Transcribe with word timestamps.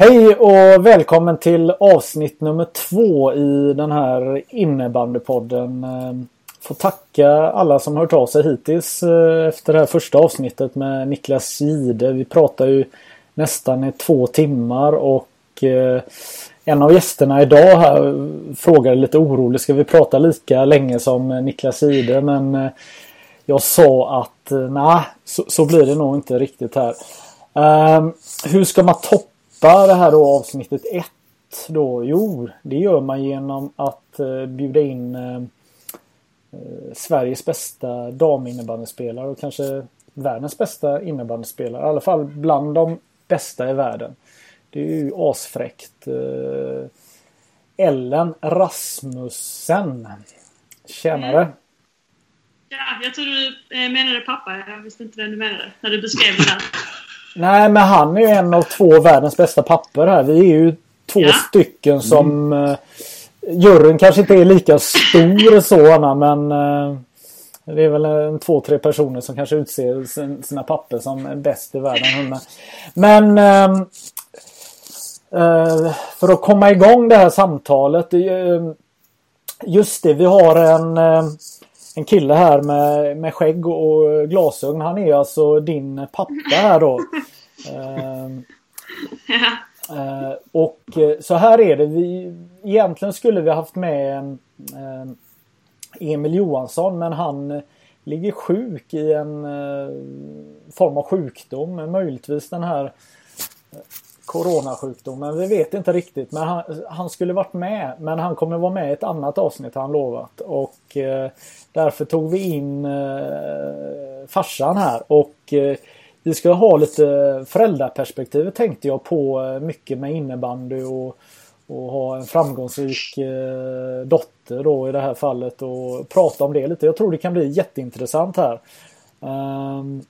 Hej 0.00 0.34
och 0.34 0.86
välkommen 0.86 1.38
till 1.38 1.70
avsnitt 1.70 2.40
nummer 2.40 2.64
två 2.64 3.34
i 3.34 3.72
den 3.72 3.92
här 3.92 4.42
innebandypodden. 4.48 5.84
Ehm, 5.84 6.28
får 6.60 6.74
tacka 6.74 7.30
alla 7.30 7.78
som 7.78 7.96
hört 7.96 8.12
av 8.12 8.26
sig 8.26 8.42
hittills 8.42 9.02
eh, 9.02 9.48
efter 9.48 9.72
det 9.72 9.78
här 9.78 9.86
första 9.86 10.18
avsnittet 10.18 10.74
med 10.74 11.08
Niklas 11.08 11.60
Gide. 11.60 12.12
Vi 12.12 12.24
pratar 12.24 12.66
ju 12.66 12.84
nästan 13.34 13.84
i 13.84 13.92
två 13.92 14.26
timmar 14.26 14.92
och 14.92 15.64
eh, 15.64 16.02
en 16.64 16.82
av 16.82 16.92
gästerna 16.92 17.42
idag 17.42 17.76
här 17.76 18.28
frågade 18.56 18.96
lite 18.96 19.18
oroligt, 19.18 19.62
ska 19.62 19.74
vi 19.74 19.84
prata 19.84 20.18
lika 20.18 20.64
länge 20.64 20.98
som 20.98 21.28
Niklas 21.28 21.82
Gide? 21.82 22.20
Men 22.20 22.54
eh, 22.54 22.70
jag 23.44 23.62
sa 23.62 24.20
att 24.20 24.52
nej, 24.70 25.02
så, 25.24 25.44
så 25.48 25.64
blir 25.66 25.86
det 25.86 25.94
nog 25.94 26.14
inte 26.14 26.38
riktigt 26.38 26.74
här. 26.74 26.94
Ehm, 27.54 28.12
hur 28.44 28.64
ska 28.64 28.82
man 28.82 28.94
toppa 29.02 29.29
släppa 29.60 29.86
det 29.86 29.94
här 29.94 30.10
då 30.10 30.26
avsnittet 30.26 30.82
1 30.92 31.06
då? 31.68 32.04
Jo, 32.04 32.48
det 32.62 32.76
gör 32.76 33.00
man 33.00 33.24
genom 33.24 33.72
att 33.76 34.20
eh, 34.20 34.46
bjuda 34.46 34.80
in 34.80 35.14
eh, 35.14 35.36
eh, 36.52 36.92
Sveriges 36.94 37.44
bästa 37.44 38.10
daminnebandyspelare 38.10 39.28
och 39.28 39.38
kanske 39.38 39.86
världens 40.14 40.58
bästa 40.58 41.02
innebandyspelare. 41.02 41.86
I 41.86 41.88
alla 41.88 42.00
fall 42.00 42.24
bland 42.24 42.74
de 42.74 42.98
bästa 43.28 43.70
i 43.70 43.72
världen. 43.72 44.16
Det 44.70 44.80
är 44.80 44.86
ju 44.86 45.12
asfräckt. 45.14 46.06
Eh, 46.06 46.86
Ellen 47.76 48.34
Rasmussen. 48.40 50.08
Tjenare! 50.86 51.42
Eh, 51.42 51.48
ja, 52.68 53.00
jag 53.02 53.14
tror 53.14 53.24
du 53.24 53.46
eh, 53.84 53.90
menade 53.90 54.20
pappa. 54.20 54.64
Jag 54.68 54.82
visste 54.82 55.02
inte 55.02 55.22
vem 55.22 55.30
du 55.30 55.36
menade 55.36 55.72
när 55.80 55.90
du 55.90 56.00
beskrev 56.00 56.36
det 56.36 56.44
där. 56.44 56.89
Nej, 57.34 57.68
men 57.68 57.82
han 57.82 58.16
är 58.16 58.20
ju 58.20 58.26
en 58.26 58.54
av 58.54 58.62
två 58.62 59.00
världens 59.00 59.36
bästa 59.36 59.62
papper 59.62 60.06
här. 60.06 60.22
Vi 60.22 60.38
är 60.38 60.44
ju 60.44 60.76
två 61.06 61.20
ja. 61.20 61.32
stycken 61.48 62.02
som... 62.02 62.52
Mm. 62.52 62.76
Juryn 63.48 63.98
kanske 63.98 64.20
inte 64.20 64.34
är 64.34 64.44
lika 64.44 64.78
stor 64.78 65.60
så 65.60 65.92
Anna, 65.92 66.14
men... 66.14 66.52
Uh, 66.52 66.98
det 67.64 67.84
är 67.84 67.88
väl 67.88 68.04
en, 68.04 68.38
två, 68.38 68.60
tre 68.60 68.78
personer 68.78 69.20
som 69.20 69.36
kanske 69.36 69.56
utser 69.56 70.04
sin, 70.04 70.42
sina 70.42 70.62
papper 70.62 70.98
som 70.98 71.42
bäst 71.42 71.74
i 71.74 71.78
världen. 71.78 72.38
Men... 72.94 73.38
Uh, 73.38 73.86
för 76.16 76.32
att 76.32 76.40
komma 76.40 76.70
igång 76.70 77.08
det 77.08 77.16
här 77.16 77.30
samtalet. 77.30 78.08
just 79.66 80.02
det, 80.02 80.14
vi 80.14 80.24
har 80.24 80.56
en 80.56 80.98
en 82.00 82.04
kille 82.04 82.34
här 82.34 82.62
med, 82.62 83.16
med 83.16 83.34
skägg 83.34 83.66
och 83.66 84.28
glasögon. 84.28 84.80
Han 84.80 84.98
är 84.98 85.14
alltså 85.14 85.60
din 85.60 86.06
pappa 86.12 86.32
här 86.52 86.80
då. 86.80 86.98
uh, 87.70 88.26
uh, 89.96 90.32
och 90.52 90.98
eh, 90.98 91.20
så 91.20 91.34
här 91.34 91.60
är 91.60 91.76
det. 91.76 91.86
Vi, 91.86 92.36
egentligen 92.64 93.12
skulle 93.12 93.40
vi 93.40 93.50
haft 93.50 93.74
med 93.74 94.38
uh, 94.74 95.12
Emil 96.00 96.34
Johansson 96.34 96.98
men 96.98 97.12
han 97.12 97.62
ligger 98.04 98.32
sjuk 98.32 98.94
i 98.94 99.12
en 99.12 99.42
form 100.72 100.96
av 100.96 101.02
sjukdom. 101.02 101.92
Möjligtvis 101.92 102.50
den 102.50 102.62
här 102.62 102.92
coronasjukdomen. 104.30 105.38
Vi 105.38 105.46
vet 105.46 105.74
inte 105.74 105.92
riktigt. 105.92 106.32
Men 106.32 106.42
han, 106.42 106.62
han, 106.88 107.10
skulle 107.10 107.32
varit 107.32 107.52
med. 107.52 107.92
Men 108.00 108.18
han 108.18 108.36
kommer 108.36 108.58
vara 108.58 108.72
med 108.72 108.90
i 108.90 108.92
ett 108.92 109.02
annat 109.02 109.38
avsnitt 109.38 109.74
har 109.74 109.82
han 109.82 109.92
lovat. 109.92 110.40
Och 110.40 110.96
eh, 110.96 111.30
därför 111.72 112.04
tog 112.04 112.30
vi 112.30 112.38
in 112.38 112.84
eh, 112.84 114.26
farsan 114.28 114.76
här. 114.76 115.02
Och 115.06 115.52
eh, 115.52 115.76
vi 116.22 116.34
ska 116.34 116.52
ha 116.52 116.76
lite 116.76 117.04
föräldraperspektiv 117.48 118.50
tänkte 118.50 118.88
jag 118.88 119.04
på 119.04 119.40
eh, 119.40 119.60
mycket 119.60 119.98
med 119.98 120.12
innebandy 120.12 120.82
och, 120.82 121.16
och 121.66 121.92
ha 121.92 122.16
en 122.16 122.24
framgångsrik 122.24 123.18
eh, 123.18 124.06
dotter 124.06 124.64
då 124.64 124.88
i 124.88 124.92
det 124.92 125.00
här 125.00 125.14
fallet 125.14 125.62
och 125.62 126.08
prata 126.08 126.44
om 126.44 126.52
det 126.52 126.66
lite. 126.66 126.86
Jag 126.86 126.96
tror 126.96 127.10
det 127.10 127.18
kan 127.18 127.32
bli 127.32 127.48
jätteintressant 127.48 128.36
här. 128.36 128.60
Um, 129.20 130.02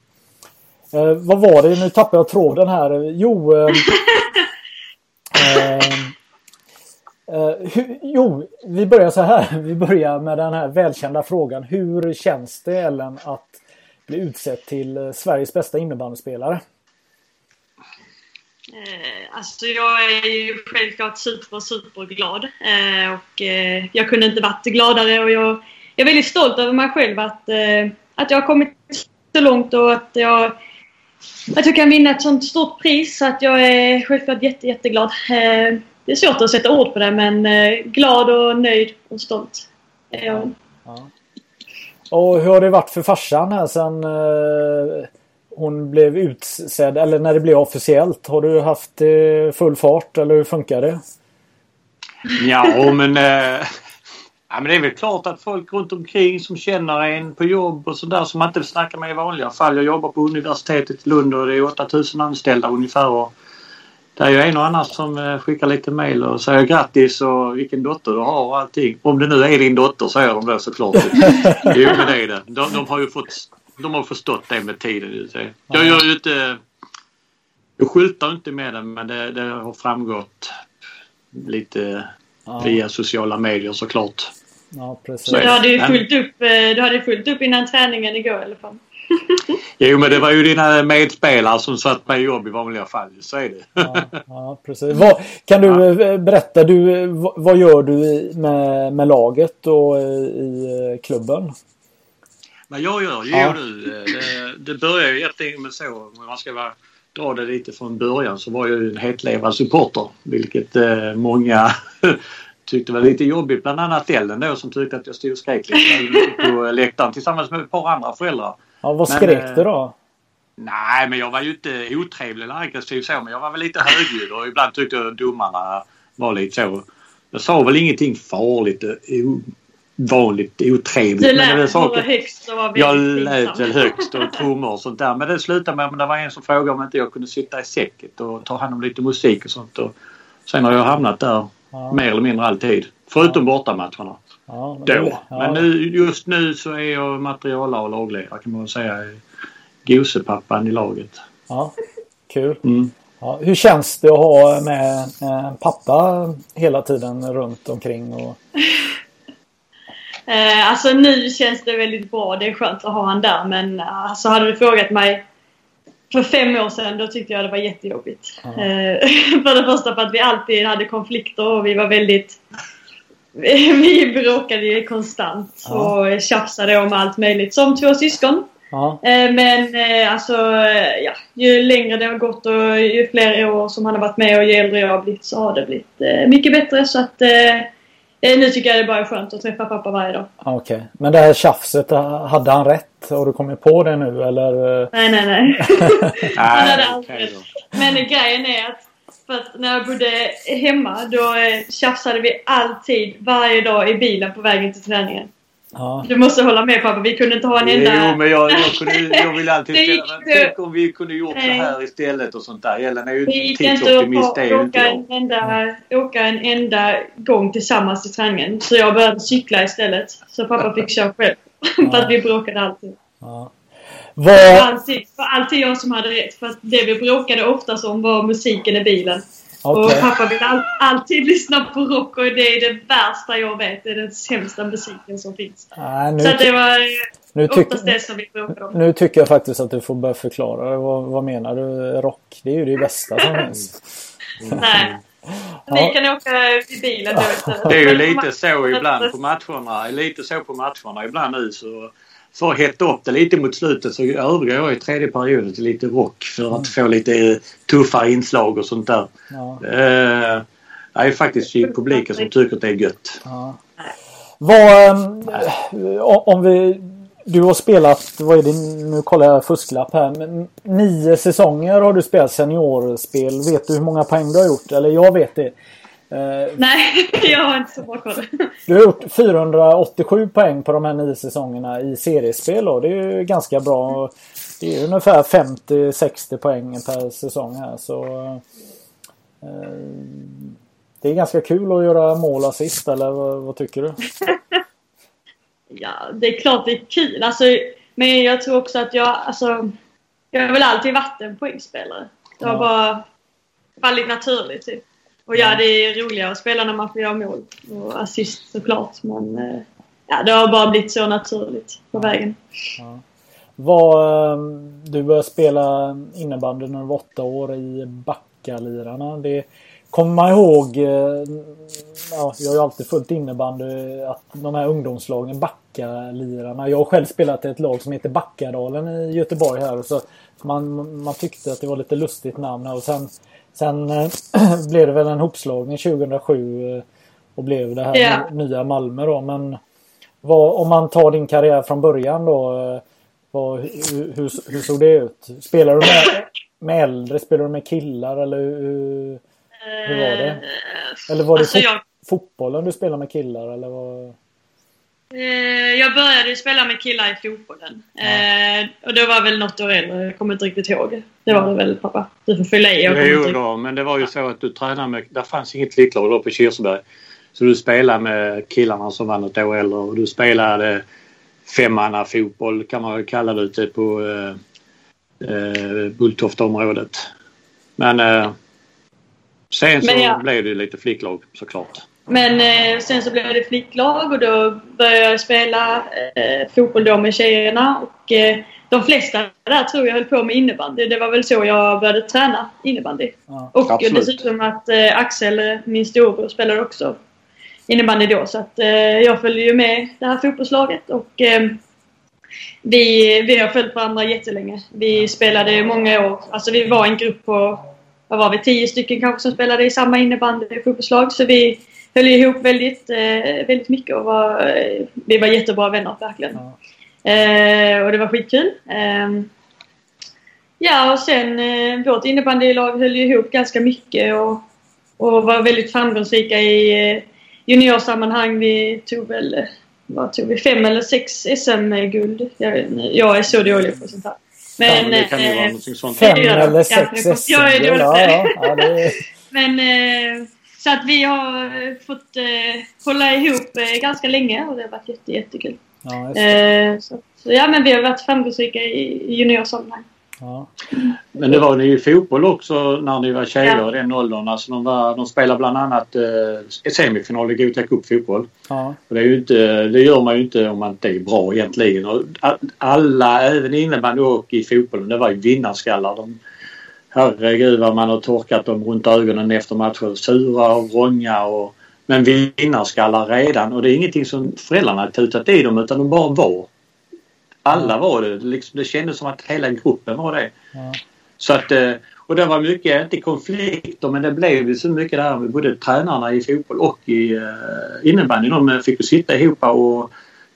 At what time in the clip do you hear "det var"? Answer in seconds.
90.11-90.31, 135.99-136.17, 167.45-167.59, 224.33-224.73, 236.45-236.79, 331.61-331.77, 358.95-359.23, 361.25-361.51, 363.75-363.99, 390.87-391.11, 417.93-418.09, 451.31-451.57, 464.89-465.11, 482.17-482.41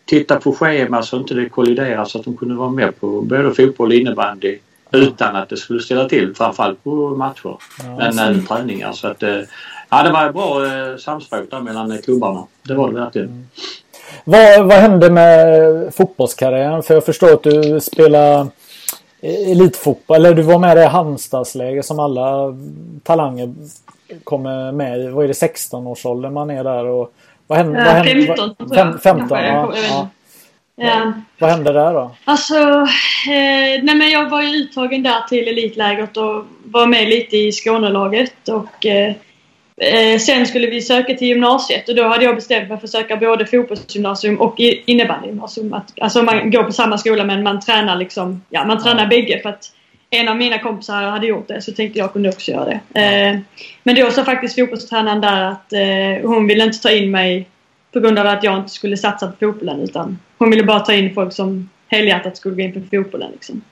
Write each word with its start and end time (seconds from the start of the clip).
titta 0.04 0.40
på 0.40 0.52
schema 0.52 1.02
så 1.02 1.16
inte 1.16 1.34
det 1.34 1.48
kolliderade 1.48 2.06
så 2.06 2.18
att 2.18 2.24
de 2.24 2.36
kunde 2.36 2.54
vara 2.54 2.70
med 2.70 3.00
på 3.00 3.20
både 3.20 3.54
fotboll 3.54 3.88
och 3.88 3.94
innebandy 3.94 4.58
utan 4.94 5.36
att 5.36 5.48
det 5.48 5.56
skulle 5.56 5.80
ställa 5.80 6.08
till 6.08 6.34
framförallt 6.34 6.84
på 6.84 6.90
matcher. 6.90 7.56
men 7.98 8.18
även 8.18 8.46
träningar. 8.46 8.92
Så 8.92 9.08
att, 9.08 9.22
eh, 9.22 9.40
ja, 9.88 10.02
det 10.02 10.10
var 10.10 10.26
ett 10.26 10.34
bra 10.34 10.66
eh, 10.66 10.96
samspråk 10.96 11.50
där 11.50 11.60
mellan 11.60 11.92
eh, 11.92 11.98
klubbarna. 11.98 12.46
Det 12.62 12.74
var 12.74 12.92
det 12.92 13.00
verkligen. 13.00 13.48
Vad, 14.24 14.66
vad 14.66 14.78
hände 14.78 15.10
med 15.10 15.94
fotbollskarriären? 15.94 16.82
För 16.82 16.94
jag 16.94 17.04
förstår 17.04 17.32
att 17.32 17.42
du 17.42 17.80
spelar 17.80 18.46
elitfotboll. 19.24 20.16
Eller 20.16 20.34
du 20.34 20.42
var 20.42 20.58
med 20.58 20.76
i 20.76 20.80
det 20.80 20.86
Halmstadsläger 20.86 21.82
som 21.82 21.98
alla 21.98 22.56
talanger 23.02 23.54
kommer 24.24 24.72
med 24.72 25.00
i. 25.00 25.08
Vad 25.08 25.24
är 25.24 25.28
det 25.28 25.34
16-årsåldern 25.34 26.32
man 26.32 26.50
är 26.50 26.64
där? 26.64 26.84
Och 26.84 27.12
vad 27.46 27.58
hände? 27.58 27.78
Ja, 27.78 27.84
vad 27.84 27.94
hände 27.94 28.26
15 28.26 28.54
vad, 28.58 28.78
jag. 28.78 28.92
fem, 28.92 28.98
15 28.98 29.28
Kanske, 29.28 29.46
jag 29.46 29.56
ja, 29.56 29.66
vet 29.66 29.90
ja. 29.90 30.08
Ja. 30.76 31.12
Vad 31.38 31.50
hände 31.50 31.72
där 31.72 31.92
då? 31.92 32.14
Alltså, 32.24 32.54
eh, 33.26 33.82
nej 33.82 33.94
men 33.94 34.10
jag 34.10 34.30
var 34.30 34.42
ju 34.42 34.48
uttagen 34.48 35.02
där 35.02 35.20
till 35.28 35.48
elitlägret 35.48 36.16
och 36.16 36.44
var 36.64 36.86
med 36.86 37.08
lite 37.08 37.36
i 37.36 37.52
Skånelaget. 37.52 38.48
Och, 38.48 38.86
eh, 38.86 39.14
eh, 39.76 40.18
sen 40.18 40.46
skulle 40.46 40.66
vi 40.66 40.82
söka 40.82 41.14
till 41.14 41.28
gymnasiet 41.28 41.88
och 41.88 41.94
då 41.94 42.08
hade 42.08 42.24
jag 42.24 42.34
bestämt 42.34 42.68
mig 42.68 42.78
för 42.78 42.86
att 42.86 42.90
söka 42.90 43.16
både 43.16 43.46
fotbollsgymnasium 43.46 44.40
och 44.40 44.54
innebandygymnasium. 44.58 45.76
Alltså 46.00 46.22
man 46.22 46.50
går 46.50 46.62
på 46.62 46.72
samma 46.72 46.98
skola 46.98 47.24
men 47.24 47.42
man 47.42 47.60
tränar 47.60 47.96
liksom, 47.96 48.42
ja 48.50 48.64
man 48.64 48.82
tränar 48.82 49.06
bägge 49.06 49.40
för 49.42 49.48
att 49.48 49.70
en 50.10 50.28
av 50.28 50.36
mina 50.36 50.58
kompisar 50.58 51.02
hade 51.02 51.26
gjort 51.26 51.48
det 51.48 51.62
så 51.62 51.72
tänkte 51.72 51.98
jag 51.98 52.12
kunde 52.12 52.28
också 52.28 52.50
göra 52.50 52.64
det. 52.64 53.00
Eh, 53.00 53.38
men 53.82 53.94
då 53.94 54.10
sa 54.10 54.24
faktiskt 54.24 54.54
fotbollstränaren 54.54 55.20
där 55.20 55.42
att 55.42 55.72
eh, 55.72 56.28
hon 56.28 56.46
ville 56.46 56.64
inte 56.64 56.78
ta 56.78 56.90
in 56.90 57.10
mig 57.10 57.48
på 57.94 58.00
grund 58.00 58.18
av 58.18 58.26
att 58.26 58.44
jag 58.44 58.58
inte 58.58 58.70
skulle 58.70 58.96
satsa 58.96 59.26
på 59.26 59.36
fotbollen 59.40 59.80
utan 59.80 60.18
hon 60.38 60.50
ville 60.50 60.62
bara 60.62 60.80
ta 60.80 60.92
in 60.92 61.14
folk 61.14 61.32
som 61.32 61.68
helhjärtat 61.88 62.36
skulle 62.36 62.54
gå 62.54 62.60
in 62.60 62.72
på 62.72 62.96
fotbollen. 62.96 63.30
Liksom. 63.32 63.62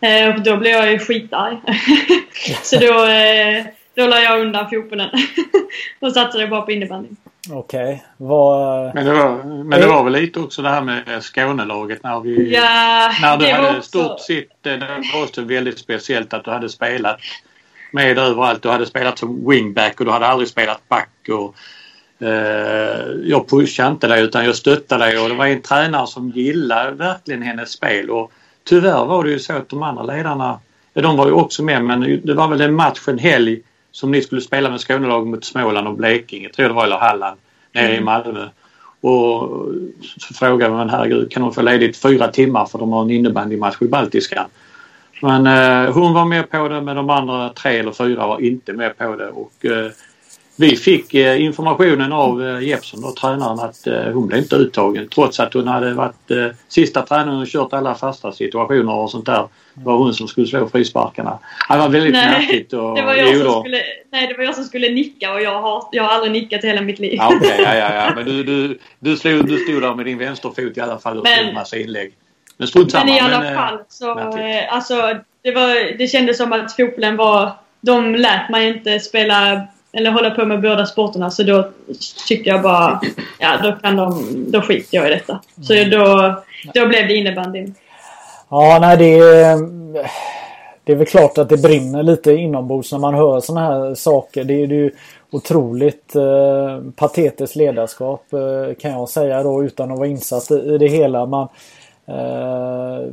Eh, 0.00 0.34
och 0.34 0.42
då 0.42 0.56
blev 0.56 0.72
jag 0.72 0.92
ju 0.92 0.98
skitarg. 0.98 1.56
så 2.62 2.78
då, 2.78 3.04
eh, 3.04 3.64
då 3.94 4.06
la 4.06 4.20
jag 4.20 4.40
undan 4.40 4.70
fotbollen 4.70 5.08
och 6.00 6.12
satsade 6.12 6.46
bara 6.46 6.62
på 6.62 6.72
innebandyn. 6.72 7.16
Okej. 7.50 8.04
Vad... 8.16 8.94
Men, 8.94 9.06
det 9.06 9.12
var, 9.12 9.44
men 9.64 9.80
det 9.80 9.86
var 9.86 10.04
väl 10.04 10.12
lite 10.12 10.40
också 10.40 10.62
det 10.62 10.68
här 10.68 10.82
med 10.82 11.22
Skånelaget 11.22 12.02
när 12.02 12.20
vi... 12.20 12.54
Ja, 12.54 13.12
När 13.22 13.36
du 13.36 13.44
var 13.44 13.52
hade 13.52 13.68
också- 13.68 13.82
stort 13.82 14.20
sitt, 14.20 14.66
eh, 14.66 14.72
det 14.72 15.02
var 15.14 15.22
också 15.22 15.42
väldigt 15.42 15.78
speciellt 15.78 16.34
att 16.34 16.44
du 16.44 16.50
hade 16.50 16.68
spelat 16.68 17.20
med 17.92 18.18
överallt. 18.18 18.62
Du 18.62 18.68
hade 18.68 18.86
spelat 18.86 19.18
som 19.18 19.50
wingback 19.50 20.00
och 20.00 20.06
du 20.06 20.12
hade 20.12 20.26
aldrig 20.26 20.48
spelat 20.48 20.88
back. 20.88 21.10
Och, 21.28 21.34
eh, 21.34 21.50
jag 23.24 23.48
pushade 23.48 23.90
inte 23.90 24.06
dig 24.06 24.22
utan 24.22 24.44
jag 24.44 24.56
stöttade 24.56 25.04
dig 25.04 25.18
och 25.18 25.28
det 25.28 25.34
var 25.34 25.46
en 25.46 25.62
tränare 25.62 26.06
som 26.06 26.30
gillade 26.30 26.90
verkligen 26.90 27.42
hennes 27.42 27.70
spel. 27.70 28.10
Och 28.10 28.32
tyvärr 28.64 29.04
var 29.04 29.24
det 29.24 29.30
ju 29.30 29.38
så 29.38 29.52
att 29.52 29.68
de 29.68 29.82
andra 29.82 30.02
ledarna, 30.02 30.58
ja, 30.94 31.02
de 31.02 31.16
var 31.16 31.26
ju 31.26 31.32
också 31.32 31.62
med 31.62 31.84
men 31.84 32.20
det 32.24 32.34
var 32.34 32.48
väl 32.48 32.60
en 32.60 32.74
match 32.74 33.08
en 33.08 33.18
helg 33.18 33.60
som 33.92 34.10
ni 34.10 34.22
skulle 34.22 34.40
spela 34.40 34.70
med 34.70 34.80
Skånelag 34.80 35.26
mot 35.26 35.44
Småland 35.44 35.88
och 35.88 35.94
Blekinge, 35.94 36.48
tror 36.48 36.64
jag 36.64 36.70
det 36.70 36.74
var, 36.74 36.84
eller 36.84 36.98
Halland, 36.98 37.40
nere 37.72 37.96
i 37.96 38.00
Malmö. 38.00 38.48
Och 39.00 39.66
så 40.18 40.34
frågade 40.34 40.74
man 40.74 40.90
herregud 40.90 41.32
kan 41.32 41.42
de 41.42 41.52
få 41.54 41.62
ledigt 41.62 41.96
fyra 41.96 42.28
timmar 42.28 42.66
för 42.66 42.78
de 42.78 42.92
har 42.92 43.02
en 43.02 43.10
innebandymatch 43.10 43.82
i 43.82 43.88
Baltiskan. 43.88 44.46
Men 45.22 45.46
eh, 45.46 45.94
hon 45.94 46.12
var 46.12 46.24
med 46.24 46.50
på 46.50 46.68
det 46.68 46.80
men 46.80 46.96
de 46.96 47.10
andra 47.10 47.48
tre 47.48 47.78
eller 47.78 47.92
fyra 47.92 48.26
var 48.26 48.40
inte 48.40 48.72
med 48.72 48.98
på 48.98 49.16
det. 49.16 49.28
Och, 49.28 49.64
eh, 49.64 49.90
vi 50.56 50.76
fick 50.76 51.14
eh, 51.14 51.42
informationen 51.42 52.12
av 52.12 52.42
eh, 52.42 52.68
Jeppsson, 52.68 53.00
då, 53.00 53.12
tränaren, 53.12 53.60
att 53.60 53.86
eh, 53.86 54.02
hon 54.02 54.26
blev 54.26 54.38
inte 54.38 54.56
uttagen 54.56 55.08
trots 55.08 55.40
att 55.40 55.54
hon 55.54 55.68
hade 55.68 55.94
varit 55.94 56.30
sista 56.68 57.02
tränaren 57.02 57.40
och 57.40 57.46
kört 57.46 57.72
alla 57.72 57.94
fasta 57.94 58.32
situationer 58.32 58.94
och 58.94 59.10
sånt 59.10 59.26
där. 59.26 59.48
Det 59.74 59.84
var 59.84 59.96
hon 59.96 60.14
som 60.14 60.28
skulle 60.28 60.46
slå 60.46 60.68
frisparkarna. 60.68 61.38
Det 61.68 61.78
var 61.78 61.88
väldigt 61.88 62.12
Nej, 62.12 62.26
märkligt. 62.26 62.72
Och, 62.72 62.96
det 62.96 63.02
var 63.02 63.14
jag 63.14 63.36
som 63.36 63.60
skulle, 63.60 63.82
nej, 64.12 64.26
det 64.26 64.34
var 64.34 64.44
jag 64.44 64.54
som 64.54 64.64
skulle 64.64 64.88
nicka 64.88 65.32
och 65.32 65.42
jag 65.42 65.62
har, 65.62 65.88
jag 65.92 66.02
har 66.02 66.10
aldrig 66.10 66.32
nickat 66.32 66.64
i 66.64 66.66
hela 66.66 66.80
mitt 66.80 66.98
liv. 66.98 67.14
Ja, 67.16 67.32
okej, 67.36 67.56
ja, 67.64 67.74
ja, 67.74 67.94
ja. 67.94 68.12
Men 68.16 68.24
du, 68.24 68.44
du, 68.44 68.78
du, 68.98 69.16
slog, 69.16 69.46
du 69.46 69.58
stod 69.58 69.82
där 69.82 69.94
med 69.94 70.06
din 70.06 70.18
vänsterfot 70.18 70.76
i 70.76 70.80
alla 70.80 70.98
fall 70.98 71.18
och 71.18 71.24
Men- 71.24 71.36
slog 71.36 71.48
en 71.48 71.54
massa 71.54 71.76
inlägg. 71.76 72.12
Men 72.56 72.68
strunt 72.68 72.92
samma. 72.92 73.04
Men 73.04 73.14
i 73.14 73.20
alla 73.20 73.40
men, 73.40 73.54
fall 73.54 73.78
så, 73.88 74.14
märkligt. 74.14 74.68
alltså, 74.70 74.94
det, 75.42 75.52
var, 75.52 75.98
det 75.98 76.06
kändes 76.06 76.36
som 76.36 76.52
att 76.52 76.76
fotbollen 76.76 77.16
var... 77.16 77.50
De 77.84 78.14
lät 78.14 78.48
mig 78.48 78.68
inte 78.68 79.00
spela 79.00 79.66
eller 79.92 80.10
hålla 80.10 80.30
på 80.30 80.44
med 80.44 80.60
båda 80.60 80.86
sporterna 80.86 81.30
så 81.30 81.42
då 81.42 81.70
tyckte 82.28 82.48
jag 82.48 82.62
bara, 82.62 83.00
ja 83.38 83.58
då 83.62 83.72
kan 83.72 83.96
de, 83.96 84.24
då 84.48 84.60
skiter 84.60 84.96
jag 84.96 85.06
i 85.06 85.10
detta. 85.10 85.40
Så 85.62 85.74
då, 85.74 86.34
då 86.74 86.86
blev 86.86 87.08
det 87.08 87.14
innebandyn. 87.14 87.74
Ja, 88.48 88.78
nej 88.80 88.96
det 88.96 89.18
är, 89.18 89.58
det 90.84 90.92
är 90.92 90.96
väl 90.96 91.06
klart 91.06 91.38
att 91.38 91.48
det 91.48 91.56
brinner 91.56 92.02
lite 92.02 92.32
inombords 92.32 92.92
när 92.92 92.98
man 92.98 93.14
hör 93.14 93.40
såna 93.40 93.60
här 93.60 93.94
saker. 93.94 94.44
Det 94.44 94.54
är 94.54 94.66
ju 94.66 94.90
otroligt 95.30 96.16
eh, 96.16 96.80
patetiskt 96.96 97.56
ledarskap 97.56 98.32
eh, 98.32 98.74
kan 98.74 98.90
jag 98.90 99.08
säga 99.08 99.42
då 99.42 99.64
utan 99.64 99.92
att 99.92 99.98
vara 99.98 100.08
insatt 100.08 100.50
i, 100.50 100.54
i 100.54 100.78
det 100.78 100.88
hela. 100.88 101.26
Man, 101.26 101.48
eh, 102.06 103.06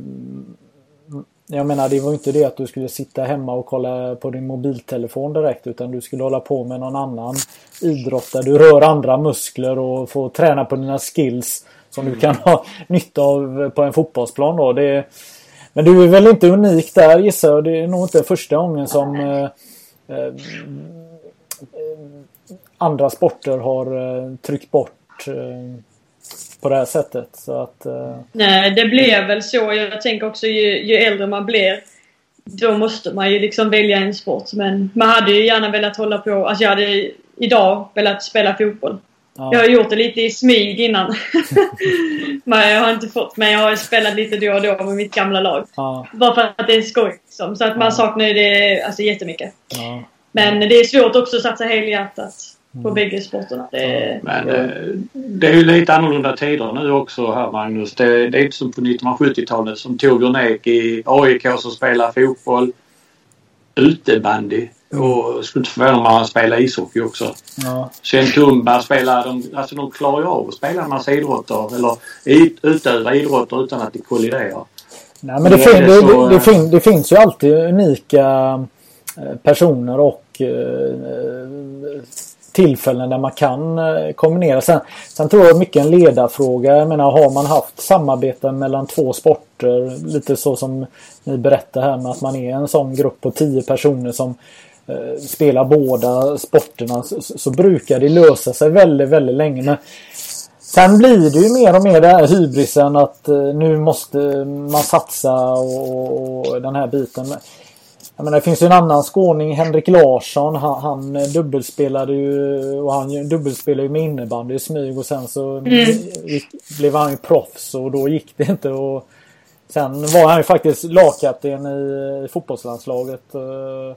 jag 1.52 1.66
menar 1.66 1.88
det 1.88 2.00
var 2.00 2.12
inte 2.12 2.32
det 2.32 2.44
att 2.44 2.56
du 2.56 2.66
skulle 2.66 2.88
sitta 2.88 3.22
hemma 3.22 3.52
och 3.52 3.66
kolla 3.66 4.14
på 4.14 4.30
din 4.30 4.46
mobiltelefon 4.46 5.32
direkt 5.32 5.66
utan 5.66 5.90
du 5.90 6.00
skulle 6.00 6.22
hålla 6.22 6.40
på 6.40 6.64
med 6.64 6.80
någon 6.80 6.96
annan 6.96 7.34
idrott 7.82 8.32
där 8.32 8.42
du 8.42 8.58
rör 8.58 8.82
andra 8.82 9.18
muskler 9.18 9.78
och 9.78 10.10
få 10.10 10.28
träna 10.28 10.64
på 10.64 10.76
dina 10.76 10.98
skills 10.98 11.66
som 11.90 12.04
du 12.04 12.16
kan 12.16 12.34
ha 12.34 12.64
nytta 12.86 13.22
av 13.22 13.70
på 13.70 13.82
en 13.82 13.92
fotbollsplan 13.92 14.56
då. 14.56 14.72
Det, 14.72 15.04
men 15.72 15.84
du 15.84 16.04
är 16.04 16.08
väl 16.08 16.26
inte 16.26 16.48
unik 16.48 16.94
där 16.94 17.18
gissar 17.18 17.48
jag. 17.54 17.64
Det 17.64 17.80
är 17.80 17.86
nog 17.86 18.04
inte 18.04 18.22
första 18.22 18.56
gången 18.56 18.88
som 18.88 19.16
eh, 19.16 19.44
eh, 20.16 20.34
andra 22.78 23.10
sporter 23.10 23.58
har 23.58 23.86
eh, 23.96 24.36
tryckt 24.36 24.70
bort 24.70 25.26
eh, 25.26 25.82
på 26.60 26.68
det 26.68 26.76
här 26.76 26.84
sättet. 26.84 27.28
Så 27.32 27.62
att, 27.62 27.86
eh, 27.86 28.16
Nej, 28.32 28.70
det 28.70 28.84
blev 28.84 29.26
väl 29.26 29.42
så. 29.42 29.56
Jag 29.72 30.00
tänker 30.02 30.26
också 30.26 30.46
ju, 30.46 30.82
ju 30.86 30.94
äldre 30.96 31.26
man 31.26 31.46
blir 31.46 31.80
då 32.44 32.78
måste 32.78 33.12
man 33.14 33.32
ju 33.32 33.38
liksom 33.38 33.70
välja 33.70 33.96
en 33.96 34.14
sport. 34.14 34.52
Men 34.52 34.90
man 34.94 35.08
hade 35.08 35.32
ju 35.32 35.46
gärna 35.46 35.70
velat 35.70 35.96
hålla 35.96 36.18
på. 36.18 36.46
Alltså 36.48 36.62
jag 36.64 36.70
hade 36.70 37.10
idag 37.36 37.88
velat 37.94 38.22
spela 38.22 38.56
fotboll. 38.56 38.98
ja. 39.36 39.50
Jag 39.52 39.60
har 39.60 39.66
gjort 39.66 39.90
det 39.90 39.96
lite 39.96 40.20
i 40.22 40.30
smyg 40.30 40.80
innan. 40.80 41.14
men 42.44 42.70
jag 42.70 42.80
har 42.80 42.90
inte 42.92 43.08
fått. 43.08 43.36
Men 43.36 43.52
jag 43.52 43.58
har 43.58 43.76
spelat 43.76 44.14
lite 44.14 44.36
då 44.36 44.52
och 44.52 44.62
då 44.62 44.84
med 44.84 44.96
mitt 44.96 45.14
gamla 45.14 45.40
lag. 45.40 45.66
Ja, 45.76 46.06
Bara 46.12 46.34
för 46.34 46.40
att 46.42 46.66
det 46.66 46.74
är 46.74 46.82
skoj. 46.82 47.20
Liksom. 47.26 47.56
Så 47.56 47.64
att 47.64 47.76
man 47.76 47.84
Ja. 47.86 47.90
saknar 47.90 48.26
ju 48.28 48.34
det 48.34 48.82
alltså, 48.82 49.02
jättemycket. 49.02 49.52
ja. 49.68 50.02
Men 50.32 50.60
det 50.60 50.74
är 50.80 50.84
svårt 50.84 51.16
också 51.16 51.36
att 51.36 51.42
satsa 51.42 51.64
helhjärtat 51.64 52.34
på 52.72 52.78
mm. 52.78 52.94
bägge 52.94 53.20
sporterna. 53.20 53.68
Det, 53.72 54.20
Men 54.22 54.48
ja. 54.48 54.54
Eh, 54.54 54.70
det 55.12 55.46
är 55.46 55.54
ju 55.54 55.64
lite 55.64 55.94
annorlunda 55.94 56.36
tider 56.36 56.72
nu 56.72 56.90
också 56.90 57.32
här 57.32 57.50
Magnus. 57.50 57.94
Det, 57.94 58.28
det 58.28 58.38
är 58.38 58.44
inte 58.44 58.56
som 58.56 58.72
på 58.72 58.80
1970-talet 58.80 59.78
som 59.78 59.98
Torbjörn 59.98 60.36
Ek 60.36 60.66
i 60.66 61.02
AIK 61.06 61.46
som 61.58 61.70
spelar 61.70 62.12
fotboll, 62.12 62.72
utebandy 63.74 64.68
och 64.94 65.44
skulle 65.44 65.60
inte 65.60 65.70
förvåna 65.70 65.92
mig 65.92 66.00
om 66.00 66.16
han 66.16 66.26
spelar 66.26 66.60
ishockey 66.60 67.00
också. 67.00 67.34
Ja. 67.56 67.90
Sen 68.02 68.26
Tumba 68.26 68.82
spelar 68.82 69.24
de, 69.24 69.44
alltså 69.54 69.74
de 69.74 69.90
klarar 69.90 70.20
ju 70.20 70.26
av 70.26 70.48
att 70.48 70.54
spela 70.54 70.82
en 70.82 70.88
massa 70.88 71.12
idrotter 71.12 71.74
eller 71.74 71.96
utöva 72.62 73.14
idrotter 73.14 73.64
utan 73.64 73.80
att 73.80 73.92
det 73.92 73.98
kolliderar. 73.98 74.64
Nej 75.20 75.40
men 75.40 75.52
det, 75.52 75.58
fin 75.58 75.82
det, 75.82 75.94
så, 75.94 76.28
det, 76.28 76.34
det, 76.34 76.40
fin 76.40 76.70
det, 76.70 76.80
finns 76.80 77.12
ju 77.12 77.16
alltid 77.16 77.52
unika 77.52 78.28
eh, 79.16 79.36
personer 79.42 80.00
och 80.00 80.24
eh, 80.40 82.00
tillfällen 82.52 83.10
där 83.10 83.18
man 83.18 83.30
kan 83.30 83.78
eh, 83.78 84.12
kombinera. 84.12 84.60
Sen, 84.60 84.80
sen 85.08 85.28
tror 85.28 85.46
jag 85.46 85.58
mycket 85.58 85.84
en 85.84 85.90
ledarfråga. 85.90 86.76
Jag 86.76 86.88
menar 86.88 87.10
har 87.10 87.30
man 87.30 87.46
haft 87.46 87.80
samarbeten 87.80 88.58
mellan 88.58 88.86
två 88.86 89.12
sporter. 89.12 90.06
Lite 90.06 90.36
så 90.36 90.56
som 90.56 90.86
ni 91.24 91.38
berättar 91.38 91.82
här 91.82 91.96
med 91.96 92.10
att 92.10 92.20
man 92.20 92.36
är 92.36 92.54
en 92.54 92.68
sån 92.68 92.94
grupp 92.94 93.20
på 93.20 93.30
tio 93.30 93.62
personer 93.62 94.12
som 94.12 94.34
eh, 94.86 95.20
spelar 95.20 95.64
båda 95.64 96.38
sporterna. 96.38 97.02
Så, 97.02 97.20
så, 97.20 97.50
brukar 97.50 98.00
det 98.00 98.08
lösa 98.08 98.52
sig 98.52 98.70
väldigt, 98.70 99.08
väldigt 99.08 99.36
länge. 99.36 99.62
Men 99.62 99.76
Sen 100.74 100.98
blir 100.98 101.30
det 101.30 101.38
ju 101.38 101.52
mer 101.52 101.76
och 101.76 101.82
mer 101.82 102.00
det 102.00 102.06
här 102.06 102.26
hybrisen 102.26 102.96
att 102.96 103.28
eh, 103.28 103.36
nu 103.36 103.78
måste 103.78 104.18
man 104.44 104.82
satsa 104.82 105.34
och, 105.52 106.46
och 106.46 106.62
den 106.62 106.74
här 106.74 106.86
biten. 106.86 107.26
Jag 108.20 108.24
menar, 108.24 108.38
det 108.38 108.44
finns 108.44 108.62
ju 108.62 108.66
en 108.66 108.72
annan 108.72 109.02
skåning, 109.02 109.52
Henrik 109.54 109.88
Larsson. 109.88 110.54
Han, 110.54 110.80
han 110.80 111.32
dubbelspelade 111.32 112.12
ju 112.12 112.80
och 112.80 112.92
han 112.92 113.28
dubbelspelade 113.28 113.82
ju 113.82 113.88
med 113.88 114.02
innebandy 114.02 114.54
i 114.54 114.58
smyg 114.58 114.98
och 114.98 115.06
sen 115.06 115.28
så 115.28 115.56
mm. 115.56 115.72
gick, 116.24 116.46
blev 116.78 116.94
han 116.94 117.10
ju 117.10 117.16
proffs 117.16 117.74
och 117.74 117.90
då 117.90 118.08
gick 118.08 118.34
det 118.36 118.48
inte. 118.48 118.70
Och 118.70 119.06
sen 119.68 119.92
var 119.92 120.28
han 120.28 120.36
ju 120.36 120.42
faktiskt 120.42 120.84
lagkapten 120.84 121.66
i, 121.66 122.24
i 122.24 122.28
fotbollslandslaget. 122.28 123.34
Eh, 123.34 123.96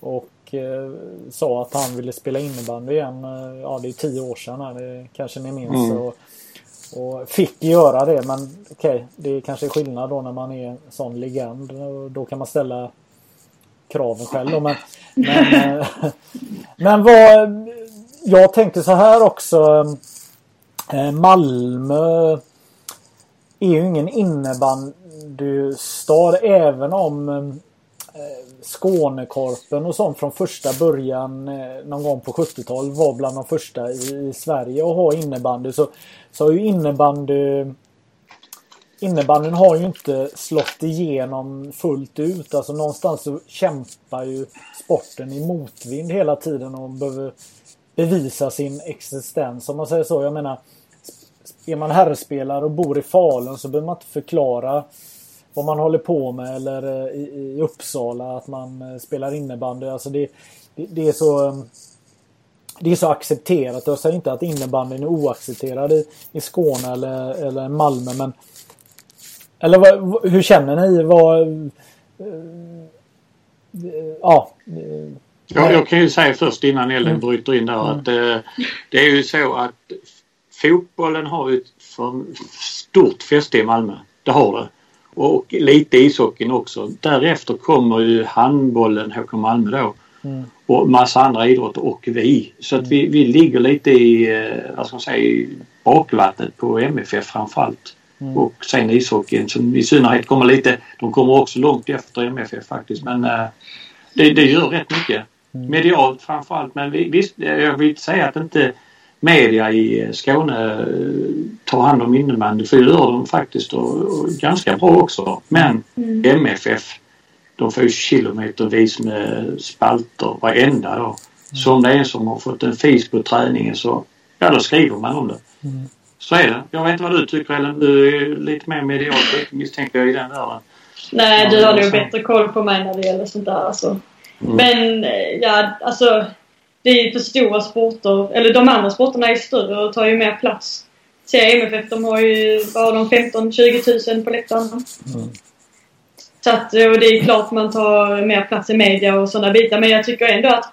och 0.00 0.54
eh, 0.54 0.90
sa 1.30 1.62
att 1.62 1.74
han 1.74 1.96
ville 1.96 2.12
spela 2.12 2.38
innebandy 2.38 2.92
igen. 2.92 3.24
Eh, 3.24 3.60
ja, 3.62 3.78
det 3.82 3.88
är 3.88 3.92
tio 3.92 4.20
år 4.20 4.36
sedan 4.36 4.60
här, 4.60 4.74
det 4.74 5.06
kanske 5.12 5.40
ni 5.40 5.52
minns. 5.52 5.90
Mm. 5.90 5.98
Och, 5.98 6.14
och 6.96 7.28
fick 7.28 7.62
göra 7.62 8.04
det 8.04 8.26
men 8.26 8.56
okej, 8.70 8.94
okay, 8.94 9.06
det 9.16 9.30
är 9.30 9.40
kanske 9.40 9.68
skillnad 9.68 10.10
då 10.10 10.22
när 10.22 10.32
man 10.32 10.52
är 10.52 10.68
en 10.68 10.78
sån 10.90 11.20
legend. 11.20 11.72
Då 12.10 12.24
kan 12.24 12.38
man 12.38 12.46
ställa 12.46 12.90
kraven 13.92 14.26
själv 14.26 14.62
men, 14.62 14.74
men, 15.14 15.80
eh, 15.80 15.86
men 16.76 17.02
vad 17.02 17.48
jag 18.24 18.52
tänkte 18.52 18.82
så 18.82 18.92
här 18.92 19.22
också. 19.22 19.84
Eh, 20.92 21.12
Malmö 21.12 22.32
är 23.60 23.68
ju 23.68 23.86
ingen 23.86 24.08
innebandystad 24.08 26.36
även 26.42 26.92
om 26.92 27.28
eh, 27.28 27.54
Skånekorpen 28.62 29.86
och 29.86 29.94
sånt 29.94 30.18
från 30.18 30.32
första 30.32 30.72
början 30.78 31.44
någon 31.84 32.02
gång 32.02 32.20
på 32.20 32.32
70-talet 32.32 32.96
var 32.96 33.14
bland 33.14 33.36
de 33.36 33.44
första 33.44 33.90
i, 33.90 34.32
Sverige 34.34 34.82
att 34.82 34.96
ha 34.96 35.14
innebandy 35.14 35.72
så, 35.72 35.88
så 36.32 36.44
har 36.44 36.52
ju 36.52 36.66
innebandy 36.66 37.64
innebandyn 39.02 39.54
har 39.54 39.76
ju 39.76 39.84
inte 39.84 40.30
slått 40.34 40.82
igenom 40.82 41.72
fullt 41.72 42.18
ut. 42.18 42.54
Alltså 42.54 42.72
någonstans 42.72 43.22
så 43.22 43.40
kämpar 43.46 44.24
ju 44.24 44.46
sporten 44.84 45.32
i 45.32 45.46
motvind 45.46 46.12
hela 46.12 46.36
tiden 46.36 46.74
och 46.74 46.90
behöver 46.90 47.32
bevisa 47.96 48.50
sin 48.50 48.80
existens 48.84 49.68
om 49.68 49.76
man 49.76 49.86
säger 49.86 50.04
så. 50.04 50.22
Jag 50.22 50.32
menar, 50.32 50.58
är 51.66 51.76
man 51.76 51.90
herrspelare 51.90 52.64
och 52.64 52.70
bor 52.70 52.98
i 52.98 53.02
Falun 53.02 53.58
så 53.58 53.68
behöver 53.68 53.86
man 53.86 53.96
inte 53.96 54.06
förklara 54.06 54.84
vad 55.54 55.64
man 55.64 55.78
håller 55.78 55.98
på 55.98 56.32
med 56.32 56.56
eller 56.56 57.06
eh, 57.06 57.20
i, 57.20 57.54
i 57.56 57.62
Uppsala 57.62 58.36
att 58.36 58.46
man 58.46 58.82
eh, 58.82 58.98
spelar 58.98 59.34
innebandy. 59.34 59.86
Alltså 59.86 60.10
det, 60.10 60.28
det, 60.74 60.86
det, 60.86 61.08
är 61.08 61.12
så 61.12 61.46
eh, 61.46 61.54
det 62.80 62.92
är 62.92 62.96
så 62.96 63.10
accepterat. 63.10 63.86
Jag 63.86 63.98
säger 63.98 64.16
inte 64.16 64.32
att 64.32 64.42
innebandyn 64.42 65.02
är 65.02 65.06
oaccepterad 65.06 65.92
i, 65.92 66.04
i 66.32 66.40
Skåne 66.40 66.92
eller, 66.92 67.46
eller 67.46 67.68
Malmö 67.68 68.14
men 68.14 68.32
eller 69.62 69.78
vad, 69.78 70.30
hur 70.32 70.42
känner 70.42 70.76
ni? 70.76 71.02
Vad, 71.02 71.48
uh, 71.48 71.68
ja. 74.20 74.54
Ja, 75.46 75.72
jag 75.72 75.86
kan 75.88 76.00
ju 76.00 76.10
säga 76.10 76.34
först 76.34 76.64
innan 76.64 76.90
Ellen 76.90 77.08
mm. 77.08 77.20
bryter 77.20 77.54
in 77.54 77.66
där 77.66 77.90
mm. 77.90 77.98
att 77.98 78.08
uh, 78.08 78.36
det 78.90 78.98
är 78.98 79.10
ju 79.10 79.22
så 79.22 79.54
att 79.54 79.92
fotbollen 80.62 81.26
har 81.26 81.50
ju 81.50 81.56
ett 81.56 81.66
för 81.80 82.22
stort 82.60 83.22
fäste 83.22 83.58
i 83.58 83.62
Malmö. 83.62 83.94
Det 84.22 84.30
har 84.30 84.60
det. 84.60 84.68
Och 85.14 85.46
lite 85.48 85.98
ishockeyn 85.98 86.50
också. 86.50 86.90
Därefter 87.00 87.54
kommer 87.54 88.00
ju 88.00 88.24
handbollen, 88.24 89.12
HK 89.12 89.32
Malmö 89.32 89.70
då. 89.70 89.94
Mm. 90.24 90.44
Och 90.66 90.88
massa 90.88 91.20
andra 91.20 91.46
idrotter 91.46 91.84
och 91.84 92.08
vi. 92.12 92.52
Så 92.60 92.76
att 92.76 92.88
vi, 92.88 93.06
vi 93.06 93.24
ligger 93.24 93.60
lite 93.60 93.90
i, 93.90 94.34
eh, 94.34 94.76
vad 94.76 94.86
ska 94.86 94.94
man 94.94 95.00
säga, 95.00 95.16
i 95.16 95.48
bakvattnet 95.84 96.56
på 96.56 96.78
MFF 96.78 97.26
framförallt. 97.26 97.96
Mm. 98.22 98.36
Och 98.36 98.64
sen 98.64 98.90
ishockeyn 98.90 99.48
som 99.48 99.76
i 99.76 99.82
synnerhet 99.82 100.26
kommer 100.26 100.44
lite, 100.44 100.78
de 100.98 101.12
kommer 101.12 101.32
också 101.32 101.58
långt 101.58 101.88
efter 101.88 102.24
MFF 102.24 102.66
faktiskt 102.66 103.04
men 103.04 103.24
äh, 103.24 103.44
det, 104.14 104.30
det 104.30 104.44
gör 104.44 104.68
rätt 104.68 104.90
mycket. 104.90 105.22
Mm. 105.54 105.70
Medialt 105.70 106.22
framförallt 106.22 106.74
men 106.74 106.90
visst, 106.90 107.34
jag 107.36 107.78
vill 107.78 107.88
inte 107.88 108.00
säga 108.00 108.28
att 108.28 108.36
inte 108.36 108.72
media 109.20 109.72
i 109.72 110.10
Skåne 110.12 110.72
eh, 110.72 110.86
tar 111.64 111.82
hand 111.82 112.02
om 112.02 112.14
innebandy 112.14 112.66
för 112.66 112.76
det 112.76 112.82
gör 112.82 113.12
de 113.12 113.26
faktiskt 113.26 113.72
och, 113.72 113.94
och 113.94 114.28
ganska 114.28 114.76
bra 114.76 114.90
också. 114.90 115.42
Men 115.48 115.82
mm. 115.94 116.24
MFF 116.24 116.98
de 117.56 117.72
får 117.72 117.82
ju 117.82 117.88
kilometervis 117.88 119.00
med 119.00 119.54
spalter 119.58 120.36
varenda 120.40 120.96
dag. 120.96 121.04
Mm. 121.06 121.16
Så 121.56 121.72
om 121.72 121.82
det 121.82 121.92
är 121.92 121.96
en 121.96 122.04
som 122.04 122.26
har 122.26 122.38
fått 122.38 122.62
en 122.62 122.76
fis 122.76 123.08
på 123.08 123.22
träningen 123.22 123.76
så 123.76 124.04
ja 124.38 124.50
då 124.50 124.60
skriver 124.60 124.96
man 124.96 125.16
om 125.16 125.28
det. 125.28 125.38
Mm. 125.68 125.88
Så 126.22 126.34
är 126.34 126.46
det. 126.46 126.62
Jag 126.70 126.84
vet 126.84 126.92
inte 126.92 127.02
vad 127.02 127.12
du 127.12 127.26
tycker 127.26 127.54
Ellen. 127.54 127.80
Du 127.80 128.16
är 128.16 128.36
lite 128.36 128.70
mer 128.70 128.82
medialt 128.82 129.52
misstänker 129.52 129.98
jag 129.98 130.08
i 130.08 130.12
den 130.12 130.30
världen. 130.30 130.60
Nej, 131.12 131.48
du 131.50 131.64
har 131.64 131.74
nog 131.74 131.90
bättre 131.90 132.22
koll 132.22 132.48
på 132.48 132.62
mig 132.62 132.84
när 132.84 132.94
det 132.94 133.06
gäller 133.06 133.26
sånt 133.26 133.44
där 133.44 133.66
alltså. 133.66 134.00
Mm. 134.40 134.56
Men 134.56 135.04
eh, 135.04 135.38
ja, 135.40 135.70
alltså 135.80 136.24
det 136.82 136.90
är 136.90 137.04
ju 137.04 137.12
för 137.12 137.18
stora 137.18 137.60
sporter. 137.60 138.32
Eller 138.32 138.54
de 138.54 138.68
andra 138.68 138.90
sporterna 138.90 139.28
är 139.28 139.34
större 139.34 139.84
och 139.84 139.92
tar 139.92 140.06
ju 140.06 140.16
mer 140.16 140.36
plats. 140.36 140.86
Se 141.24 141.60
MFF, 141.60 141.90
de 141.90 142.04
har 142.04 142.20
ju, 142.20 142.64
vad 142.74 142.84
har 142.84 142.92
de, 142.92 143.10
15-20 143.10 144.14
000 144.14 144.24
på 144.24 144.30
läktaren. 144.30 144.68
Mm. 145.14 145.28
Så 146.40 146.50
att, 146.50 146.72
och 146.72 147.00
det 147.00 147.06
är 147.06 147.24
klart 147.24 147.50
man 147.50 147.72
tar 147.72 148.26
mer 148.26 148.44
plats 148.44 148.70
i 148.70 148.76
media 148.76 149.14
och 149.14 149.28
sådana 149.28 149.52
bitar. 149.52 149.80
Men 149.80 149.90
jag 149.90 150.04
tycker 150.04 150.26
ändå 150.26 150.48
att, 150.48 150.72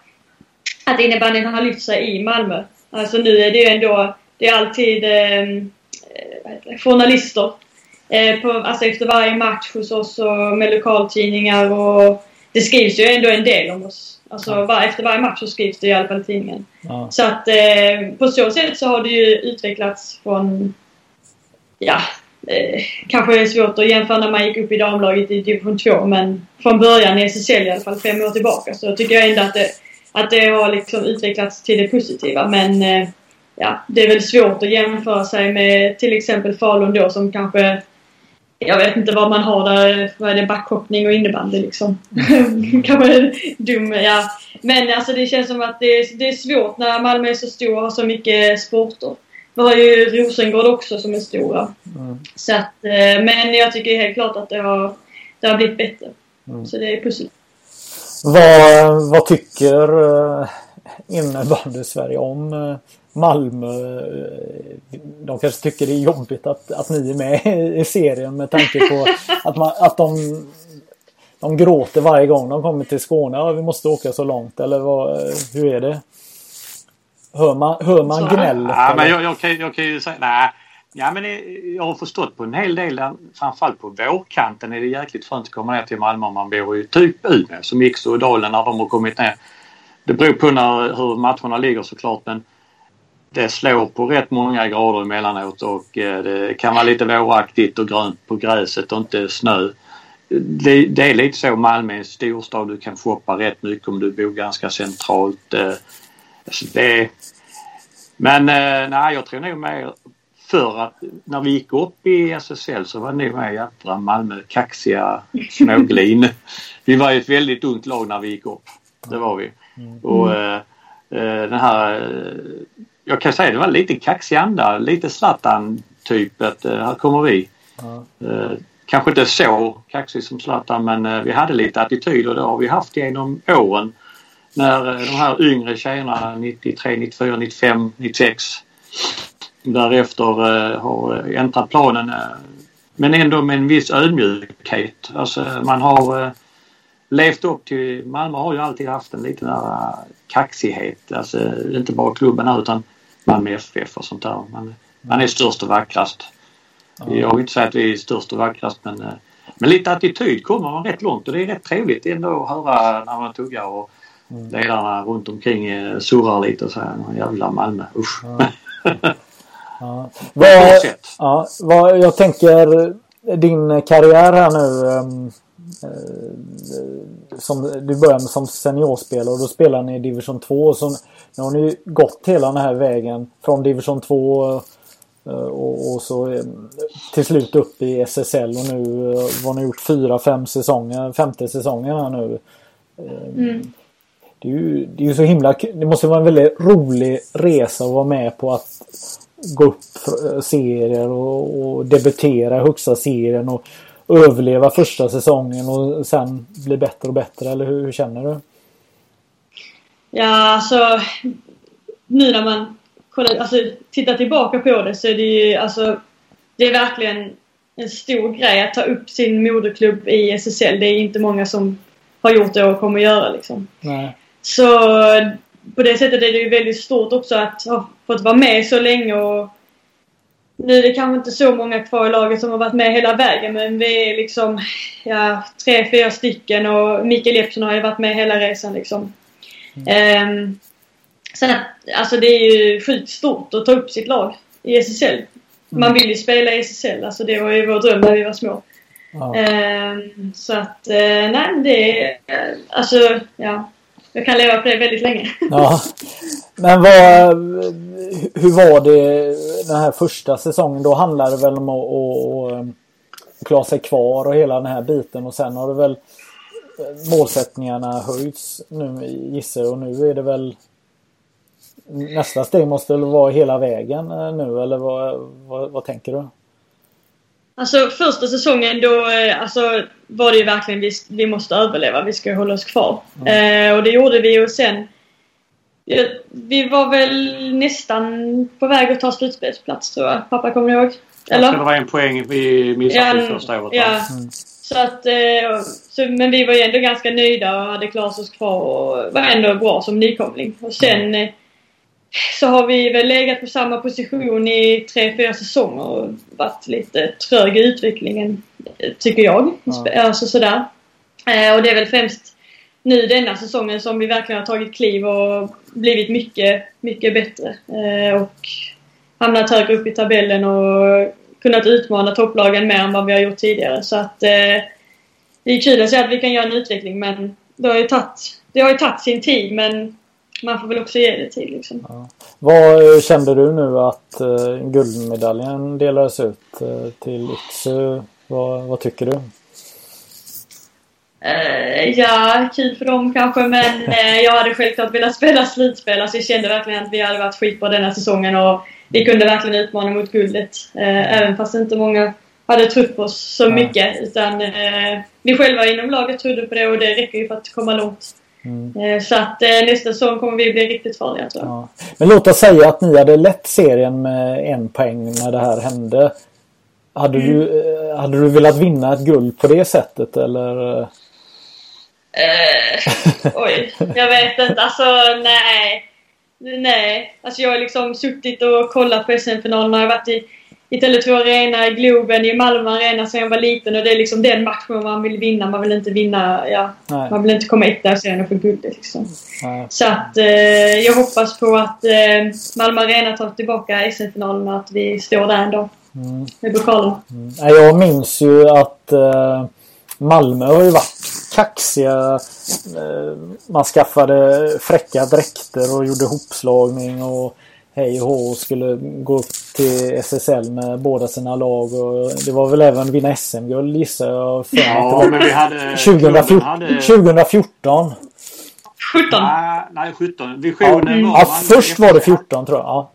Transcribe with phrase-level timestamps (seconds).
[0.85, 2.63] att innebandyn har lyft sig i Malmö.
[2.91, 5.71] Alltså nu är det ju ändå det är alltid ehm,
[6.15, 7.51] eh, journalister
[8.09, 13.03] eh, på, alltså efter varje match hos oss och med lokaltidningar och det skrivs ju
[13.03, 14.19] ändå en del om oss.
[14.29, 14.65] Alltså ja.
[14.65, 16.65] var, efter varje match så skrivs det i alla fall i tidningen.
[16.81, 17.07] Ja.
[17.11, 20.73] Så att eh, på så sätt så har det ju utvecklats från
[21.79, 22.01] ja,
[22.47, 26.05] eh, kanske är svårt att jämföra när man gick upp i damlaget i division 2
[26.05, 29.41] men från början i SSL i alla fall fem år tillbaka så tycker jag ändå
[29.41, 29.69] att det,
[30.11, 33.09] att det har liksom utvecklats till det positiva men eh,
[33.59, 37.81] ja, det är väl svårt att jämföra sig med till exempel Falun då som kanske
[38.59, 40.13] jag vet inte vad man har där.
[40.17, 40.45] Vad är det?
[40.45, 41.97] Backhoppning och innebandy liksom.
[42.83, 44.29] kanske dum, ja.
[44.61, 47.47] Men alltså det känns som att det är, det är svårt när Malmö är så
[47.47, 49.15] stor och har så mycket sporter.
[49.53, 51.73] Vi har ju Rosengård också som är stora.
[51.95, 52.19] Mm.
[52.35, 54.93] Så att, eh, men jag tycker helt klart att det har,
[55.39, 56.07] det har blivit bättre.
[56.47, 56.65] Mm.
[56.65, 57.31] Så det är positivt.
[58.23, 60.03] Vad, vad tycker
[60.41, 60.49] eh,
[61.07, 62.75] innebandy-Sverige om eh,
[63.13, 63.99] Malmö.
[63.99, 68.49] Eh, de kanske tycker det är jobbigt att, att ni är med i serien med
[68.49, 69.05] tanke på
[69.43, 70.15] att, man, att de,
[71.39, 73.37] de gråter varje gång de kommer till Skåne.
[73.37, 75.17] Ja, vi måste åka så långt eller vad,
[75.53, 76.01] hur är det?
[77.33, 78.75] Hör man, hör man Så- gnället?
[78.77, 80.15] Ja, men jag, jag, kan, jag kan ju säga...
[80.19, 80.49] Nej.
[80.93, 81.23] Ja, men
[81.75, 85.47] jag har förstått på en hel del, där, framförallt på vårkanten är det jäkligt skönt
[85.47, 87.61] att komma ner till Malmö om man bor i typ Umeå.
[87.61, 89.35] Som Ikso och Dalen när de har kommit ner.
[90.03, 92.43] Det beror på när, hur matcherna ligger såklart men
[93.29, 97.87] det slår på rätt många grader emellanåt och eh, det kan vara lite våraktigt och
[97.87, 99.69] grönt på gräset och inte snö.
[100.29, 102.67] Det, det är lite så Malmö är en storstad.
[102.67, 105.53] Du kan shoppa rätt mycket om du bor ganska centralt.
[105.53, 105.73] eh,
[106.45, 107.09] Alltså det,
[108.17, 109.93] men eh, nej, jag tror nog mer
[110.49, 114.41] för att när vi gick upp i SSL så var det nog mer jädra Malmö
[114.47, 116.29] kaxiga småglin.
[116.85, 118.63] vi var ju ett väldigt ungt lag när vi gick upp.
[119.09, 119.51] Det var vi.
[120.01, 120.61] Och eh,
[121.09, 122.11] eh, den här
[123.05, 127.21] jag kan säga det var lite kaxig anda, lite Zlatan typ att eh, här kommer
[127.21, 127.49] vi.
[128.19, 128.51] Eh,
[128.85, 132.57] kanske inte så kaxig som Zlatan men eh, vi hade lite attityd och det har
[132.57, 133.93] vi haft genom åren.
[134.53, 138.43] När de här yngre tjejerna 93, 94, 95, 96
[139.63, 140.23] därefter
[140.77, 142.11] har äntrat planen.
[142.95, 145.11] Men ändå med en viss ödmjukhet.
[145.13, 146.33] Alltså man har
[147.09, 148.05] levt upp till...
[148.05, 149.93] Malmö har ju alltid haft en liten där eh,
[150.27, 151.11] kaxighet.
[151.11, 151.39] Alltså
[151.71, 152.83] inte bara klubben här utan
[153.25, 154.43] Malmö FF och sånt där.
[154.51, 156.23] Man, man är störst och vackrast.
[157.07, 159.13] Jag vill inte säga att vi är störst och vackrast men, eh,
[159.55, 163.03] men lite attityd kommer man rätt långt och det är rätt trevligt ändå att höra
[163.03, 163.89] när man tuggar och
[164.51, 168.23] ledarna runt omkring eh, surrar lite och säger jävla Malmö, usch.
[168.23, 168.49] Ja.
[169.79, 170.79] Bra Vad,
[171.17, 172.93] ja, vad, jag tänker
[173.35, 175.31] din karriär här nu.
[175.83, 180.63] Eh, som, du började med som seniorspelare och då spelade ni i division 2.
[180.63, 180.89] Och så,
[181.37, 184.53] nu har ni ju gått hela den här vägen från division 2
[185.25, 186.43] eh, och, och så eh,
[187.13, 189.13] till slut upp i SSL och nu
[189.45, 192.39] har ni gjort fyra, fem säsonger, femte säsongen här nu.
[193.35, 193.73] Mm.
[194.39, 195.55] Det är, ju, det är ju så himla.
[195.73, 198.67] Det måste vara en väldigt rolig resa att vara med på att
[199.55, 199.81] gå upp
[200.43, 203.63] serier och, och debutera i högsta serien och
[204.09, 207.49] överleva första säsongen och sen bli bättre och bättre.
[207.49, 208.39] Eller hur, hur känner du?
[210.11, 210.99] Ja, alltså
[212.07, 212.77] nu när man
[213.09, 213.55] kollar, alltså,
[213.91, 215.99] tittar tillbaka på det så är det ju alltså
[216.55, 217.31] det är verkligen
[217.75, 220.79] en stor grej att ta upp sin moderklubb i SSL.
[220.79, 221.77] Det är inte många som
[222.21, 223.67] har gjort det och kommer göra liksom.
[223.79, 224.17] Nej.
[224.41, 224.63] Så
[225.75, 228.79] på det sättet är det ju väldigt stort också att ha fått vara med så
[228.79, 229.49] länge och
[230.63, 233.15] nu är det kanske inte så många kvar i laget som har varit med hela
[233.15, 234.59] vägen men vi är liksom
[235.03, 239.13] ja, tre, fyra stycken och Mikael Jeppsson har ju varit med hela resan liksom.
[239.87, 240.59] Ehm,
[241.33, 245.21] sen att, alltså det är ju sjukt stort att ta upp sitt lag i SSL.
[245.69, 248.33] Man vill ju spela i SSL, alltså det var ju vår dröm när vi var
[248.33, 248.61] små.
[249.11, 249.35] Ja.
[249.35, 253.71] Ehm, så att, eh, nej det är, eh, alltså ja.
[254.19, 255.27] Jag kan leva på det väldigt länge.
[255.51, 255.81] Ja.
[256.55, 257.35] Men vad,
[258.35, 259.35] hur var det
[259.67, 260.83] den här första säsongen?
[260.83, 262.69] Då handlade det väl om att, att,
[263.39, 265.97] att klara sig kvar och hela den här biten och sen har det väl
[267.11, 270.55] målsättningarna höjts nu gissar jag och nu är det väl
[271.87, 276.27] nästa steg måste väl vara hela vägen eh, nu eller vad, vad, vad tänker du?
[277.59, 282.13] Alltså första säsongen då eh, alltså, var det ju verkligen vi, vi måste överleva, vi
[282.13, 283.01] ska hålla oss kvar.
[283.25, 284.87] Eh, och det gjorde vi och sen
[285.85, 288.13] ja, Vi var väl nästan
[288.59, 290.29] på väg att ta slutspelsplats tror jag.
[290.29, 290.91] Pappa kommer ihåg?
[291.27, 293.73] Jag tror det var en poäng vi missade Ja, första året.
[293.73, 293.99] ja.
[294.63, 298.29] Så att, eh, så, men vi var ju ändå ganska nöjda och hade klarat oss
[298.29, 300.55] kvar och var ändå bra som nykomling.
[300.61, 301.29] Och sen eh,
[302.39, 307.07] så har vi väl legat på samma position i tre, fyra säsonger och varit lite
[307.07, 308.43] trög i utvecklingen,
[308.99, 309.53] tycker jag.
[309.63, 310.01] Ja.
[310.01, 310.63] Alltså sådär.
[311.27, 312.35] Eh, och det är väl främst
[312.83, 317.55] nu denna säsongen som vi verkligen har tagit kliv och blivit mycket, mycket bättre.
[317.67, 318.39] Eh, och
[319.17, 323.37] hamnat högre upp i tabellen och kunnat utmana topplagen mer än vad vi har gjort
[323.37, 323.83] tidigare.
[323.83, 324.63] Så att eh,
[325.43, 327.87] det är kul att se att vi kan göra en utveckling men det har ju
[327.87, 329.97] tagit, det har ju tagit sin tid men
[330.43, 332.07] man får väl också ge det tid liksom.
[332.39, 338.01] Vad eh, kände du nu att eh, guldmedaljen delades ut eh, till Yxö?
[338.27, 339.19] Vad, vad tycker du?
[341.21, 346.01] Eh, ja, kul för dem kanske men eh, jag hade självklart velat spela slutspel.
[346.01, 349.55] Alltså jag kände verkligen att vi hade varit skitbra denna säsongen och vi kunde verkligen
[349.63, 350.57] utmana mot guldet.
[350.75, 352.13] Eh, även fast inte många
[352.45, 353.49] hade trott på oss så Ja.
[353.49, 354.01] mycket.
[354.01, 357.53] Utan eh, vi själva inom laget trodde på det och det räcker ju för att
[357.53, 358.05] komma långt.
[358.43, 361.51] Eh, så att eh, nästa säsong kommer vi bli riktigt farliga tror jag.
[361.51, 361.67] Ja.
[361.97, 365.61] Men låt oss säga att ni hade lett serien med en poäng när det här
[365.61, 366.11] hände.
[366.93, 367.59] Hade, du,
[367.91, 370.81] eh, hade du velat vinna ett guld på det sättet eller?
[370.81, 370.87] eh?
[373.35, 374.61] Oj, jag vet inte.
[374.61, 374.83] Alltså
[375.23, 375.85] nej.
[376.41, 379.81] Nej, alltså jag har liksom suttit och kollat på SM-finalerna.
[379.81, 380.23] Jag har varit i,
[380.71, 383.97] i Tele2 Arena, i Globen, i Malmö Arena sedan jag var liten och det är
[383.97, 385.49] liksom den matchen man vill vinna.
[385.49, 386.69] Man vill inte vinna, ja.
[386.87, 387.11] Nej.
[387.11, 389.07] Man vill inte komma etta sen och få guldet liksom.
[389.43, 389.67] Nej.
[389.69, 390.25] Så att eh,
[390.79, 395.43] jag hoppas på att eh, Malmö Arena tar tillbaka SM-finalen och att vi står där
[395.43, 395.69] en dag.
[396.39, 396.91] Med pokalen.
[397.39, 399.45] Nej, Jag minns ju att eh,
[399.97, 400.93] Malmö har ju varit
[401.35, 402.19] kaxiga.
[402.75, 407.37] Eh, man skaffade fräcka dräkter och gjorde hopslagning och
[407.79, 411.73] hej och hå och skulle gå upp till SSL med båda sina lag.
[411.73, 414.45] Och det var väl även vinna SM-guld gissar jag.
[414.51, 415.77] Ja, men vi hade...
[415.77, 416.41] 2014.
[416.41, 417.91] hade 2014.
[418.93, 419.21] 17!
[419.23, 420.41] nej, nej, 17.
[420.41, 421.19] Visionen var...
[421.19, 422.65] Ja, först var det 14 tror jag.
[422.65, 422.91] Ja.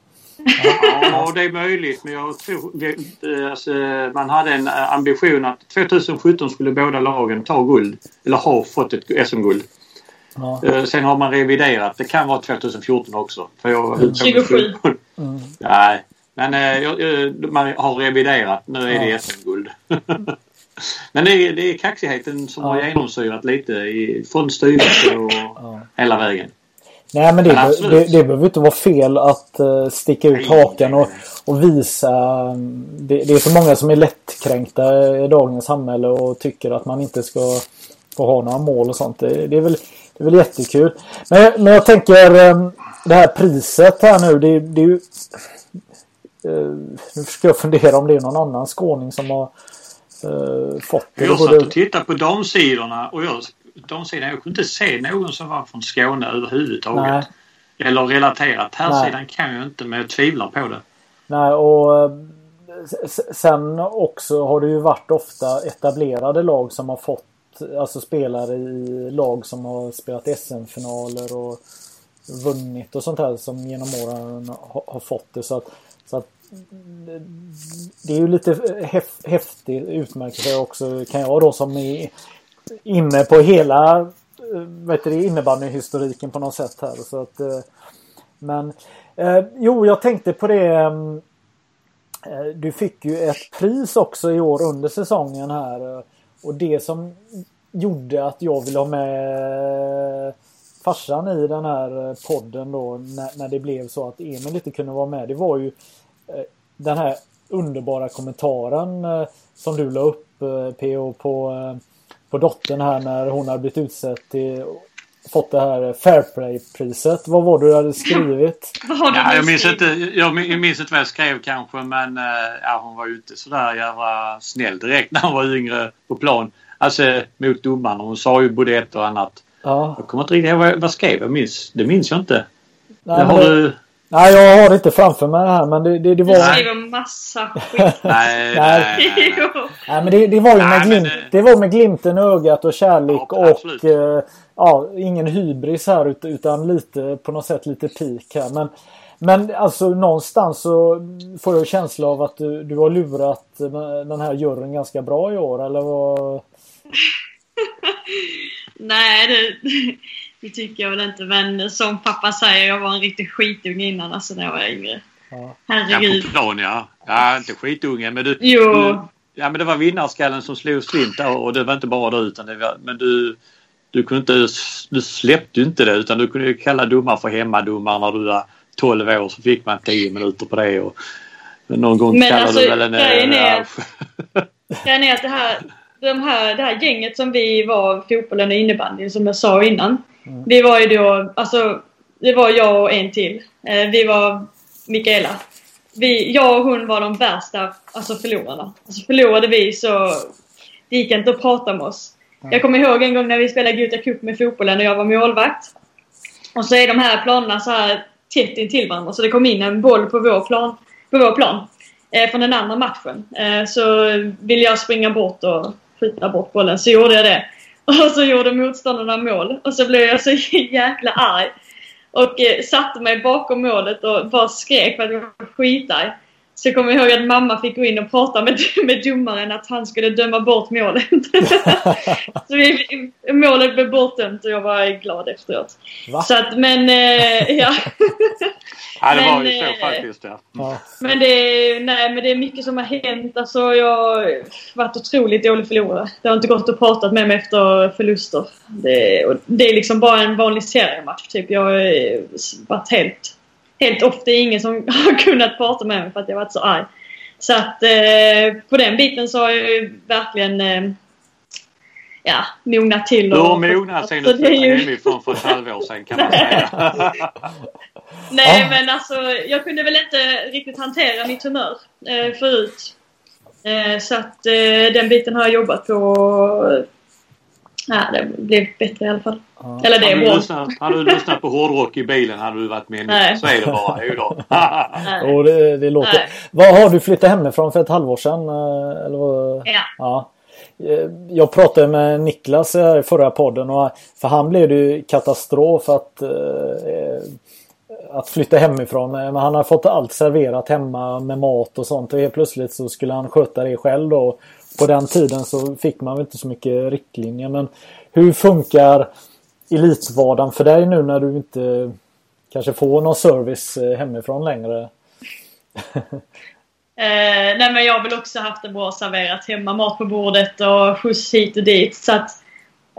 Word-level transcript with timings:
Ja, 1.12 1.32
det 1.34 1.42
är 1.42 1.52
möjligt. 1.52 2.04
Men 2.04 2.12
jag 2.12 2.38
tror... 2.38 2.72
eh, 2.84 3.50
Alltså, 3.50 3.70
man 4.14 4.30
hade 4.30 4.50
en 4.50 4.66
eh, 4.66 4.92
ambition 4.92 5.44
att 5.44 5.68
2017 5.74 6.50
skulle 6.50 6.72
båda 6.72 7.00
lagen 7.00 7.44
ta 7.44 7.62
guld. 7.62 7.98
Eller 8.26 8.36
ha 8.36 8.64
fått 8.64 8.92
ett 8.92 9.28
SM-guld. 9.28 9.62
Ja. 10.36 10.60
Eh, 10.64 10.84
Sen 10.84 11.04
har 11.04 11.16
man 11.16 11.30
reviderat. 11.30 11.96
Det 11.98 12.04
kan 12.04 12.28
vara 12.28 12.40
2014 12.40 13.14
också. 13.14 13.48
För 13.62 13.68
jag, 13.68 14.16
27. 14.16 14.74
Nej, 15.58 16.02
men 16.34 16.54
eh, 16.54 16.82
jag- 16.82 17.22
eh, 17.24 17.32
man 17.50 17.72
har 17.76 17.94
reviderat. 17.94 18.62
Nu 18.66 18.78
är 18.96 19.06
det 19.06 19.18
SM-guld. 19.18 19.68
men 21.12 21.24
det 21.24 21.30
är, 21.30 21.52
det 21.52 21.62
är 21.70 21.78
kaxigheten 21.78 22.48
som 22.48 22.64
har 22.64 22.76
Ja. 22.80 22.88
genomsyrat 22.88 23.44
lite 23.44 23.72
i, 23.72 24.24
från 24.32 24.50
styrelse 24.50 25.16
och 25.16 25.78
hela 25.96 26.18
vägen. 26.18 26.50
Nej 27.14 27.32
men 27.32 27.44
det, 27.44 27.54
Men 27.54 27.66
absolut. 27.66 27.90
det, 28.12 28.18
det 28.18 28.24
behöver 28.24 28.44
inte 28.46 28.60
vara 28.60 28.70
fel 28.70 29.18
att 29.18 29.60
eh, 29.60 29.88
sticka 29.88 30.28
ut 30.28 30.48
Nej, 30.48 30.60
hakan 30.62 30.94
och, 30.94 31.08
och 31.44 31.62
visa. 31.62 32.10
mm, 32.40 32.86
Det, 32.98 33.24
det 33.24 33.34
är 33.34 33.38
så 33.38 33.50
många 33.50 33.76
som 33.76 33.90
är 33.90 33.96
lättkränkta 33.96 35.16
i 35.24 35.28
dagens 35.28 35.64
samhälle 35.64 36.08
och 36.08 36.38
tycker 36.38 36.70
att 36.70 36.84
man 36.84 37.00
inte 37.00 37.22
ska 37.22 37.40
få 38.16 38.26
ha 38.26 38.42
några 38.42 38.58
mål 38.58 38.88
och 38.88 38.96
sånt. 38.96 39.18
Det, 39.18 39.46
det, 39.46 39.56
är, 39.56 39.60
väl, 39.60 39.76
det 40.18 40.22
är 40.22 40.24
väl 40.24 40.34
jättekul. 40.34 40.92
Men, 41.30 41.52
men 41.64 41.72
jag 41.72 41.86
tänker 41.86 42.34
eh, 42.50 42.70
det 43.04 43.14
här 43.14 43.26
priset 43.26 44.02
här 44.02 44.18
nu. 44.32 44.38
Det, 44.38 44.60
det 44.60 44.80
är 44.80 44.86
ju... 44.86 45.00
eh, 46.44 46.70
Nu 47.16 47.24
ska 47.24 47.48
jag 47.48 47.58
fundera 47.58 47.96
om 47.98 48.06
det 48.06 48.14
är 48.16 48.20
någon 48.20 48.36
annan 48.48 48.66
skåning 48.66 49.12
som 49.12 49.30
har 49.30 49.42
eh, 50.24 50.80
fått 50.82 51.06
det. 51.14 51.24
Jag 51.24 51.38
satt 51.40 51.62
och 51.62 51.70
tittade 51.70 52.04
på 52.04 52.14
damsidorna 52.14 53.08
och 53.08 53.24
jag, 53.24 53.40
damsidan, 53.74 54.28
jag 54.28 54.42
kunde 54.42 54.60
inte 54.60 54.70
se 54.70 55.00
någon 55.00 55.32
som 55.32 55.48
var 55.48 55.64
från 55.64 55.82
Skåne 55.82 56.26
överhuvudtaget. 56.26 57.02
Nej. 57.02 57.88
Eller 57.88 58.06
relaterat. 58.06 58.74
Här 58.74 58.90
Nej. 58.90 59.04
sidan 59.06 59.26
kan 59.26 59.54
jag 59.54 59.64
inte 59.64 59.84
men 59.84 59.98
jag 59.98 60.08
tvivlar 60.10 60.46
på 60.46 60.68
det. 60.68 60.80
Nej, 61.26 61.52
och 61.52 62.04
eh, 62.04 62.10
sen 63.32 63.80
också 63.80 64.46
har 64.46 64.60
det 64.60 64.66
ju 64.68 64.80
varit 64.80 65.10
ofta 65.10 65.66
etablerade 65.66 66.42
lag 66.42 66.72
som 66.72 66.88
har 66.88 66.96
fått 66.96 67.24
Alltså 67.78 68.00
spelare 68.00 68.54
i 68.54 69.10
lag 69.10 69.46
som 69.46 69.64
har 69.64 69.92
spelat 69.92 70.38
SM-finaler 70.38 71.36
och 71.36 71.58
vunnit 72.44 72.96
och 72.96 73.04
sånt 73.04 73.18
här 73.18 73.36
som 73.36 73.58
genom 73.58 73.88
åren 74.04 74.48
har, 74.48 74.82
har 74.86 75.00
fått 75.00 75.26
det. 75.32 75.42
Så 75.42 75.56
att, 75.56 75.70
så 76.06 76.16
att 76.16 76.28
det 78.02 78.12
är 78.12 78.18
ju 78.18 78.28
lite 78.28 78.80
häf, 78.84 79.18
häftigt 79.24 79.88
utmärkelse 79.88 80.56
också 80.56 81.04
kan 81.10 81.20
jag 81.20 81.40
då 81.40 81.52
som 81.52 81.76
är 81.76 82.10
inne 82.82 83.24
på 83.24 83.34
hela 83.34 84.00
eh, 85.04 85.26
innebandyhistoriken 85.26 86.30
på 86.30 86.38
något 86.38 86.54
sätt 86.54 86.76
här. 86.80 86.94
Så 86.94 87.22
att, 87.22 87.40
eh, 87.40 87.60
men 88.38 88.72
eh, 89.16 89.44
jo, 89.56 89.86
jag 89.86 90.02
tänkte 90.02 90.32
på 90.32 90.46
det. 90.46 90.66
Mm, 90.66 91.22
du 92.54 92.72
fick 92.72 93.04
ju 93.04 93.18
ett 93.18 93.50
pris 93.58 93.96
också 93.96 94.32
i 94.32 94.40
år 94.40 94.62
under 94.62 94.88
säsongen 94.88 95.50
här. 95.50 96.04
Och 96.44 96.54
det 96.54 96.80
som 96.80 97.14
gjorde 97.72 98.26
att 98.26 98.42
jag 98.42 98.64
ville 98.64 98.78
ha 98.78 98.86
med 98.86 100.32
farsan 100.84 101.28
i 101.28 101.46
den 101.46 101.64
här 101.64 102.08
eh, 102.08 102.16
podden 102.28 102.72
då 102.72 102.98
när, 102.98 103.38
när 103.38 103.48
det 103.48 103.60
blev 103.60 103.88
så 103.88 104.08
att 104.08 104.20
Emil 104.20 104.54
inte 104.54 104.70
kunde 104.70 104.92
vara 104.92 105.06
med. 105.06 105.28
Det 105.28 105.34
var 105.34 105.58
ju 105.58 105.66
eh, 106.26 106.44
den 106.76 106.98
här 106.98 107.16
underbara 107.48 108.08
kommentaren 108.08 109.04
eh, 109.04 109.28
som 109.54 109.76
du 109.76 109.90
la 109.90 110.00
upp 110.00 110.20
PO 110.80 111.12
på, 111.12 111.52
på 112.30 112.38
dottern 112.38 112.80
här 112.80 113.00
när 113.00 113.26
hon 113.26 113.48
hade 113.48 113.58
blivit 113.58 113.78
utsedd 113.78 114.18
till 114.30 114.64
fått 115.32 115.50
det 115.50 115.60
här 115.60 115.92
Fairplay-priset. 115.92 117.28
Vad 117.28 117.44
var 117.44 117.58
det 117.58 117.66
du 117.66 117.74
hade 117.74 117.92
skrivit? 117.92 118.72
Vad 118.88 118.98
har 118.98 119.10
du 119.10 119.16
Ja, 119.18 119.34
jag, 119.34 119.46
minns 119.46 119.60
skrivit? 119.60 119.82
inte, 119.82 120.18
jag 120.18 120.34
min- 120.34 120.50
jag 120.50 120.60
minns 120.60 120.80
inte 120.80 120.92
vad 120.92 121.00
jag 121.00 121.06
skrev 121.06 121.42
kanske 121.42 121.76
men 121.76 122.18
eh, 122.18 122.22
ja, 122.62 122.80
hon 122.84 122.96
var 122.96 123.06
ju 123.06 123.14
inte 123.14 123.36
sådär 123.36 123.74
jävla 123.74 124.38
snäll 124.40 124.78
direkt 124.78 125.12
när 125.12 125.20
hon 125.20 125.32
var 125.34 125.56
yngre 125.56 125.90
på 126.08 126.16
plan. 126.16 126.50
Alltså 126.78 127.20
mot 127.36 127.62
domaren. 127.62 128.00
Hon 128.00 128.16
sa 128.16 128.42
ju 128.42 128.50
både 128.50 128.76
ett 128.76 128.94
och 128.94 129.06
annat. 129.06 129.32
Ja, 129.62 129.94
Jag 129.98 130.06
kommer 130.06 130.24
inte 130.24 130.34
riktigt 130.34 130.50
ihåg 130.50 130.58
vad, 130.58 130.80
vad 130.80 130.90
skrev 130.90 131.20
jag 131.20 131.30
minns. 131.30 131.70
Det 131.74 131.86
minns 131.86 132.10
jag 132.10 132.20
inte. 132.20 132.44
nej, 133.02 133.18
Det 133.18 133.24
har 133.24 133.38
det, 133.38 133.48
du... 133.62 133.72
nej, 134.08 134.34
jag 134.34 134.62
har 134.62 134.68
det 134.68 134.74
inte 134.74 134.90
framför 134.90 135.26
mig 135.26 135.46
här 135.48 135.66
men 135.66 135.82
det, 135.84 135.90
det, 135.90 135.98
det 135.98 136.14
Du 136.14 136.22
var... 136.22 136.34
skriver 136.34 136.90
massa 136.90 137.48
skit. 137.48 137.80
Nej, 138.02 138.54
nej, 138.56 139.12
nej, 139.16 139.34
nej. 139.88 140.02
Men 140.04 140.10
det, 140.10 140.26
det 140.26 140.40
var 140.40 140.50
ju 140.50 140.56
med, 140.56 140.68
Nej, 140.68 140.88
men, 140.88 141.02
glimt, 141.02 141.12
det 141.30 141.42
var 141.42 141.56
med 141.56 141.70
glimten 141.70 142.18
i 142.18 142.20
ögat 142.20 142.64
och 142.64 142.74
kärlek 142.74 143.20
Ja, 143.30 143.50
och 143.50 143.84
eh, 143.84 144.22
ja, 144.56 144.90
ingen 144.96 145.26
hybris 145.26 145.86
här 145.86 146.06
ut- 146.06 146.24
utan 146.24 146.66
lite 146.68 147.18
på 147.22 147.32
något 147.32 147.46
sätt 147.46 147.66
lite 147.66 147.88
pik 147.88 148.34
här. 148.34 148.50
Men, 148.54 148.68
men 149.18 149.54
alltså 149.54 149.88
någonstans 149.88 150.60
så 150.60 151.00
får 151.40 151.56
jag 151.56 151.66
känsla 151.66 152.06
av 152.06 152.22
att 152.22 152.36
du, 152.36 152.64
du 152.64 152.76
har 152.76 152.90
lurat 152.90 153.46
den 154.06 154.20
här 154.20 154.34
juryn 154.34 154.72
ganska 154.72 155.02
bra 155.02 155.32
i 155.32 155.36
år 155.38 155.66
eller 155.66 155.80
vad? 155.80 156.28
Nej, 158.74 159.26
det, 159.28 159.56
det 160.40 160.50
tycker 160.54 160.82
jag 160.82 160.90
väl 160.90 161.00
inte. 161.00 161.24
Men 161.24 161.70
som 161.70 161.98
pappa 162.02 162.32
säger, 162.32 162.68
jag 162.68 162.80
var 162.80 162.94
en 162.94 163.00
riktig 163.00 163.30
skitunge 163.30 163.84
innan 163.84 164.12
alltså 164.12 164.34
när 164.34 164.44
jag 164.44 164.52
var 164.52 164.68
yngre. 164.68 165.00
Ja. 165.30 165.56
Ja, 165.66 165.74
Herregud. 165.74 166.24
på 166.24 166.30
plan 166.30 166.58
ja. 166.58 166.88
Ja, 167.06 167.36
inte 167.36 167.54
skitunge 167.54 168.10
men 168.10 168.24
du... 168.24 168.38
Jo. 168.40 168.72
du 168.72 168.98
ja 169.34 169.50
men 169.50 169.58
det 169.58 169.64
var 169.64 169.76
vinnarskallen 169.76 170.42
som 170.42 170.56
slog 170.56 170.84
slint 170.84 171.20
och 171.38 171.52
det 171.52 171.64
var 171.64 171.74
inte 171.74 171.86
bara 171.86 172.10
du 172.10 172.16
utan 172.26 172.46
det 172.46 172.54
var... 172.56 172.76
Men 172.84 172.98
du... 172.98 173.36
Du 173.94 174.02
kunde 174.02 174.20
inte... 174.20 174.54
Du 174.90 175.02
släppte 175.02 175.60
inte 175.60 175.84
det 175.84 175.92
utan 175.92 176.18
du 176.18 176.28
kunde 176.28 176.46
ju 176.46 176.54
kalla 176.54 176.86
domare 176.86 177.16
för 177.16 177.28
hemmadomare 177.28 177.98
när 177.98 178.12
du 178.12 178.24
var 178.24 178.44
12 178.76 179.08
år 179.08 179.28
så 179.28 179.42
fick 179.42 179.66
man 179.66 179.78
10 179.84 180.10
minuter 180.10 180.46
på 180.46 180.56
det 180.56 180.80
och... 180.80 180.96
Någon 181.66 181.98
gång 181.98 182.18
Men 182.18 182.28
kallade 182.28 182.46
alltså, 182.46 182.60
du 182.60 182.68
väl 182.68 182.80
en... 182.80 182.92
grejen 182.92 183.32
är- 183.32 183.66
Grejen 184.84 185.02
är 185.02 185.14
att 185.14 185.22
det 185.22 185.28
här, 185.28 185.56
de 186.00 186.22
här, 186.22 186.54
det 186.54 186.62
här 186.62 186.82
gänget 186.82 187.16
som 187.16 187.32
vi 187.32 187.64
var, 187.66 188.04
fotbollen 188.08 188.48
och 188.48 188.54
innebandyn 188.54 189.10
som 189.10 189.26
jag 189.26 189.36
sa 189.36 189.64
innan. 189.64 190.02
Vi 190.46 190.62
var 190.62 190.80
ju 190.80 190.86
då, 190.86 191.32
alltså 191.36 191.82
det 192.20 192.34
var 192.34 192.50
jag 192.50 192.82
och 192.82 192.92
en 192.92 193.12
till. 193.12 193.42
Eh, 193.68 193.90
vi 193.90 194.04
var 194.04 194.46
Mikaela. 194.86 195.36
Vi, 195.96 196.32
jag 196.32 196.58
och 196.60 196.64
hon 196.64 196.86
var 196.86 197.00
de 197.00 197.16
värsta 197.16 197.74
alltså 197.92 198.14
förlorarna. 198.14 198.72
Alltså 198.86 199.06
förlorade 199.06 199.46
vi 199.46 199.72
så 199.72 200.12
det 200.88 200.96
gick 200.96 201.10
inte 201.10 201.30
att 201.30 201.40
prata 201.40 201.72
med 201.72 201.86
oss. 201.86 202.10
Jag 202.50 202.62
kommer 202.62 202.78
ihåg 202.78 203.02
en 203.02 203.14
gång 203.14 203.28
när 203.28 203.38
vi 203.38 203.48
spelade 203.48 203.76
Guta 203.76 203.96
Cup 203.96 204.22
med 204.22 204.38
fotbollen 204.38 204.78
och 204.78 204.84
jag 204.84 204.96
var 204.96 205.04
målvakt. 205.04 205.66
Och 206.54 206.64
så 206.64 206.74
är 206.74 206.88
de 206.88 206.98
här 206.98 207.22
planerna 207.22 207.60
så 207.60 207.70
här 207.70 208.06
tätt 208.34 208.58
intill 208.58 208.88
varandra 208.88 209.12
så 209.12 209.22
det 209.22 209.28
kom 209.28 209.46
in 209.46 209.62
en 209.62 209.80
boll 209.80 210.06
på 210.06 210.18
vår 210.18 210.46
plan. 210.46 210.76
På 211.10 211.18
vår 211.18 211.32
plan 211.32 211.66
eh, 212.10 212.30
från 212.30 212.40
den 212.40 212.52
andra 212.52 212.76
matchen. 212.76 213.24
Eh, 213.36 213.64
så 213.66 214.06
ville 214.40 214.62
jag 214.62 214.78
springa 214.78 215.10
bort 215.10 215.44
och 215.44 215.74
skjuta 216.00 216.28
bort 216.28 216.52
bollen. 216.52 216.78
Så 216.78 216.90
gjorde 216.90 217.14
jag 217.14 217.24
det. 217.24 217.44
Och 218.04 218.10
så 218.10 218.24
gjorde 218.24 218.52
motståndarna 218.52 219.16
mål. 219.16 219.60
Och 219.64 219.74
så 219.74 219.86
blev 219.86 220.00
jag 220.00 220.20
så 220.20 220.30
jäkla 220.70 221.10
arg. 221.10 221.48
Och 222.10 222.40
eh, 222.40 222.62
satte 222.62 223.00
mig 223.00 223.20
bakom 223.20 223.62
målet 223.62 224.04
och 224.04 224.30
bara 224.30 224.48
skrek 224.48 224.96
för 224.96 225.02
att 225.02 225.12
jag 225.12 225.20
var 225.20 225.46
skitarg. 225.46 226.10
Så 226.54 226.68
jag 226.68 226.74
kommer 226.74 226.92
ihåg 226.92 227.12
att 227.12 227.26
mamma 227.26 227.60
fick 227.60 227.76
gå 227.76 227.84
in 227.84 227.98
och 227.98 228.10
prata 228.10 228.42
med, 228.44 228.58
med 228.84 229.02
domaren 229.04 229.52
att 229.52 229.66
han 229.66 229.86
skulle 229.86 230.10
döma 230.10 230.40
bort 230.40 230.70
målet. 230.70 231.04
så 232.48 232.56
vi, 232.56 232.86
målet 233.32 233.74
blev 233.74 233.90
bortdömt 233.90 234.44
och 234.44 234.50
jag 234.50 234.60
var 234.60 235.00
glad 235.02 235.28
efteråt. 235.28 235.78
Va? 236.12 236.22
Så 236.22 236.34
att, 236.34 236.58
men 236.58 236.88
eh, 236.88 237.50
ja. 237.50 237.74
Ja, 239.00 239.14
det 239.14 239.20
var 239.20 239.38
Men, 239.38 239.46
ju 239.52 239.58
så 239.58 239.64
eh, 239.64 239.90
faktiskt. 239.90 240.24
Ja. 240.52 240.78
Men 241.00 241.18
det, 241.18 241.26
är- 241.26 241.80
nej, 241.80 242.14
men 242.14 242.24
det 242.24 242.30
är 242.30 242.36
mycket 242.36 242.64
som 242.64 242.76
har 242.76 242.84
hänt. 242.84 243.36
Alltså, 243.36 243.74
jag 243.74 243.96
har 243.96 244.42
varit 244.74 244.96
otroligt 244.96 245.44
dålig 245.44 245.68
förlorare. 245.68 246.08
Det 246.22 246.28
har 246.28 246.36
inte 246.36 246.48
gått 246.48 246.68
att 246.68 246.78
prata 246.78 247.12
med 247.12 247.28
mig 247.28 247.36
efter 247.36 247.88
förluster. 247.96 248.44
Det, 248.66 249.24
och 249.24 249.36
det 249.46 249.68
är 249.68 249.74
liksom 249.74 250.00
bara 250.00 250.20
en 250.22 250.36
vanlig 250.36 250.62
seriematch. 250.64 251.26
Typ. 251.28 251.50
Jag 251.50 251.60
har 251.60 251.78
eh, 251.78 252.20
varit 252.68 252.90
helt, 252.90 253.36
helt 253.80 254.02
är 254.28 254.40
ingen 254.40 254.60
som 254.60 254.74
har 254.88 255.18
kunnat 255.18 255.56
prata 255.56 255.84
med 255.84 256.00
mig 256.02 256.10
för 256.12 256.20
att 256.20 256.28
jag 256.28 256.36
varit 256.36 256.52
så 256.52 256.60
arg. 256.60 256.84
Så 257.38 257.54
att 257.54 257.82
eh, 257.82 258.62
på 258.68 258.76
den 258.76 258.96
biten 258.96 259.28
så 259.28 259.38
har 259.38 259.50
jag 259.50 259.70
ju 259.70 260.00
verkligen 260.06 260.60
eh, 260.60 260.90
ja, 262.22 262.44
mognat 262.62 263.06
till. 263.06 263.30
Du 263.30 263.36
har 263.36 263.50
och- 263.52 263.60
mognat 263.60 264.08
sen 264.08 264.24
så 264.24 264.32
du 264.32 264.38
det 264.38 264.44
är 264.44 264.48
flyttade 264.48 264.66
ju- 264.68 264.76
hemifrån 264.84 265.22
för 265.22 265.32
ett 265.32 265.42
halvår 265.42 265.80
sedan 265.80 266.04
kan 266.04 266.16
man 266.18 266.30
säga. 266.32 266.68
Nej 268.30 268.66
men 268.70 268.88
alltså 268.88 269.14
jag 269.46 269.64
kunde 269.64 269.82
väl 269.82 269.96
inte 269.96 270.50
riktigt 270.52 270.78
hantera 270.78 271.26
mitt 271.26 271.42
humör 271.42 271.76
eh, 272.06 272.34
förut. 272.38 272.96
Eh, 273.64 273.98
så 274.00 274.14
att 274.14 274.46
eh, 274.46 274.92
den 274.94 275.08
biten 275.08 275.34
har 275.36 275.42
jag 275.42 275.52
jobbat 275.52 275.86
på. 275.86 276.84
Ja, 277.86 278.02
det 278.12 278.42
blev 278.42 278.66
bättre 278.78 279.04
i 279.04 279.08
alla 279.08 279.20
fall. 279.20 279.40
Eller 279.84 279.98
det 279.98 280.12
är 280.12 280.16
du, 280.16 280.24
bra. 280.26 280.34
lyssnat, 280.34 280.68
hade 280.80 280.96
du 280.96 281.04
lyssnat 281.04 281.40
på 281.40 281.48
hårdrock 281.48 281.96
i 281.96 282.04
bilen 282.04 282.38
hade 282.38 282.60
du 282.60 282.68
varit 282.68 282.88
med. 282.88 283.06
Nej. 283.06 283.36
Så 283.36 283.46
är 283.46 283.60
det 283.60 283.66
bara. 283.66 283.98
Jo 284.04 284.14
då. 284.16 284.36
Nej. 284.48 285.34
Och 285.34 285.44
det, 285.44 285.76
det 285.76 285.90
låter... 285.90 286.12
Nej. 286.12 286.28
Vad 286.50 286.82
har 286.82 286.88
du 286.90 287.00
flyttat 287.00 287.30
hemifrån 287.30 287.72
för 287.72 287.80
ett 287.80 287.88
halvår 287.88 288.16
sedan? 288.16 288.48
eh, 288.48 289.06
Eller 289.06 289.18
vad? 289.18 289.62
Ja. 289.64 289.80
Ja. 289.98 290.30
Eh, 290.88 291.08
Jag 291.28 291.52
pratade 291.52 291.88
med 291.88 292.20
Niklas 292.20 292.74
i 292.74 293.02
förra 293.04 293.30
podden 293.30 293.70
och 293.70 293.90
för 294.20 294.28
han 294.28 294.48
blev 294.48 294.68
det 294.68 294.74
ju 294.74 295.02
katastrof 295.02 295.88
att, 295.88 296.22
eh, 296.22 296.28
att 298.12 298.28
flytta 298.28 298.56
hemifrån. 298.56 299.10
Men 299.10 299.36
han 299.36 299.54
har 299.54 299.62
fått 299.64 299.86
allt 299.86 300.12
serverat 300.12 300.68
hemma 300.68 301.20
med 301.20 301.38
mat 301.38 301.78
och 301.78 301.86
sånt 301.86 302.12
och 302.12 302.20
helt 302.20 302.34
plötsligt 302.34 302.72
så 302.72 302.88
skulle 302.88 303.12
han 303.14 303.28
sköta 303.28 303.64
det 303.64 303.76
själv 303.76 304.08
då. 304.08 304.38
På 304.78 304.86
den 304.86 305.06
tiden 305.06 305.40
så 305.44 305.76
fick 305.76 306.00
man 306.00 306.16
väl 306.16 306.20
inte 306.26 306.38
så 306.38 306.48
mycket 306.48 306.92
riktlinjer 306.92 307.48
men 307.48 307.68
hur 308.12 308.32
funkar 308.32 309.08
elitvardagen 309.74 310.52
för 310.52 310.64
dig 310.64 310.86
nu 310.86 311.02
när 311.02 311.20
du 311.20 311.36
inte 311.36 311.92
kanske 312.52 312.72
får 312.72 313.00
någon 313.00 313.14
service 313.14 313.76
eh, 313.76 313.98
hemifrån 313.98 314.44
längre? 314.44 314.88
Eh, 316.96 317.58
nej 317.58 317.72
men 317.72 317.84
jag 317.84 317.94
har 317.94 318.02
väl 318.08 318.18
också 318.18 318.38
haft 318.40 318.62
det 318.62 318.68
bra 318.68 318.92
serverat 318.92 319.48
hemma, 319.48 319.72
mat 319.72 319.98
på 319.98 320.04
bordet 320.04 320.60
och 320.60 320.98
skjuts 320.98 321.34
hit 321.34 321.56
och 321.56 321.64
dit. 321.64 321.96
Så 321.96 322.12
att 322.12 322.30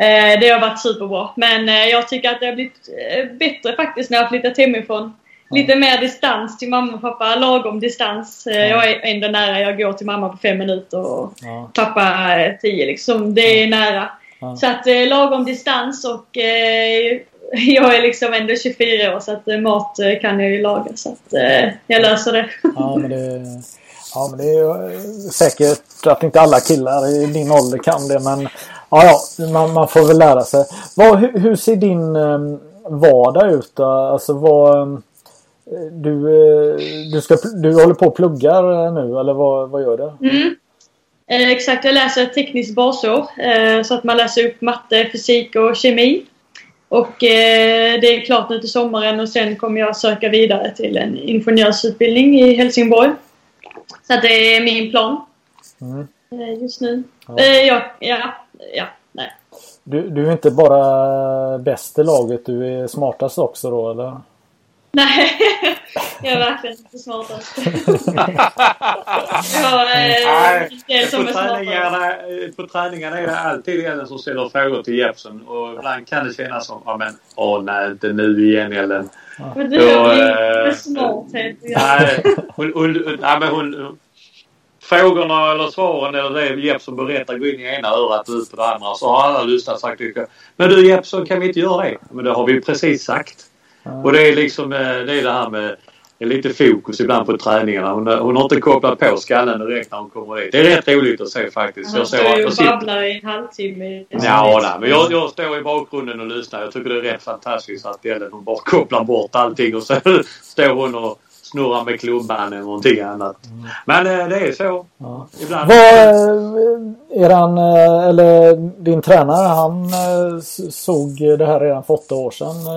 eh, 0.02 0.40
det 0.40 0.50
har 0.50 0.60
varit 0.60 0.82
superbra. 0.82 1.30
Men 1.36 1.70
eh, 1.70 1.86
jag 1.86 2.08
tycker 2.08 2.30
att 2.32 2.40
det 2.40 2.46
har 2.46 2.54
blivit 2.54 2.90
eh, 3.18 3.26
bättre 3.38 3.76
faktiskt 3.76 4.10
när 4.10 4.18
jag 4.18 4.24
har 4.24 4.30
flyttat 4.30 4.58
hemifrån. 4.58 5.14
Lite 5.52 5.76
mer 5.76 5.98
distans 5.98 6.58
till 6.58 6.70
mamma 6.70 6.94
och 6.94 7.02
pappa, 7.02 7.36
lagom 7.36 7.80
distans. 7.80 8.48
Eh, 8.48 8.68
Jag 8.70 8.90
är 8.92 9.00
ändå 9.04 9.28
nära, 9.28 9.60
jag 9.60 9.78
går 9.78 9.94
till 9.94 10.06
mamma 10.06 10.30
på 10.30 10.38
fem 10.38 10.58
minuter 10.58 11.00
och 11.00 11.34
Ja. 11.42 11.70
pappa 11.74 12.28
tio 12.62 12.86
liksom. 12.86 13.36
Det 13.36 13.64
är 13.64 13.68
nära. 13.68 14.10
Ja. 14.46 14.56
Så 14.56 14.68
att 14.68 14.88
eh, 14.88 15.08
lagom 15.08 15.46
distans 15.46 16.06
och 16.06 16.38
eh, 16.38 17.20
jag 17.52 17.96
är 17.96 18.02
liksom 18.02 18.34
ändå 18.34 18.56
24 18.56 19.16
år 19.16 19.20
så 19.20 19.32
att 19.32 19.48
eh, 19.48 19.58
mat 19.58 20.00
eh, 20.00 20.20
kan 20.22 20.40
jag 20.40 20.52
ju 20.52 20.62
laga. 20.62 20.92
Så 20.96 21.10
att 21.10 21.34
eh, 21.34 21.70
jag 21.88 22.02
löser 22.02 22.32
det. 22.32 22.50
Ja 22.76 22.96
men 22.96 23.10
det, 23.10 23.42
ja, 24.16 24.28
men 24.30 24.38
det 24.40 24.54
är 24.54 24.94
eh, 24.94 25.00
säkert 25.32 26.06
att 26.06 26.24
inte 26.24 26.42
alla 26.42 26.60
killar 26.60 27.24
i 27.24 27.26
din 27.26 27.52
ålder 27.52 27.78
kan 27.78 28.08
det 28.08 28.20
men 28.20 28.48
ja, 28.90 29.20
ja 29.38 29.48
man, 29.48 29.74
man 29.74 29.88
får 29.88 30.08
väl 30.08 30.18
lära 30.18 30.42
sig. 30.42 30.66
Vad, 30.96 31.20
hur, 31.20 31.40
hur 31.40 31.56
ser 31.56 31.76
din 31.76 32.16
eh, 32.16 32.40
vardag 32.90 33.52
ut 33.52 33.72
då? 33.76 33.86
Alltså 33.86 34.34
vad 34.34 34.92
eh, 34.92 34.98
du, 35.92 36.20
du, 37.14 37.22
ska, 37.22 37.38
du 37.56 37.74
håller 37.74 37.94
på 37.94 38.06
och 38.06 38.16
pluggar 38.16 38.92
nu 38.92 39.20
eller 39.20 39.34
vad, 39.34 39.70
vad 39.70 39.82
gör 39.82 39.98
du? 39.98 40.30
Mm. 40.30 40.56
Eh, 41.28 41.50
exakt, 41.50 41.86
jag 41.86 41.94
läser 41.94 42.24
ett 42.24 42.34
tekniskt 42.34 42.76
basår. 42.76 43.28
Eh, 43.38 43.84
så 43.84 43.94
att 43.94 44.04
man 44.04 44.18
läser 44.18 44.48
upp 44.48 44.62
matte, 44.62 45.10
fysik 45.12 45.56
och 45.56 45.76
kemi. 45.76 46.26
Och 46.90 47.24
eh, 47.24 48.00
det 48.02 48.08
är 48.08 48.26
klart 48.26 48.50
nu 48.50 48.60
till 48.60 48.72
sommaren 48.72 49.20
och 49.20 49.30
sen 49.30 49.56
kommer 49.56 49.80
jag 49.80 49.98
söka 49.98 50.30
vidare 50.30 50.72
till 50.76 50.98
en 50.98 51.18
ingenjörsutbildning 51.18 52.40
i 52.40 52.54
Helsingborg. 52.54 53.12
Så 54.08 54.14
att 54.14 54.22
det 54.22 54.56
är 54.56 54.64
min 54.64 54.92
plan. 54.92 55.26
Mm. 55.82 56.08
Eh, 56.32 56.62
just 56.62 56.82
nu. 56.82 57.04
Ja. 57.28 57.40
Eh, 57.40 57.64
ja, 57.68 57.82
ja, 58.00 58.34
ja, 58.74 58.86
nej. 59.12 59.32
Du, 59.84 60.10
du 60.10 60.28
är 60.28 60.32
inte 60.32 60.52
bara 60.52 61.58
bäst 61.58 62.00
i 62.00 62.04
laget, 62.04 62.46
du 62.46 62.68
är 62.68 62.88
smartast 62.88 63.38
också 63.38 63.70
då 63.70 63.92
eller? 63.92 64.18
Nej, 64.96 65.32
jag 66.24 66.34
är 66.34 66.40
verkligen 66.40 66.78
inte 66.78 66.98
smartast. 66.98 67.58
jag 69.62 69.70
har 69.70 69.86
eh, 69.86 69.90
Nej, 70.88 71.08
som 71.08 71.24
på, 71.24 71.30
är 71.30 71.34
smartast. 71.34 71.34
träningarna, 71.40 72.12
eh, 72.12 72.52
på 72.56 72.68
träningarna 72.68 73.20
är 73.20 73.28
det 73.28 73.40
alltid 73.40 73.86
Ellen 73.86 74.08
som 74.08 74.20
ställer 74.20 74.50
frågor 74.50 74.84
till 74.84 74.98
Jeppson 74.98 75.42
och 75.48 75.74
ibland 75.74 76.08
kan 76.08 76.28
det 76.28 76.34
kännas 76.34 76.68
som 76.68 76.82
ja 76.86 76.98
men 76.98 77.14
åh 77.36 77.64
nej 77.64 77.92
inte 77.92 78.14
nu 78.14 78.48
igen 78.50 78.74
Ellen. 78.74 79.10
Men 79.56 79.70
det 79.70 79.94
har 79.94 80.10
Och, 80.10 80.16
ju 80.16 80.68
eh, 80.68 80.74
smarthet. 80.76 81.58
Nej, 81.62 82.24
hon, 82.56 82.72
hon, 82.76 83.04
hon, 83.06 83.18
nej, 83.22 83.40
men 83.40 83.50
hon, 83.50 84.00
frågorna 84.82 85.52
eller 85.52 85.68
svaren 85.68 86.16
eller 86.16 86.56
det 86.56 86.62
Jeppson 86.62 86.96
berättar 86.96 87.38
går 87.38 87.48
in 87.48 87.60
i 87.60 87.64
ena 87.64 87.88
örat 87.90 88.30
och 88.30 88.36
ut 88.36 88.52
på 88.52 88.56
det 88.58 88.66
andra. 88.68 88.94
Så 88.94 89.08
har 89.08 89.24
alla 89.24 89.44
lyssnat 89.44 89.80
sagt 89.80 89.98
tycker 89.98 90.20
jag, 90.20 90.30
Men 90.56 90.70
du 90.70 90.88
Jeppson 90.88 91.26
kan 91.26 91.40
vi 91.40 91.48
inte 91.48 91.60
göra 91.60 91.84
det? 91.84 91.98
Men 92.12 92.26
det 92.26 92.32
har 92.32 92.46
vi 92.46 92.54
ju 92.54 92.62
precis 92.62 93.04
sagt. 93.04 93.46
Och 94.04 94.12
det 94.12 94.28
är 94.28 94.36
liksom 94.36 94.74
eh, 94.74 94.80
det, 94.80 95.20
är 95.20 95.24
det 95.24 95.32
här 95.32 95.50
med 95.50 95.76
det 96.18 96.26
är 96.26 96.30
lite 96.30 96.50
fokus 96.50 97.00
ibland 97.00 97.26
på 97.26 97.38
träningarna. 97.38 97.94
Hon, 97.94 98.08
hon 98.08 98.36
har 98.36 98.44
inte 98.44 98.62
kopplat 98.62 99.00
på 99.00 99.18
skallen 99.18 99.60
direkt 99.60 99.92
när 99.92 99.98
hon 99.98 100.10
kommer 100.10 100.36
dit. 100.36 100.52
Det 100.52 100.60
är 100.60 100.76
rätt 100.76 100.88
roligt 100.88 101.22
att 101.22 101.30
se 101.30 101.52
faktiskt. 101.52 101.96
Jag 101.96 102.08
såg 102.08 102.20
står 102.20 102.38
ju 102.38 102.46
och 102.46 102.54
babblar 102.58 103.04
i 103.04 103.20
en 103.20 103.30
halvtimme. 103.30 104.06
Ja, 104.10 104.60
nej, 104.64 104.72
men 104.80 104.90
jag, 104.90 105.12
jag 105.12 105.30
står 105.30 105.58
i 105.58 105.62
bakgrunden 105.62 106.20
och 106.20 106.28
lyssnar. 106.28 106.62
Jag 106.62 106.72
tycker 106.72 106.90
det 106.90 106.98
är 106.98 107.02
rätt 107.02 107.24
fantastiskt 107.24 107.86
att 107.86 108.06
Ellen 108.06 108.32
hon 108.32 108.44
bara 108.44 108.60
kopplar 108.60 109.04
bort 109.04 109.36
allting 109.36 109.76
och 109.76 109.84
så 109.84 109.96
står 110.42 110.74
hon 110.74 110.96
och 110.96 111.20
snurrar 111.56 111.86
med 111.86 112.00
klubban 112.00 112.54
eller 112.54 112.62
någonting 112.64 113.00
annat. 113.00 113.38
Men 113.86 114.08
eh, 114.08 114.28
det 114.28 114.40
är 114.40 114.52
så. 114.52 114.86
Ja. 114.98 115.28
Ibland. 115.42 115.68
Vad, 115.70 115.78
eh, 115.78 117.24
eran, 117.24 117.58
eh, 117.58 118.08
eller 118.08 118.56
din 118.84 119.02
tränare 119.02 119.48
han 119.48 119.92
såg 120.72 121.18
det 121.38 121.46
här 121.46 121.60
redan 121.60 121.84
för 121.84 121.94
åtta 121.94 122.16
år 122.16 122.32
sedan 122.32 122.68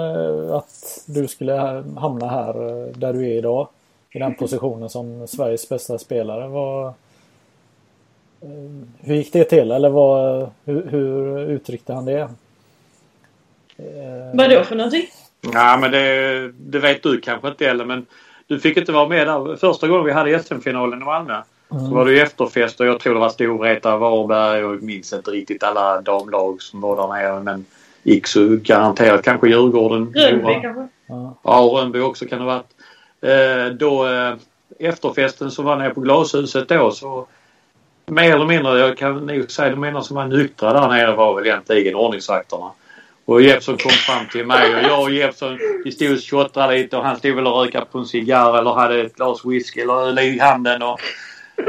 att 0.56 1.02
du 1.06 1.28
skulle 1.28 1.52
ha- 1.52 2.00
hamna 2.00 2.28
här 2.28 2.52
där 2.98 3.12
du 3.12 3.24
är 3.26 3.38
idag. 3.38 3.68
I 4.10 4.18
den 4.18 4.34
positionen 4.34 4.88
som 4.88 5.26
Sveriges 5.26 5.68
bästa 5.68 5.98
spelare. 5.98 6.48
Vad, 6.48 6.86
eh, 6.86 6.92
hur 9.00 9.14
gick 9.14 9.32
det 9.32 9.44
till? 9.44 9.70
Eller 9.72 9.88
vad, 9.88 10.50
hur, 10.64 10.86
hur 10.90 11.38
uttryckte 11.50 11.92
han 11.92 12.04
det? 12.04 12.28
Vadå 14.34 14.64
för 14.64 14.74
någonting? 14.76 15.06
Ja, 15.52 15.76
men 15.80 15.90
det, 15.90 16.52
det 16.52 16.78
vet 16.78 17.02
du 17.02 17.20
kanske 17.20 17.48
inte 17.48 17.66
Ellen, 17.66 17.86
men 17.88 18.06
du 18.48 18.60
fick 18.60 18.76
inte 18.76 18.92
vara 18.92 19.08
med 19.08 19.26
där. 19.26 19.56
Första 19.56 19.88
gången 19.88 20.04
vi 20.04 20.12
hade 20.12 20.42
SM-finalen 20.42 21.02
i 21.02 21.04
Malmö 21.04 21.42
så 21.68 21.94
var 21.94 22.04
det 22.04 22.12
ju 22.12 22.20
efterfest 22.20 22.80
och 22.80 22.86
jag 22.86 23.00
tror 23.00 23.14
det 23.14 23.20
var 23.20 23.28
Storvreta, 23.28 23.96
Varberg 23.96 24.64
och 24.64 24.74
jag 24.74 24.82
minns 24.82 25.12
inte 25.12 25.30
riktigt 25.30 25.62
alla 25.62 26.00
damlag 26.00 26.62
som 26.62 26.80
var 26.80 26.96
där 26.96 27.08
nere. 27.08 27.42
Men 27.42 27.64
gick 28.02 28.26
så 28.26 28.56
garanterat 28.62 29.22
kanske 29.22 29.48
Djurgården. 29.48 30.14
Rönnby 30.14 30.60
kanske? 30.62 30.88
Ja, 31.42 31.70
Rönnby 31.72 32.00
också 32.00 32.26
kan 32.26 32.38
det 32.38 32.44
ha 32.44 32.54
varit. 32.54 32.74
Eh, 33.20 33.72
då 33.72 34.08
eh, 34.08 34.34
efterfesten 34.78 35.50
som 35.50 35.64
var 35.64 35.76
nere 35.76 35.94
på 35.94 36.00
glashuset 36.00 36.68
då 36.68 36.90
så 36.90 37.26
mer 38.06 38.34
eller 38.34 38.46
mindre, 38.46 38.78
jag 38.78 38.96
kan 38.98 39.26
nog 39.26 39.50
säga 39.50 39.70
de 39.70 39.84
enda 39.84 40.02
som 40.02 40.16
var 40.16 40.26
nyktra 40.26 40.72
där 40.72 40.88
nere 40.88 41.14
var 41.14 41.34
väl 41.34 41.46
egentligen 41.46 41.94
ordningsvakterna. 41.94 42.70
Och 43.28 43.42
Jeppsson 43.42 43.76
kom 43.76 43.90
fram 43.90 44.28
till 44.28 44.46
mig 44.46 44.74
och 44.74 44.82
jag 44.82 45.02
och 45.02 45.10
Jeppsson 45.10 45.58
vi 45.84 45.92
stod 45.92 46.12
och 46.12 46.18
tjottrade 46.18 46.74
lite 46.74 46.96
och 46.96 47.04
han 47.04 47.16
stod 47.16 47.34
väl 47.34 47.46
och 47.46 47.64
rökade 47.64 47.86
på 47.86 47.98
en 47.98 48.06
cigarr 48.06 48.58
eller 48.58 48.74
hade 48.74 49.00
ett 49.00 49.16
glas 49.16 49.44
whisky 49.44 49.80
eller 49.80 49.94
öl 49.94 50.18
i 50.18 50.38
handen. 50.38 50.82
Och 50.82 51.00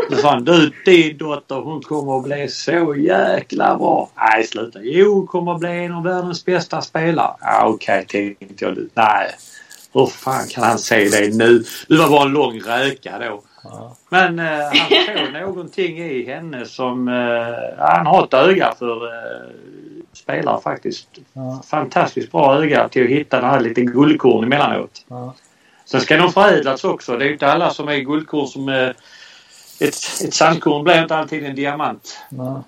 så 0.09 0.15
sa 0.15 0.29
han 0.29 0.43
du 0.43 0.71
din 0.85 1.17
dotter 1.17 1.55
hon 1.55 1.81
kommer 1.81 2.17
att 2.17 2.23
bli 2.23 2.47
så 2.47 2.95
jäkla 2.95 3.77
bra. 3.77 4.09
Nej 4.15 4.43
sluta. 4.43 4.79
Jo 4.81 5.13
hon 5.13 5.27
kommer 5.27 5.53
att 5.53 5.59
bli 5.59 5.69
en 5.69 5.91
av 5.91 6.03
världens 6.03 6.45
bästa 6.45 6.81
spelare. 6.81 7.35
Ja 7.41 7.65
okej 7.67 8.05
tänkte 8.05 8.65
jag. 8.65 8.77
Nej. 8.93 9.31
Hur 9.93 10.05
fan 10.05 10.47
kan 10.47 10.63
han 10.63 10.79
säga 10.79 11.09
det 11.09 11.37
nu? 11.37 11.63
Det 11.87 11.97
var 11.97 12.09
bara 12.09 12.25
en 12.25 12.31
lång 12.31 12.59
räka 12.59 13.19
då. 13.19 13.43
Men 14.09 14.39
eh, 14.39 14.45
han 14.45 15.17
såg 15.17 15.33
någonting 15.41 15.99
i 15.99 16.25
henne 16.25 16.65
som... 16.65 17.07
Eh, 17.07 17.85
han 17.85 18.05
har 18.05 18.23
ett 18.23 18.33
öga 18.33 18.73
för 18.79 19.05
eh, 19.05 19.49
spelare 20.29 20.61
faktiskt. 20.61 21.07
Ja. 21.33 21.61
Fantastiskt 21.67 22.31
bra 22.31 22.63
öga 22.63 22.89
till 22.89 23.03
att 23.03 23.09
hitta 23.09 23.41
den 23.41 23.49
här 23.49 23.59
lite 23.59 23.81
guldkorn 23.81 24.43
emellanåt. 24.43 25.05
Ja. 25.07 25.33
Sen 25.85 26.01
ska 26.01 26.17
de 26.17 26.33
förädlas 26.33 26.83
också. 26.83 27.17
Det 27.17 27.23
är 27.23 27.27
ju 27.27 27.33
inte 27.33 27.51
alla 27.51 27.69
som 27.69 27.87
är 27.87 27.97
guldkorn 27.97 28.47
som... 28.47 28.69
Eh, 28.69 28.89
ett, 29.81 29.95
ett 30.23 30.33
sandkorn 30.33 30.83
blir 30.83 31.01
inte 31.01 31.15
alltid 31.15 31.45
en 31.45 31.55
diamant. 31.55 32.17
Ja. 32.29 32.63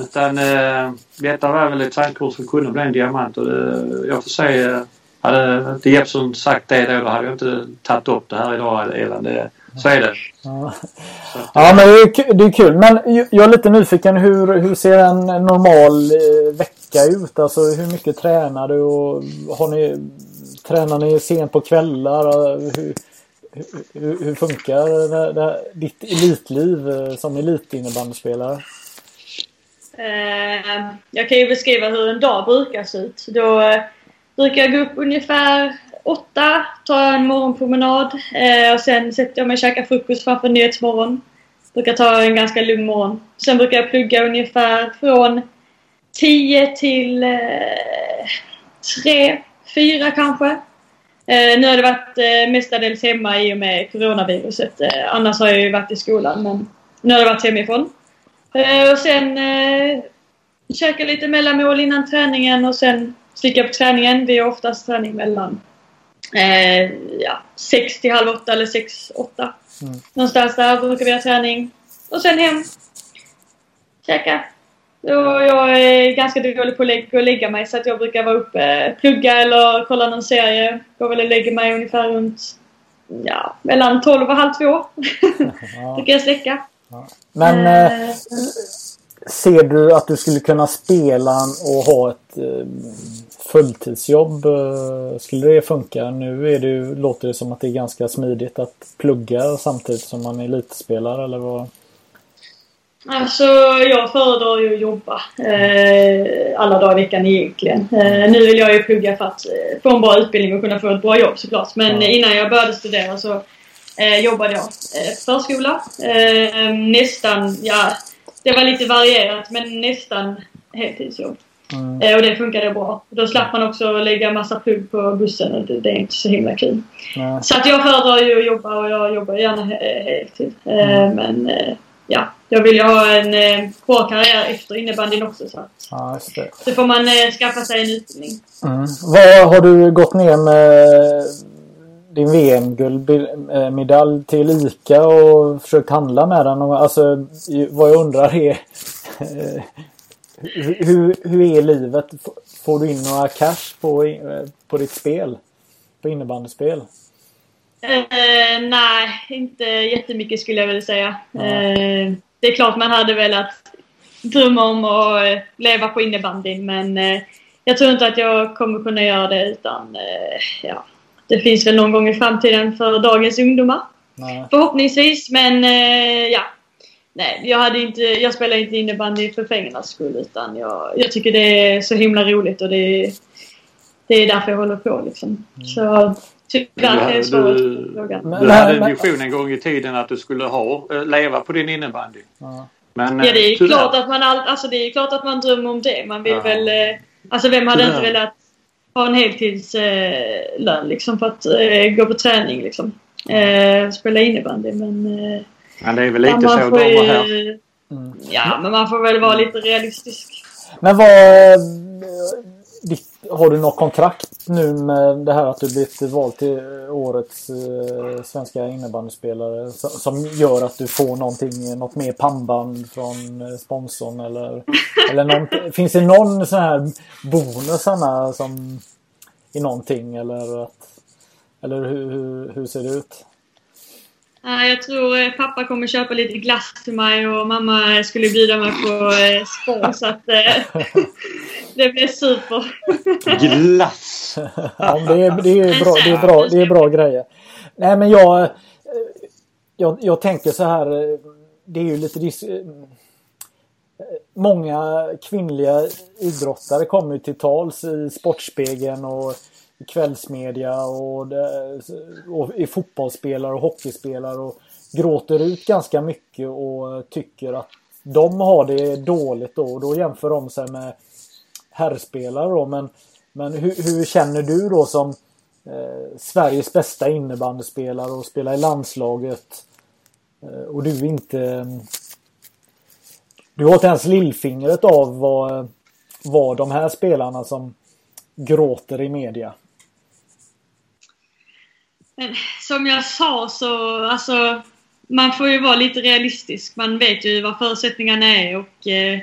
Utan 0.00 0.38
eh, 0.38 0.92
detta 1.16 1.52
var 1.52 1.70
väl 1.70 1.80
ett 1.80 1.94
sandkorn 1.94 2.32
som 2.32 2.46
kunde 2.46 2.72
bli 2.72 2.82
en 2.82 2.92
diamant. 2.92 3.38
Och, 3.38 3.48
eh, 3.48 4.08
jag 4.08 4.22
får 4.22 4.30
säga... 4.30 4.86
Hade 5.20 5.70
inte 5.74 5.90
Jeppsson 5.90 6.34
sagt 6.34 6.68
det 6.68 6.94
då, 6.94 7.04
då 7.04 7.08
hade 7.08 7.24
jag 7.24 7.34
inte 7.34 7.66
tagit 7.82 8.08
upp 8.08 8.28
det 8.28 8.36
här 8.36 8.54
idag 8.54 8.98
Elan. 8.98 9.22
Det, 9.22 9.50
så 9.76 9.88
är 9.88 10.00
det. 10.00 10.14
Ja, 10.42 10.74
ja 11.54 11.74
men 11.76 11.88
det 11.88 12.20
är, 12.20 12.34
det 12.34 12.44
är 12.44 12.52
kul. 12.52 12.76
Men 12.76 12.98
jag 13.30 13.44
är 13.44 13.48
lite 13.48 13.70
nyfiken. 13.70 14.16
Hur, 14.16 14.60
hur 14.60 14.74
ser 14.74 14.98
en 14.98 15.26
normal 15.26 16.10
eh, 16.12 16.54
vecka 16.58 17.04
ut? 17.04 17.38
Alltså 17.38 17.60
hur 17.60 17.92
mycket 17.92 18.16
tränar 18.16 18.68
du? 18.68 18.80
Och 18.80 19.22
har 19.58 19.68
ni, 19.68 20.10
tränar 20.68 20.98
ni 20.98 21.20
sent 21.20 21.52
på 21.52 21.60
kvällar? 21.60 22.58
Hur, 22.76 22.94
hur, 23.92 24.24
hur 24.24 24.34
funkar 24.34 25.08
det, 25.08 25.32
det, 25.32 25.60
ditt 25.74 26.02
elitliv 26.02 26.90
som 27.16 27.36
elitinnebandyspelare? 27.36 28.62
Eh, 29.98 30.86
jag 31.10 31.28
kan 31.28 31.38
ju 31.38 31.48
beskriva 31.48 31.88
hur 31.88 32.08
en 32.08 32.20
dag 32.20 32.44
brukar 32.44 32.84
se 32.84 32.98
ut. 32.98 33.26
Då 33.28 33.60
eh, 33.60 33.80
brukar 34.36 34.62
jag 34.62 34.72
gå 34.72 34.78
upp 34.78 34.92
ungefär 34.96 35.76
åtta, 36.06 36.66
jag 36.88 37.14
en 37.14 37.26
morgonpromenad 37.26 38.12
eh, 38.34 38.74
och 38.74 38.80
sen 38.80 39.12
sätter 39.12 39.40
jag 39.40 39.46
mig 39.46 39.54
och 39.54 39.58
käkar 39.58 39.82
frukost 39.82 40.24
framför 40.24 40.48
Nyhetsmorgon. 40.48 41.20
Brukar 41.74 41.92
ta 41.92 42.22
en 42.22 42.34
ganska 42.34 42.62
lugn 42.62 42.86
morgon. 42.86 43.20
Sen 43.44 43.58
brukar 43.58 43.76
jag 43.76 43.90
plugga 43.90 44.24
ungefär 44.24 44.92
från 45.00 45.40
10 46.12 46.76
till 46.76 47.22
eh, 47.22 47.38
3, 49.02 49.38
4 49.74 50.10
kanske. 50.10 50.46
Eh, 51.26 51.60
nu 51.60 51.66
har 51.66 51.76
det 51.76 51.82
varit 51.82 52.18
eh, 52.18 52.52
mestadels 52.52 53.02
hemma 53.02 53.40
i 53.40 53.52
och 53.52 53.58
med 53.58 53.92
coronaviruset. 53.92 54.80
Eh, 54.80 55.14
annars 55.14 55.40
har 55.40 55.48
jag 55.48 55.60
ju 55.60 55.72
varit 55.72 55.92
i 55.92 55.96
skolan 55.96 56.42
men 56.42 56.68
nu 57.00 57.14
har 57.14 57.20
det 57.20 57.26
varit 57.26 57.44
hemifrån. 57.44 57.90
Eh, 58.54 58.92
och 58.92 58.98
sen 58.98 59.38
eh, 59.38 60.02
käka 60.74 61.04
lite 61.04 61.28
mellanmål 61.28 61.80
innan 61.80 62.10
träningen 62.10 62.64
och 62.64 62.74
sen 62.74 63.14
sticka 63.34 63.64
på 63.64 63.72
träningen. 63.72 64.26
Vi 64.26 64.38
har 64.38 64.48
oftast 64.48 64.86
träning 64.86 65.14
mellan 65.14 65.60
eh, 66.34 66.90
ja, 67.18 67.42
6 67.56 68.00
till 68.00 68.12
halv 68.12 68.28
åtta 68.28 68.52
eller 68.52 68.66
6, 68.66 69.12
8. 69.14 69.54
Mm. 69.82 69.94
Någonstans 70.14 70.56
där 70.56 70.80
brukar 70.80 71.04
vi 71.04 71.12
ha 71.12 71.22
träning. 71.22 71.70
Och 72.08 72.22
sen 72.22 72.38
hem. 72.38 72.64
Käka. 74.06 74.44
Och 75.02 75.12
jag 75.42 75.80
är 75.80 76.16
ganska 76.16 76.40
dålig 76.40 76.76
på 76.76 76.82
att 76.82 77.10
gå 77.10 77.18
och 77.18 77.22
lägga 77.22 77.50
mig 77.50 77.66
så 77.66 77.76
att 77.76 77.86
jag 77.86 77.98
brukar 77.98 78.22
vara 78.22 78.34
uppe, 78.34 78.96
plugga 79.00 79.42
eller 79.42 79.84
kolla 79.84 80.08
någon 80.08 80.22
serie. 80.22 80.80
Går 80.98 81.08
väl 81.08 81.20
och 81.20 81.28
lägger 81.28 81.52
mig 81.52 81.74
ungefär 81.74 82.08
runt 82.08 82.40
ja, 83.24 83.56
mellan 83.62 84.00
12 84.00 84.28
och 84.28 84.36
halv 84.36 84.52
två. 84.52 84.86
brukar 85.96 86.12
jag 86.12 86.22
släcka. 86.22 86.62
Ja. 86.88 87.08
Men 87.32 87.66
eh, 87.66 88.14
ser 89.30 89.62
du 89.62 89.92
att 89.92 90.06
du 90.06 90.16
skulle 90.16 90.40
kunna 90.40 90.66
spela 90.66 91.36
och 91.64 91.82
ha 91.82 92.10
ett 92.10 92.38
eh, 92.38 92.66
fulltidsjobb? 93.52 94.44
Eh, 94.44 95.18
skulle 95.18 95.46
det 95.46 95.62
funka? 95.62 96.10
Nu 96.10 96.54
är 96.54 96.58
det, 96.58 96.94
låter 96.94 97.28
det 97.28 97.34
som 97.34 97.52
att 97.52 97.60
det 97.60 97.66
är 97.66 97.72
ganska 97.72 98.08
smidigt 98.08 98.58
att 98.58 98.74
plugga 98.96 99.56
samtidigt 99.56 100.00
som 100.00 100.22
man 100.22 100.40
är 100.40 100.44
elitspelare 100.44 101.24
eller 101.24 101.38
vad? 101.38 101.68
Alltså 103.08 103.44
jag 103.88 104.12
föredrar 104.12 104.58
ju 104.58 104.74
att 104.74 104.80
jobba 104.80 105.22
eh, 105.38 106.60
alla 106.60 106.78
dagar 106.78 106.98
i 106.98 107.02
veckan 107.02 107.26
egentligen. 107.26 107.88
Eh, 107.92 108.30
nu 108.30 108.46
vill 108.46 108.58
jag 108.58 108.74
ju 108.74 108.82
plugga 108.82 109.16
för 109.16 109.24
att 109.24 109.46
eh, 109.46 109.80
få 109.82 109.96
en 109.96 110.00
bra 110.00 110.18
utbildning 110.18 110.54
och 110.54 110.62
kunna 110.62 110.78
få 110.78 110.90
ett 110.90 111.02
bra 111.02 111.18
jobb 111.18 111.38
såklart. 111.38 111.76
Men 111.76 112.00
ja. 112.02 112.08
innan 112.08 112.36
jag 112.36 112.50
började 112.50 112.72
studera 112.72 113.18
så 113.18 113.42
eh, 113.96 114.18
jobbade 114.18 114.52
jag 114.52 114.62
eh, 114.62 115.14
förskola. 115.26 115.82
Nästan, 116.72 117.56
ja 117.62 117.92
det 118.46 118.52
var 118.52 118.64
lite 118.64 118.86
varierat 118.86 119.50
men 119.50 119.80
nästan 119.80 120.36
heltidsjobb. 120.72 121.36
Mm. 121.72 122.02
Eh, 122.02 122.16
och 122.16 122.22
det 122.22 122.36
funkade 122.36 122.70
bra. 122.70 123.02
Då 123.10 123.26
slapp 123.26 123.52
man 123.52 123.62
också 123.62 123.92
lägga 123.92 124.32
massa 124.32 124.60
plugg 124.60 124.90
på 124.90 125.12
bussen 125.16 125.52
och 125.52 125.66
det, 125.66 125.80
det 125.80 125.90
är 125.90 125.96
inte 125.96 126.14
så 126.14 126.28
himla 126.28 126.56
kul. 126.56 126.82
Mm. 127.16 127.42
Så 127.42 127.56
att 127.56 127.66
jag 127.66 127.82
föredrar 127.82 128.18
ju 128.18 128.38
att 128.38 128.46
jobba 128.46 128.76
och 128.76 128.90
jag 128.90 129.14
jobbar 129.14 129.34
gärna 129.34 129.64
heltid. 129.64 130.54
Eh, 130.64 131.02
mm. 131.02 131.14
Men 131.14 131.48
eh, 131.48 131.74
ja, 132.06 132.24
jag 132.48 132.62
vill 132.62 132.76
ju 132.76 132.82
ha 132.82 133.16
en 133.16 133.32
bra 133.86 134.08
karriär 134.08 134.44
efter 134.48 134.76
innebandyn 134.76 135.22
också. 135.22 135.48
Så 135.48 135.64
ja, 135.90 136.18
det. 136.34 136.50
Så 136.64 136.72
får 136.72 136.86
man 136.86 137.06
skaffa 137.38 137.60
sig 137.60 137.80
en 137.80 137.90
utbildning. 137.90 138.40
Mm. 138.64 138.86
Vad 139.02 139.54
har 139.54 139.60
du 139.60 139.92
gått 139.92 140.14
ner 140.14 140.36
med 140.36 141.24
din 142.16 142.32
VM-guldmedalj 142.32 144.24
till 144.24 144.50
ICA 144.50 145.06
och 145.06 145.62
försökt 145.62 145.90
handla 145.90 146.26
med 146.26 146.46
den? 146.46 146.62
Alltså 146.62 147.26
vad 147.70 147.90
jag 147.90 147.96
undrar 147.96 148.34
är 148.34 148.58
hur, 150.84 151.28
hur 151.28 151.56
är 151.56 151.62
livet? 151.62 152.06
Får 152.64 152.78
du 152.78 152.90
in 152.90 153.02
några 153.02 153.28
cash 153.28 153.80
på, 153.80 154.04
på 154.68 154.76
ditt 154.76 154.90
spel? 154.90 155.38
På 156.02 156.08
innebandyspel? 156.08 156.78
Uh, 156.78 158.68
nej, 158.68 159.08
inte 159.28 159.64
jättemycket 159.64 160.40
skulle 160.40 160.60
jag 160.60 160.66
vilja 160.66 160.82
säga. 160.82 161.08
Uh, 161.34 162.12
det 162.40 162.46
är 162.46 162.54
klart 162.54 162.76
man 162.76 162.90
hade 162.90 163.14
velat 163.14 163.54
drömma 164.22 164.64
om 164.64 164.84
att 164.84 165.42
leva 165.56 165.88
på 165.88 166.00
innebandyn 166.00 166.66
men 166.66 166.98
uh, 166.98 167.20
jag 167.64 167.76
tror 167.76 167.90
inte 167.90 168.06
att 168.06 168.18
jag 168.18 168.56
kommer 168.56 168.84
kunna 168.84 169.02
göra 169.02 169.28
det 169.28 169.46
utan 169.46 169.96
ja, 170.62 170.84
det 171.28 171.40
finns 171.40 171.66
väl 171.66 171.76
någon 171.76 171.92
gång 171.92 172.08
i 172.08 172.14
framtiden 172.14 172.76
för 172.76 172.98
dagens 172.98 173.38
ungdomar. 173.38 173.80
Nej. 174.14 174.44
Förhoppningsvis 174.50 175.30
men 175.30 175.62
ja, 176.32 176.42
Nej, 177.16 177.40
jag, 177.44 177.58
hade 177.58 177.78
inte, 177.78 178.02
jag 178.02 178.34
spelar 178.34 178.56
inte 178.56 178.76
innebandy 178.76 179.32
för 179.32 179.44
pengarnas 179.44 179.90
skull 179.90 180.16
utan 180.16 180.56
jag, 180.56 180.92
jag 180.96 181.12
tycker 181.12 181.32
det 181.32 181.72
är 181.72 181.80
så 181.80 181.94
himla 181.94 182.24
roligt 182.24 182.62
och 182.62 182.68
det, 182.68 183.12
det 184.06 184.14
är 184.14 184.26
därför 184.26 184.50
jag 184.50 184.58
håller 184.58 184.76
på 184.76 185.02
liksom. 185.04 185.44
Mm. 185.56 185.66
Så 185.66 186.14
tyvärr 186.48 187.10
är 187.10 187.22
svaret 187.22 187.56
på 187.56 187.92
frågan. 187.94 188.30
Du 188.40 188.50
hade 188.50 188.76
en 188.76 188.86
vision 188.86 189.20
en 189.20 189.30
gång 189.30 189.52
i 189.52 189.60
tiden 189.60 189.96
att 189.96 190.08
du 190.08 190.16
skulle 190.16 190.44
ha, 190.44 190.86
eh, 190.90 191.06
leva 191.06 191.40
på 191.40 191.52
din 191.52 191.68
innebandy. 191.68 192.20
Ja. 192.38 192.68
Men, 192.94 193.18
ja, 193.18 193.32
det 193.32 193.52
är 193.52 193.56
tyvärr. 193.56 193.68
klart 193.68 193.94
att 193.94 194.08
man 194.08 194.22
all, 194.22 194.38
alltså 194.38 194.68
det 194.68 194.76
är 194.76 194.90
klart 194.90 195.12
att 195.12 195.24
man 195.24 195.40
drömmer 195.40 195.70
om 195.70 195.82
det. 195.82 196.06
Man 196.06 196.22
vill 196.22 196.32
ja. 196.32 196.40
väl... 196.40 196.68
Eh, 196.68 196.96
alltså 197.28 197.48
vem 197.48 197.66
hade 197.66 197.82
tyvärr. 197.82 197.96
inte 197.96 198.12
velat 198.12 198.34
ha 199.00 199.06
en 199.06 199.14
heltidslön 199.14 200.82
eh, 200.82 200.86
liksom 200.86 201.18
för 201.18 201.26
att 201.26 201.46
eh, 201.46 201.90
gå 201.96 202.06
på 202.06 202.14
träning 202.14 202.62
liksom. 202.62 202.92
Eh, 203.28 203.90
spela 203.90 204.20
innebandy 204.20 204.72
men 204.72 205.06
eh, 205.06 205.40
men 205.78 205.96
det 205.96 206.02
är 206.02 206.10
väl 206.10 206.22
lite 206.22 206.38
ja, 206.42 206.48
så 206.48 206.76
de 206.76 207.06
här. 207.06 207.58
Mm. 207.90 208.12
Ja, 208.30 208.58
men 208.62 208.72
man 208.72 208.88
får 208.88 209.02
väl 209.02 209.20
vara 209.20 209.36
lite 209.36 209.58
realistisk. 209.58 210.44
Men 210.80 210.96
vad... 210.96 211.08
Har 213.30 213.50
du 213.50 213.58
något 213.58 213.76
kontrakt 213.76 214.48
nu 214.48 214.74
med 214.74 215.18
det 215.18 215.32
här 215.32 215.46
att 215.46 215.60
du 215.60 215.66
blivit 215.66 216.02
vald 216.02 216.36
till 216.36 216.60
årets 216.90 217.50
eh, 217.50 218.22
svenska 218.22 218.68
innebandyspelare 218.68 219.70
som 219.72 220.26
gör 220.26 220.62
att 220.62 220.78
du 220.78 220.86
får 220.86 221.16
någonting, 221.16 221.78
något 221.78 221.94
mer 221.94 222.12
pannband 222.12 222.90
från 222.90 223.42
eh, 223.42 223.58
sponsorn 223.58 224.20
eller, 224.20 224.64
eller 225.10 225.24
någon, 225.24 225.72
Finns 225.72 225.92
det 225.92 226.00
någon 226.00 226.46
sån 226.46 226.58
här 226.58 226.90
bonusarna 227.30 228.32
som 228.32 228.80
i 229.52 229.60
någonting 229.60 230.16
eller 230.16 230.62
att, 230.62 231.00
eller 231.60 231.84
hur, 231.84 232.10
hur, 232.10 232.52
hur 232.54 232.66
ser 232.66 232.82
det 232.82 232.88
ut? 232.88 233.24
Jag 234.48 234.82
tror 234.82 235.18
eh, 235.18 235.30
pappa 235.30 235.64
kommer 235.64 235.86
köpa 235.86 236.14
lite 236.14 236.38
glass 236.38 236.74
till 236.84 236.94
mig 236.94 237.28
och 237.28 237.46
mamma 237.46 238.04
skulle 238.04 238.30
bjuda 238.30 238.56
mig 238.56 238.70
på 238.70 238.88
eh, 239.04 239.44
spår 239.44 239.92
så 239.92 240.06
att 240.06 240.28
eh, 240.28 240.82
det 241.74 241.88
blir 241.88 242.06
super. 242.06 242.64
Glass! 243.38 244.38
ja, 244.78 244.98
det, 244.98 245.22
är, 245.22 245.42
det, 245.42 245.60
är 245.60 245.84
bra, 245.84 245.94
det, 246.04 246.10
är 246.10 246.26
bra, 246.26 246.46
det 246.46 246.62
är 246.62 246.66
bra 246.66 246.88
grejer. 246.88 247.24
Nej 247.76 247.96
men 247.96 248.10
jag, 248.10 248.48
jag, 249.76 249.98
jag 250.00 250.20
tänker 250.20 250.50
så 250.50 250.64
här. 250.64 250.86
Det 251.64 251.80
är 251.80 251.84
ju 251.84 251.96
lite 251.96 252.20
Många 254.34 255.08
kvinnliga 255.22 255.88
idrottare 256.18 256.84
kommer 256.84 257.18
till 257.18 257.38
tals 257.38 257.84
i 257.84 258.10
Sportspegeln 258.10 259.04
och 259.04 259.34
kvällsmedia 259.88 260.84
och, 260.84 261.26
det, 261.26 261.80
och 262.28 262.58
är 262.58 262.66
fotbollsspelare 262.66 263.54
och 263.54 263.60
hockeyspelare 263.60 264.38
och 264.38 264.58
gråter 264.92 265.42
ut 265.42 265.66
ganska 265.66 266.00
mycket 266.00 266.48
och 266.48 267.10
tycker 267.10 267.52
att 267.52 267.68
de 268.02 268.40
har 268.40 268.64
det 268.64 268.96
dåligt 268.96 269.56
då. 269.56 269.74
Och 269.74 269.80
då 269.80 269.96
jämför 269.96 270.30
de 270.30 270.50
sig 270.50 270.68
med 270.68 270.92
herrspelare 271.70 272.48
då. 272.48 272.66
Men, 272.66 272.88
men 273.32 273.52
hur, 273.52 273.74
hur 273.82 274.04
känner 274.04 274.42
du 274.42 274.68
då 274.68 274.86
som 274.86 275.08
eh, 275.64 276.16
Sveriges 276.18 276.72
bästa 276.72 277.10
innebandyspelare 277.10 278.10
och 278.10 278.26
spelar 278.26 278.54
i 278.54 278.56
landslaget? 278.56 279.64
Eh, 280.42 280.48
och 280.48 280.82
du 280.82 281.06
inte 281.06 281.66
du 283.54 283.64
har 283.64 283.74
inte 283.74 283.86
ens 283.86 284.04
lillfingret 284.04 284.84
av 284.84 285.18
vad, 285.18 285.68
vad 286.24 286.56
de 286.56 286.70
här 286.70 286.88
spelarna 286.88 287.44
som 287.44 287.74
gråter 288.34 289.00
i 289.00 289.08
media 289.08 289.54
men 292.16 292.34
som 292.60 292.86
jag 292.86 293.04
sa 293.04 293.48
så, 293.48 294.04
alltså 294.04 294.62
man 295.08 295.32
får 295.32 295.48
ju 295.48 295.60
vara 295.60 295.76
lite 295.76 296.00
realistisk. 296.00 296.76
Man 296.76 296.98
vet 296.98 297.24
ju 297.24 297.42
vad 297.42 297.58
förutsättningarna 297.58 298.26
är 298.26 298.56
och 298.56 298.86
eh, 298.86 299.14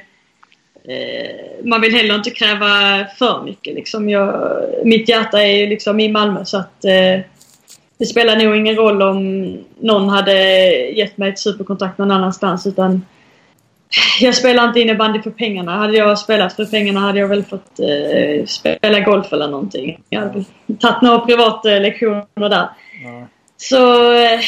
eh, 0.84 1.66
man 1.66 1.82
vill 1.82 1.96
heller 1.96 2.16
inte 2.16 2.30
kräva 2.30 3.06
för 3.18 3.44
mycket. 3.44 3.76
Liksom. 3.76 4.10
Jag, 4.10 4.60
mitt 4.84 5.10
hjärta 5.10 5.44
är 5.44 5.58
ju 5.58 5.68
liksom 5.68 6.00
i 6.00 6.12
Malmö 6.12 6.46
så 6.46 6.58
att 6.58 6.86
eh, 6.86 7.20
det 7.98 8.06
spelar 8.06 8.36
nog 8.36 8.56
ingen 8.56 8.76
roll 8.76 9.02
om 9.02 9.44
någon 9.80 10.10
hade 10.10 10.34
gett 10.72 11.18
mig 11.18 11.30
ett 11.30 11.39
superkontrakt 11.39 11.98
någon 11.98 12.12
annanstans 12.12 12.68
utan 12.68 13.06
jag 14.20 14.36
spelar 14.36 14.68
inte 14.68 14.80
innebandy 14.80 15.22
för 15.22 15.30
pengarna. 15.32 15.78
Hade 15.78 15.98
jag 15.98 16.20
spelat 16.20 16.54
för 16.54 16.66
pengarna 16.66 17.00
hade 17.00 17.20
jag 17.20 17.28
väl 17.28 17.44
fått 17.44 17.80
eh, 17.80 18.46
spela 18.46 19.00
golf 19.00 19.34
eller 19.34 19.48
någonting. 19.48 20.04
Jag 20.10 20.20
hade 20.22 20.44
tagit 20.80 21.02
några 21.02 21.20
privatlektioner 21.20 22.50
där. 22.50 22.68
Nej. 23.04 23.26
Så, 23.58 24.12
eh, 24.14 24.39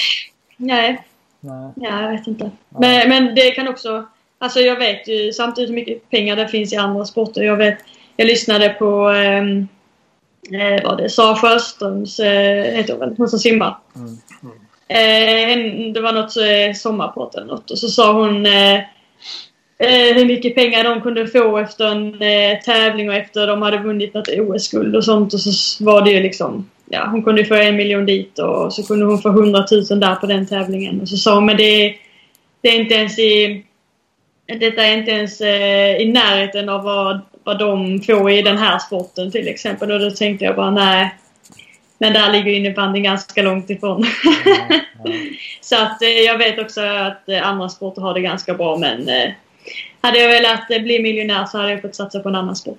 nej. 0.58 1.04
Nej. 1.40 1.72
Ja, 1.76 2.02
jag 2.02 2.12
vet 2.12 2.28
inte. 2.28 2.52
Men, 2.80 3.10
men 3.10 3.36
det 3.36 3.52
kan 3.52 3.68
också... 3.68 4.06
Alltså 4.40 4.60
jag 4.60 4.76
vet 4.76 5.08
ju 5.08 5.32
samtidigt 5.34 5.70
hur 5.70 5.76
mycket 5.76 6.10
pengar 6.10 6.36
det 6.36 6.48
finns 6.48 6.74
i 6.74 6.76
andra 6.76 7.06
sporter. 7.06 7.42
Jag 7.42 7.56
vet... 7.58 7.78
Jag 8.18 8.28
lyssnade 8.28 8.70
på... 8.70 9.10
ehm, 9.10 9.68
Eh, 10.54 10.84
vad 10.84 10.98
det 10.98 11.10
Sara 11.10 11.36
Sjöströms, 11.36 12.20
eh, 12.20 12.64
heter 12.76 12.94
hon 12.94 13.00
väl, 13.00 13.16
hon 13.18 13.28
som 13.30 13.40
simmar. 13.40 13.78
Eh, 14.88 15.52
en- 15.52 15.94
det 15.94 16.02
var 16.02 16.14
något 16.14 16.38
eh, 16.38 16.76
sommarprat 16.76 17.36
eller 17.36 17.48
något 17.48 17.72
och 17.72 17.78
så 17.80 17.88
sa 17.88 18.14
hon 18.14 18.46
eh, 18.46 18.80
eh, 19.78 20.16
hur 20.16 20.26
mycket 20.26 20.56
pengar 20.56 20.84
de 20.84 21.02
kunde 21.02 21.28
få 21.28 21.58
efter 21.58 21.86
en 21.86 22.22
eh, 22.22 22.60
tävling 22.60 23.10
och 23.10 23.16
efter 23.16 23.48
de 23.48 23.62
hade 23.62 23.78
vunnit 23.78 24.14
något 24.14 24.28
OS-guld 24.28 24.96
och 24.96 25.04
sånt 25.04 25.34
och 25.34 25.40
så 25.40 25.84
var 25.84 26.02
det 26.02 26.12
ju 26.12 26.20
liksom 26.20 26.70
Ja, 26.90 27.08
hon 27.12 27.24
kunde 27.24 27.46
få 27.46 27.54
en 27.54 27.76
miljon 27.76 28.06
dit 28.06 28.40
och 28.40 28.74
så 28.74 28.84
kunde 28.84 29.06
hon 29.06 29.22
få 29.22 29.30
hundratusen 29.30 30.00
där 30.00 30.16
på 30.16 30.26
den 30.26 30.48
tävlingen 30.48 31.02
och 31.02 31.10
så 31.10 31.18
sa 31.18 31.36
hon 31.36 31.46
men 31.46 31.58
det, 31.58 31.96
det 32.62 32.70
är 32.70 32.80
inte 32.80 32.96
ens 32.96 33.20
i 33.20 33.64
detta 34.48 34.86
är 34.86 34.98
inte 34.98 35.12
ens 35.12 35.42
eh, 35.42 35.96
i 35.96 36.12
närheten 36.12 36.70
av 36.70 36.84
vad, 36.84 37.22
vad 37.44 37.60
de 37.60 38.02
får 38.02 38.32
i 38.32 38.42
den 38.42 38.58
här 38.58 38.80
sporten 38.80 39.32
till 39.32 39.48
exempel. 39.48 39.92
Och 39.92 40.00
då 40.00 40.12
tänkte 40.12 40.46
jag 40.46 40.56
bara 40.56 40.72
nej. 40.72 41.16
Men 41.98 42.14
där 42.14 42.32
ligger 42.32 42.52
innebandyn 42.52 43.04
ganska 43.04 43.42
långt 43.42 43.70
ifrån. 43.70 44.06
Så 45.62 45.76
att 45.76 46.02
eh, 46.02 46.10
jag 46.10 46.38
vet 46.38 46.60
också 46.60 46.82
att 46.82 47.30
eh, 47.30 47.48
andra 47.48 47.70
sporter 47.70 48.02
har 48.02 48.14
det 48.14 48.22
ganska 48.22 48.54
bra 48.54 48.78
men 48.78 49.10
eh, 49.10 49.32
hade 50.06 50.20
jag 50.20 50.30
velat 50.30 50.72
eh, 50.72 50.82
bli 50.82 51.02
miljonär 51.02 51.46
så 51.46 51.58
hade 51.58 51.72
jag 51.72 51.82
fått 51.82 51.96
satsa 51.96 52.20
på 52.20 52.30
en 52.30 52.36
annan 52.36 52.56
sport. 52.56 52.78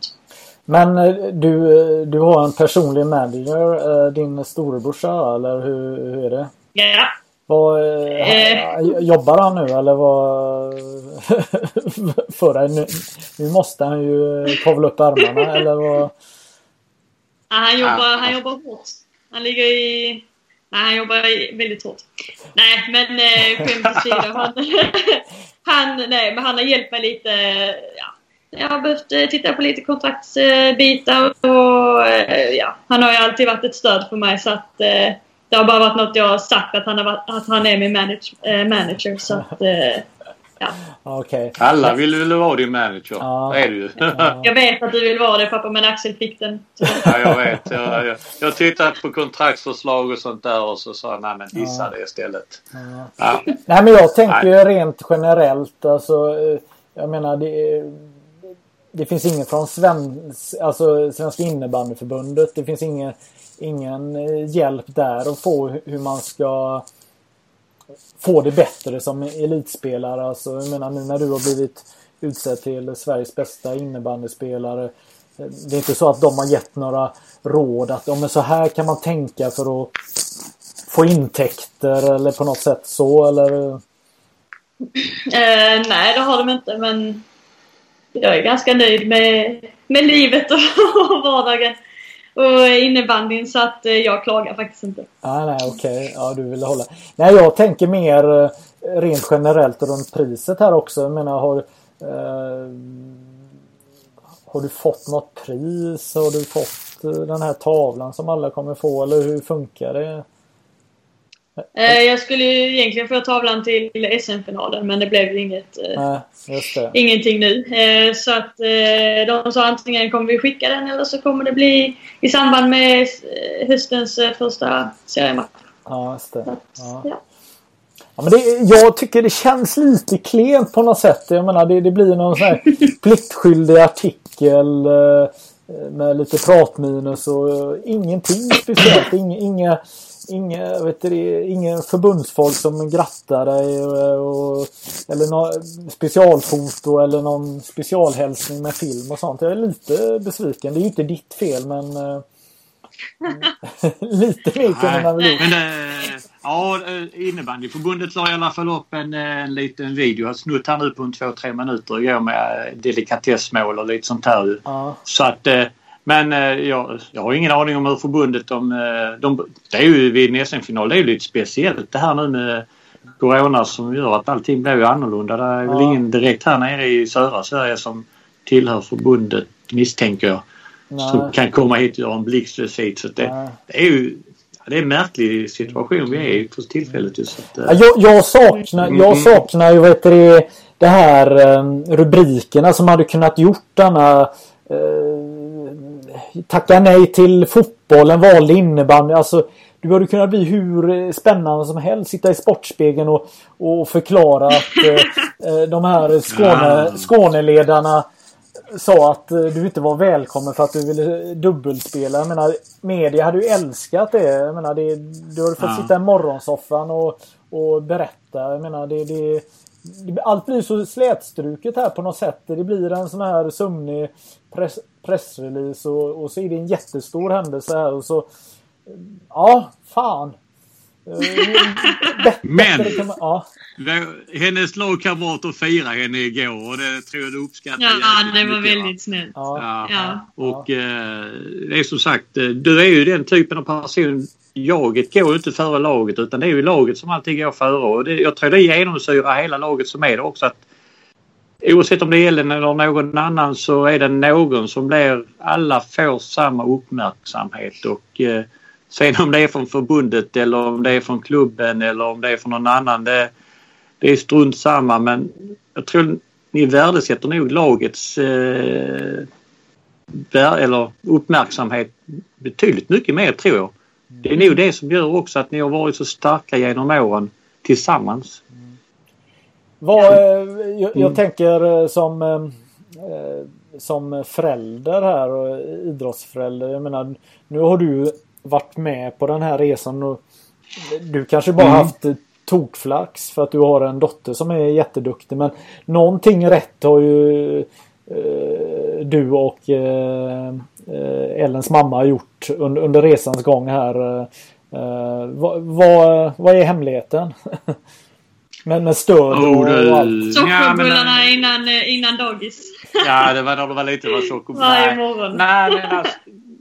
Men 0.64 0.98
eh, 0.98 1.14
du, 1.32 1.80
eh, 1.80 2.06
du 2.06 2.18
har 2.20 2.44
en 2.44 2.52
personlig 2.52 3.06
manager, 3.06 4.10
din 4.10 4.44
storebrorsa 4.44 5.34
eller 5.34 5.60
hur, 5.60 5.96
hur 5.96 6.24
är 6.26 6.30
det? 6.30 6.46
Ja. 6.72 7.06
Vad, 7.48 7.80
han- 7.82 9.06
Jobbar 9.06 9.38
han 9.38 9.54
nu 9.54 9.72
eller 9.72 9.94
vad? 9.94 10.74
för 12.34 12.54
dig? 12.54 12.68
Nu, 12.68 12.86
nu 13.38 13.50
måste 13.52 13.84
han 13.84 14.02
ju 14.02 14.46
kavla 14.64 14.88
upp 14.88 15.00
ärmarna 15.00 15.56
eller 15.56 15.74
vad? 15.74 16.10
Ja, 17.48 17.56
han, 17.56 17.80
jobbar, 17.80 18.16
han 18.18 18.32
jobbar 18.34 18.50
hårt. 18.50 18.80
Han 19.30 19.42
ligger 19.42 19.64
i... 19.64 20.24
Nej, 20.70 20.82
han 20.84 20.96
jobbar 20.96 21.56
väldigt 21.58 21.84
hårt. 21.84 21.96
Nej, 22.54 22.88
men 22.92 23.20
eh, 23.20 23.66
skämt 23.66 23.96
åsido. 23.96 24.32
Han, 24.34 24.52
han, 25.66 26.04
nej, 26.08 26.34
men 26.34 26.44
han 26.44 26.54
har 26.54 26.62
hjälpt 26.62 26.92
mig 26.92 27.00
lite. 27.00 27.30
Ja. 27.96 28.06
Jag 28.50 28.68
har 28.68 28.80
behövt 28.80 29.12
eh, 29.12 29.26
titta 29.26 29.52
på 29.52 29.62
lite 29.62 29.80
kontraktsbitar 29.80 31.34
och 31.40 32.06
eh, 32.06 32.50
ja, 32.50 32.76
han 32.88 33.02
har 33.02 33.10
ju 33.10 33.16
alltid 33.16 33.46
varit 33.46 33.64
ett 33.64 33.74
stöd 33.74 34.06
för 34.08 34.16
mig 34.16 34.38
så 34.38 34.50
att 34.50 34.80
eh, 34.80 35.12
det 35.48 35.56
har 35.56 35.64
bara 35.64 35.78
varit 35.78 35.96
något 35.96 36.16
jag 36.16 36.28
har 36.28 36.38
sagt 36.38 36.74
att 36.74 36.86
han, 36.86 36.98
har 36.98 37.04
varit, 37.04 37.30
att 37.30 37.48
han 37.48 37.66
är 37.66 37.78
min 37.78 37.92
manage, 37.92 38.34
manager 38.44 39.16
så 39.16 39.34
att 39.34 39.58
ja. 40.58 40.66
Ja, 41.02 41.18
Okej. 41.20 41.52
Alla 41.58 41.94
vill 41.94 42.14
väl 42.18 42.32
vara 42.38 42.56
din 42.56 42.70
manager? 42.70 43.16
Ja. 43.20 43.50
Det 43.54 43.60
är 43.60 43.68
du 43.68 43.76
ju. 43.76 43.90
Ja. 43.96 44.40
Jag 44.44 44.54
vet 44.54 44.82
att 44.82 44.92
du 44.92 45.00
vill 45.00 45.18
vara 45.18 45.38
det 45.38 45.46
pappa 45.46 45.70
men 45.70 45.84
Axel 45.84 46.14
fick 46.14 46.38
den. 46.38 46.64
Så. 46.74 46.84
jag 47.04 47.36
vet. 47.36 47.70
Jag, 47.70 48.06
jag, 48.06 48.16
jag 48.40 48.56
tittat 48.56 49.02
på 49.02 49.12
kontraktsförslag 49.12 50.10
och 50.10 50.18
sånt 50.18 50.42
där 50.42 50.62
och 50.62 50.78
så 50.78 50.94
sa 50.94 51.18
nej 51.22 51.36
men 51.38 51.48
dissa 51.52 51.90
det 51.90 52.02
istället. 52.02 52.62
Ja. 53.16 53.40
Nej 53.44 53.82
men 53.82 53.86
jag 53.86 54.14
tänker 54.14 54.44
ju 54.46 54.52
rent 54.64 55.02
generellt 55.10 55.84
alltså. 55.84 56.12
eh, 56.38 56.58
Jag 56.94 57.08
menar 57.10 57.36
det, 57.36 57.82
det 58.92 59.06
finns 59.06 59.24
ingen 59.24 59.46
från 59.46 59.66
Svens, 59.66 60.54
alltså 60.62 61.12
Svenska 61.12 61.42
innebandyförbundet. 61.42 62.54
Det 62.54 62.64
finns 62.64 62.82
ingen, 62.82 63.12
ingen 63.58 64.16
eh, 64.16 64.46
hjälp 64.56 64.84
där 64.86 65.16
att 65.32 65.38
få 65.38 65.68
hu- 65.68 65.80
hur 65.84 65.98
man 65.98 66.18
ska 66.18 66.82
få 68.18 68.42
det 68.42 68.52
bättre 68.52 69.00
som 69.00 69.22
elitspelare. 69.22 70.22
Alltså, 70.22 70.50
jag 70.50 70.68
menar 70.68 70.90
nu 70.90 71.00
när 71.00 71.18
du 71.18 71.30
har 71.30 71.38
blivit 71.38 71.84
utsedd 72.20 72.62
till 72.62 72.96
Sveriges 72.96 73.34
bästa 73.34 73.74
innebandyspelare. 73.74 74.90
Det 75.36 75.76
är 75.76 75.78
inte 75.78 75.94
så 75.94 76.08
att 76.08 76.20
de 76.20 76.38
har 76.38 76.46
gett 76.46 76.76
några 76.76 77.12
råd 77.42 77.90
att 77.90 78.08
om 78.08 78.28
så 78.28 78.40
här 78.40 78.68
kan 78.68 78.86
man 78.86 79.00
tänka 79.00 79.50
för 79.50 79.82
att 79.82 79.88
få 80.88 81.04
intäkter 81.04 82.14
eller 82.14 82.32
på 82.32 82.44
något 82.44 82.58
sätt 82.58 82.80
så 82.82 83.28
eller? 83.28 83.70
Eh, 85.32 85.82
nej, 85.88 86.14
det 86.14 86.20
har 86.20 86.38
de 86.38 86.48
inte, 86.48 86.78
men 86.78 87.24
jag 88.12 88.36
är 88.36 88.42
ganska 88.42 88.74
nöjd 88.74 89.08
med, 89.08 89.60
med 89.86 90.04
livet 90.04 90.50
och 90.50 90.58
vardagen 91.24 91.74
och 92.36 92.66
innebandyn 92.68 93.46
så 93.46 93.58
att 93.58 93.86
eh, 93.86 93.92
jag 93.92 94.24
klagar 94.24 94.54
faktiskt 94.54 94.82
inte. 94.82 95.04
Ah, 95.20 95.46
nej, 95.46 95.58
okej. 95.66 96.12
Ja, 96.14 96.34
du 96.34 96.42
vill 96.42 96.62
hålla. 96.62 96.84
Nej, 97.16 97.34
jag 97.34 97.56
tänker 97.56 97.86
mer 97.86 98.42
eh, 98.42 98.50
rent 99.00 99.28
generellt 99.30 99.82
runt 99.82 100.12
priset 100.12 100.60
här 100.60 100.72
också. 100.72 101.02
Jag 101.02 101.12
menar, 101.12 101.40
har, 101.40 101.56
eh, 102.00 102.70
har 104.46 104.60
du 104.60 104.68
fått 104.68 105.08
något 105.08 105.34
pris? 105.46 106.14
Har 106.14 106.30
du 106.30 106.44
fått 106.44 107.04
eh, 107.04 107.20
den 107.26 107.42
här 107.42 107.52
tavlan 107.52 108.12
som 108.12 108.28
alla 108.28 108.50
kommer 108.50 108.74
få? 108.74 109.02
Eller 109.02 109.22
hur 109.22 109.40
funkar 109.40 109.94
det? 109.94 110.24
Eh, 111.74 112.02
jag 112.02 112.18
skulle 112.18 112.44
ju 112.44 112.78
egentligen 112.78 113.08
få 113.08 113.20
tavlan 113.20 113.64
till 113.64 113.90
SM-finalen 114.20 114.86
men 114.86 115.00
det 115.00 115.06
blev 115.06 115.32
ju 115.32 115.40
inget, 115.40 115.78
eh, 115.78 116.18
Nej, 116.48 116.90
ingenting 116.94 117.40
nu. 117.40 117.64
Eh, 117.64 118.14
så 118.14 118.32
att 118.32 118.56
de 119.26 119.52
sa 119.52 119.66
antingen 119.66 120.10
kommer 120.10 120.32
vi 120.32 120.38
skicka 120.38 120.68
den 120.68 120.90
eller 120.90 121.04
så 121.04 121.20
kommer 121.20 121.44
det 121.44 121.52
bli 121.52 121.96
i 122.20 122.28
samband 122.28 122.70
med 122.70 123.08
höstens 123.68 124.18
första 124.38 124.90
seriematch. 125.06 125.48
Ja, 125.84 126.12
just 126.12 126.32
det. 126.32 126.44
Ja. 126.46 127.02
ja. 127.04 127.22
Ja, 128.16 128.22
men 128.22 128.30
det, 128.30 128.38
jag 128.76 128.96
tycker 128.96 129.22
det 129.22 129.30
känns 129.30 129.76
lite 129.76 130.18
klent 130.18 130.72
på 130.72 130.82
något 130.82 130.98
sätt. 130.98 131.24
Jag 131.28 131.44
menar 131.44 131.66
det, 131.66 131.80
det 131.80 131.90
blir 131.90 132.16
någon 132.16 132.36
sån 132.36 132.46
här 132.46 132.62
pliktskyldig 133.02 133.76
artikel 133.76 134.66
med 135.90 136.16
lite 136.16 136.38
pratminus 136.38 137.26
och 137.26 137.76
ingenting 137.84 138.50
speciellt. 138.62 139.12
Inga, 139.12 139.36
inga, 139.36 139.78
inga, 140.28 140.84
vet 140.84 141.02
du, 141.02 141.44
ingen 141.44 141.82
förbundsfolk 141.82 142.54
som 142.54 142.90
grattar 142.90 143.46
dig 143.46 143.84
och, 143.84 144.60
och, 144.60 144.66
eller 145.08 145.30
någon 145.30 145.62
specialfoto 145.90 146.98
eller 146.98 147.22
någon 147.22 147.60
specialhälsning 147.60 148.62
med 148.62 148.74
film 148.74 149.12
och 149.12 149.18
sånt. 149.18 149.40
Jag 149.40 149.52
är 149.52 149.56
lite 149.56 150.18
besviken. 150.24 150.74
Det 150.74 150.78
är 150.78 150.82
ju 150.82 150.86
inte 150.86 151.02
ditt 151.02 151.34
fel 151.34 151.66
men 151.66 151.96
eh, 151.96 152.20
lite 154.00 154.58
mer 154.58 154.72
kunde 154.72 155.02
man 155.02 155.16
väl 155.16 155.36
men 155.40 155.52
eh, 155.52 156.20
ja, 156.42 156.80
eh, 156.86 157.28
innebandyförbundet 157.28 158.14
la 158.14 158.30
i 158.30 158.34
alla 158.34 158.50
fall 158.50 158.68
upp 158.68 158.94
en, 158.94 159.14
en 159.14 159.54
liten 159.54 159.94
video. 159.94 160.22
Jag 160.22 160.28
har 160.28 160.34
snutt 160.34 160.66
här 160.66 160.78
nu 160.78 160.90
på 160.90 161.02
en 161.02 161.12
två, 161.12 161.32
tre 161.32 161.52
minuter 161.52 162.00
igår 162.00 162.20
med 162.20 162.72
delikatessmål 162.76 163.78
och 163.78 163.86
lite 163.86 164.06
sånt 164.06 164.26
här. 164.26 164.60
Ja. 164.64 164.96
Så 165.04 165.24
att, 165.24 165.46
men 166.08 166.32
eh, 166.32 166.68
jag, 166.68 167.00
jag 167.12 167.22
har 167.22 167.32
ingen 167.32 167.52
aning 167.52 167.76
om 167.76 167.86
hur 167.86 167.96
förbundet 167.96 168.46
de, 168.46 168.72
eh, 168.72 169.20
de 169.20 169.46
det 169.70 169.76
är 169.76 169.82
ju 169.82 170.10
vid 170.10 170.36
en 170.36 170.46
SM-final. 170.46 170.88
Det 170.88 170.94
är 170.94 170.98
ju 170.98 171.04
lite 171.04 171.24
speciellt 171.24 171.92
det 171.92 171.98
här 171.98 172.14
nu 172.14 172.28
med 172.28 172.64
Corona 173.18 173.64
som 173.64 173.94
gör 173.94 174.16
att 174.16 174.28
allting 174.28 174.62
blir 174.62 174.76
ju 174.76 174.84
annorlunda. 174.84 175.36
Det 175.36 175.42
är 175.42 175.64
väl 175.66 175.76
Ja. 175.76 175.82
ingen 175.82 176.10
direkt 176.10 176.44
här 176.44 176.58
nere 176.58 176.86
i 176.86 177.06
södra 177.06 177.42
Sverige 177.42 177.76
som 177.76 178.04
tillhör 178.44 178.80
förbundet 178.80 179.44
misstänker 179.72 180.26
jag. 180.26 180.40
Nej. 180.88 181.10
Som 181.10 181.30
kan 181.32 181.50
komma 181.50 181.74
hit 181.76 181.92
och 181.92 181.98
göra 181.98 182.14
en 182.14 182.24
blixtvisit. 182.24 182.98
Så 182.98 183.08
det, 183.08 183.48
det 183.66 183.78
är 183.78 183.84
ju 183.84 184.16
det 184.66 184.78
är 184.78 184.82
en 184.82 184.88
märklig 184.88 185.50
situation 185.50 186.10
vi 186.10 186.16
är 186.16 186.22
i 186.22 186.48
för 186.54 186.62
tillfället. 186.62 187.18
Just 187.18 187.38
att, 187.38 187.50
Ja, 187.56 187.72
eh, 187.72 187.78
Jag, 187.80 188.14
jag 188.14 188.24
saknar, 188.24 188.86
jag 188.88 189.06
Mm. 189.12 189.16
saknar 189.16 189.72
ju 189.72 189.80
vet 189.80 190.02
du, 190.02 190.10
det, 190.10 190.42
det 190.78 190.86
här 190.86 191.30
eh, 191.56 191.64
rubrikerna 191.96 192.72
som 192.72 192.88
hade 192.88 193.04
kunnat 193.04 193.38
gjort 193.38 193.62
denna 193.74 194.20
eh, 194.70 194.76
Tacka 196.46 196.80
nej 196.80 197.12
till 197.12 197.46
fotbollen, 197.46 198.20
valde 198.20 198.52
innebandy. 198.54 199.14
Alltså, 199.14 199.46
du 199.80 199.92
hade 199.92 200.06
kunnat 200.06 200.30
bli 200.30 200.44
hur 200.44 201.12
spännande 201.12 201.64
som 201.64 201.76
helst. 201.76 202.10
Sitta 202.10 202.30
i 202.30 202.34
Sportspegeln 202.34 203.08
och, 203.08 203.26
och 203.58 203.88
förklara 203.88 204.46
att 204.46 204.84
eh, 204.86 205.50
eh, 205.52 205.62
de 205.68 205.84
här 205.84 206.20
Skåne, 206.20 206.92
Skåneledarna 206.96 208.04
sa 208.78 209.12
att 209.12 209.30
eh, 209.30 209.40
du 209.40 209.64
inte 209.64 209.80
var 209.80 209.96
välkommen 209.96 210.54
för 210.54 210.64
att 210.64 210.72
du 210.72 210.86
ville 210.86 211.34
dubbelspela. 211.34 212.18
Jag 212.18 212.28
menar, 212.28 212.54
media 212.80 213.24
hade 213.24 213.38
ju 213.38 213.44
älskat 213.44 214.12
det. 214.12 214.22
Jag 214.22 214.54
menar, 214.54 214.74
det 214.74 214.94
du 215.36 215.42
hade 215.42 215.56
fått 215.56 215.70
Ja. 215.70 215.82
sitta 215.82 215.94
i 215.96 215.98
morgonsoffan 215.98 216.90
och, 216.90 217.20
och 217.50 217.82
berätta. 217.82 218.38
Jag 218.38 218.60
menar, 218.60 218.86
det, 218.86 219.04
det, 219.04 219.40
allt 220.22 220.46
blir 220.46 220.62
så 220.62 220.86
slätstruket 220.86 221.76
här 221.76 221.90
på 221.90 222.02
något 222.02 222.16
sätt. 222.16 222.40
Det 222.46 222.64
blir 222.64 222.92
en 222.92 223.08
sån 223.08 223.20
här 223.20 223.50
sömnig 223.50 224.10
pressrelease 225.06 225.88
och, 225.88 226.22
och 226.22 226.30
så 226.30 226.40
är 226.40 226.48
det 226.48 226.56
en 226.56 226.66
jättestor 226.66 227.30
händelse 227.30 227.76
här 227.76 227.92
och 227.92 228.04
så... 228.04 228.28
Ja, 229.28 229.72
fan. 229.94 230.32
Men 232.42 232.86
ja. 233.18 233.46
hennes 234.34 234.76
lagkamrater 234.76 235.52
firade 235.52 236.02
henne 236.02 236.18
igår 236.18 236.70
och 236.70 236.78
det 236.78 237.02
tror 237.02 237.22
jag 237.22 237.32
du 237.32 237.44
uppskattar 237.44 237.82
Ja, 237.82 238.40
det 238.40 238.44
var 238.44 238.60
väldigt 238.60 239.02
snällt. 239.02 239.32
Ja. 239.34 239.88
ja. 239.90 240.26
Och 240.34 240.64
ja. 240.66 240.76
Eh, 240.76 241.26
det 241.68 241.78
är 241.78 241.82
som 241.82 241.98
sagt, 241.98 242.36
eh, 242.36 242.44
du 242.44 242.80
är 242.80 242.84
ju 242.84 243.04
den 243.04 243.24
typen 243.24 243.58
av 243.58 243.62
person. 243.62 244.26
Jaget 244.54 245.14
går 245.14 245.28
ju 245.28 245.36
inte 245.36 245.52
före 245.52 245.78
laget 245.78 246.18
utan 246.18 246.40
det 246.40 246.46
är 246.46 246.50
ju 246.50 246.62
laget 246.62 246.98
som 246.98 247.10
alltid 247.10 247.38
går 247.38 247.52
före. 247.52 247.76
Och 247.76 248.04
det, 248.04 248.14
jag 248.14 248.36
tror 248.36 248.50
det 248.50 248.60
genomsyrar 248.60 249.42
hela 249.42 249.58
laget 249.58 249.88
som 249.88 250.02
är 250.02 250.16
det 250.16 250.22
också. 250.22 250.46
Att 250.46 250.56
Oavsett 251.68 252.02
om 252.02 252.10
det 252.10 252.18
är 252.18 252.28
Ellen 252.28 252.50
eller 252.50 252.74
någon 252.74 253.18
annan 253.18 253.54
så 253.54 253.84
är 253.84 253.98
det 253.98 254.08
någon 254.08 254.68
som 254.68 254.86
blir... 254.86 255.24
Alla 255.38 255.80
får 255.80 256.18
samma 256.18 256.66
uppmärksamhet 256.66 257.84
och 257.84 258.20
eh, 258.20 258.44
Sen 258.88 259.14
om 259.18 259.30
det 259.30 259.38
är 259.38 259.48
från 259.48 259.66
förbundet 259.66 260.36
eller 260.36 260.58
om 260.58 260.82
det 260.82 260.90
är 260.90 261.00
från 261.00 261.20
klubben 261.22 261.82
eller 261.82 262.04
om 262.04 262.20
det 262.20 262.30
är 262.30 262.36
från 262.36 262.50
någon 262.50 262.66
annan. 262.66 263.04
Det, 263.04 263.30
det 263.98 264.12
är 264.12 264.16
strunt 264.16 264.56
samma 264.56 264.98
men 264.98 265.32
jag 265.74 265.86
tror 265.86 266.18
ni 266.50 266.66
värdesätter 266.66 267.28
nog 267.28 267.52
lagets 267.52 268.18
eh, 268.18 269.26
eller 270.32 270.92
uppmärksamhet 271.02 271.92
betydligt 272.36 272.88
mycket 272.88 273.14
mer 273.14 273.32
tror 273.32 273.56
jag. 273.56 273.70
Det 274.08 274.32
är 274.32 274.48
nog 274.48 274.56
det 274.56 274.72
som 274.72 274.90
gör 274.90 275.04
också 275.04 275.38
att 275.38 275.50
ni 275.50 275.60
har 275.60 275.70
varit 275.70 275.96
så 275.96 276.04
starka 276.04 276.56
genom 276.56 276.90
åren 276.90 277.30
tillsammans. 277.62 278.42
Vad, 279.78 280.04
eh, 280.04 280.44
jag, 280.78 280.90
jag 280.94 280.96
mm. 280.96 281.14
tänker 281.14 281.82
eh, 281.82 281.86
som 281.86 282.22
eh, 282.22 282.48
som 283.78 284.24
förälder 284.26 285.02
här 285.02 285.30
och 285.30 285.60
idrottsförälder. 285.60 286.68
Jag 286.68 286.82
menar, 286.82 287.14
nu 287.48 287.58
har 287.58 287.78
du 287.78 288.12
varit 288.42 288.76
med 288.76 289.18
på 289.18 289.26
den 289.26 289.42
här 289.42 289.58
resan. 289.58 290.02
Och 290.02 290.20
du 291.00 291.24
kanske 291.24 291.52
bara 291.52 291.66
mm. 291.66 291.78
haft 291.78 292.04
tokflax 292.44 293.30
för 293.30 293.42
att 293.42 293.50
du 293.50 293.58
har 293.58 293.80
en 293.80 293.98
dotter 293.98 294.32
som 294.32 294.50
är 294.50 294.56
jätteduktig. 294.56 295.36
Men 295.36 295.50
någonting 295.84 296.46
rätt 296.50 296.82
har 296.82 297.00
ju 297.00 297.58
eh, 298.06 299.04
du 299.04 299.30
och 299.30 299.70
eh 299.70 300.54
Ellens 301.36 301.70
mamma 301.70 302.04
gjort 302.04 302.50
under, 302.58 302.82
under 302.82 303.02
resans 303.02 303.42
gång 303.42 303.68
här. 303.68 304.20
Eh, 304.70 305.26
vad, 305.26 305.62
vad, 305.62 306.32
vad 306.36 306.56
är 306.56 306.64
hemligheten? 306.64 307.34
med, 308.66 308.82
med 308.82 308.96
stöd 308.96 309.18
oh, 309.18 309.58
och, 309.58 309.90
och 309.90 309.98
allt. 309.98 310.34
Sockerbullarna 310.34 311.24
ja, 311.24 311.30
innan, 311.30 311.68
innan 311.68 312.16
dagis. 312.16 312.72
ja, 313.06 313.32
det 313.32 313.42
var 313.42 313.56
när 313.56 313.68
det 313.68 313.74
var 313.74 313.84
lite 313.84 314.08
var 314.08 314.20
sockerbullar. 314.20 314.68
Varje 314.80 314.96
morgon. 314.96 315.36
Nej, 315.36 315.70
men 315.70 315.98
alltså, 315.98 316.14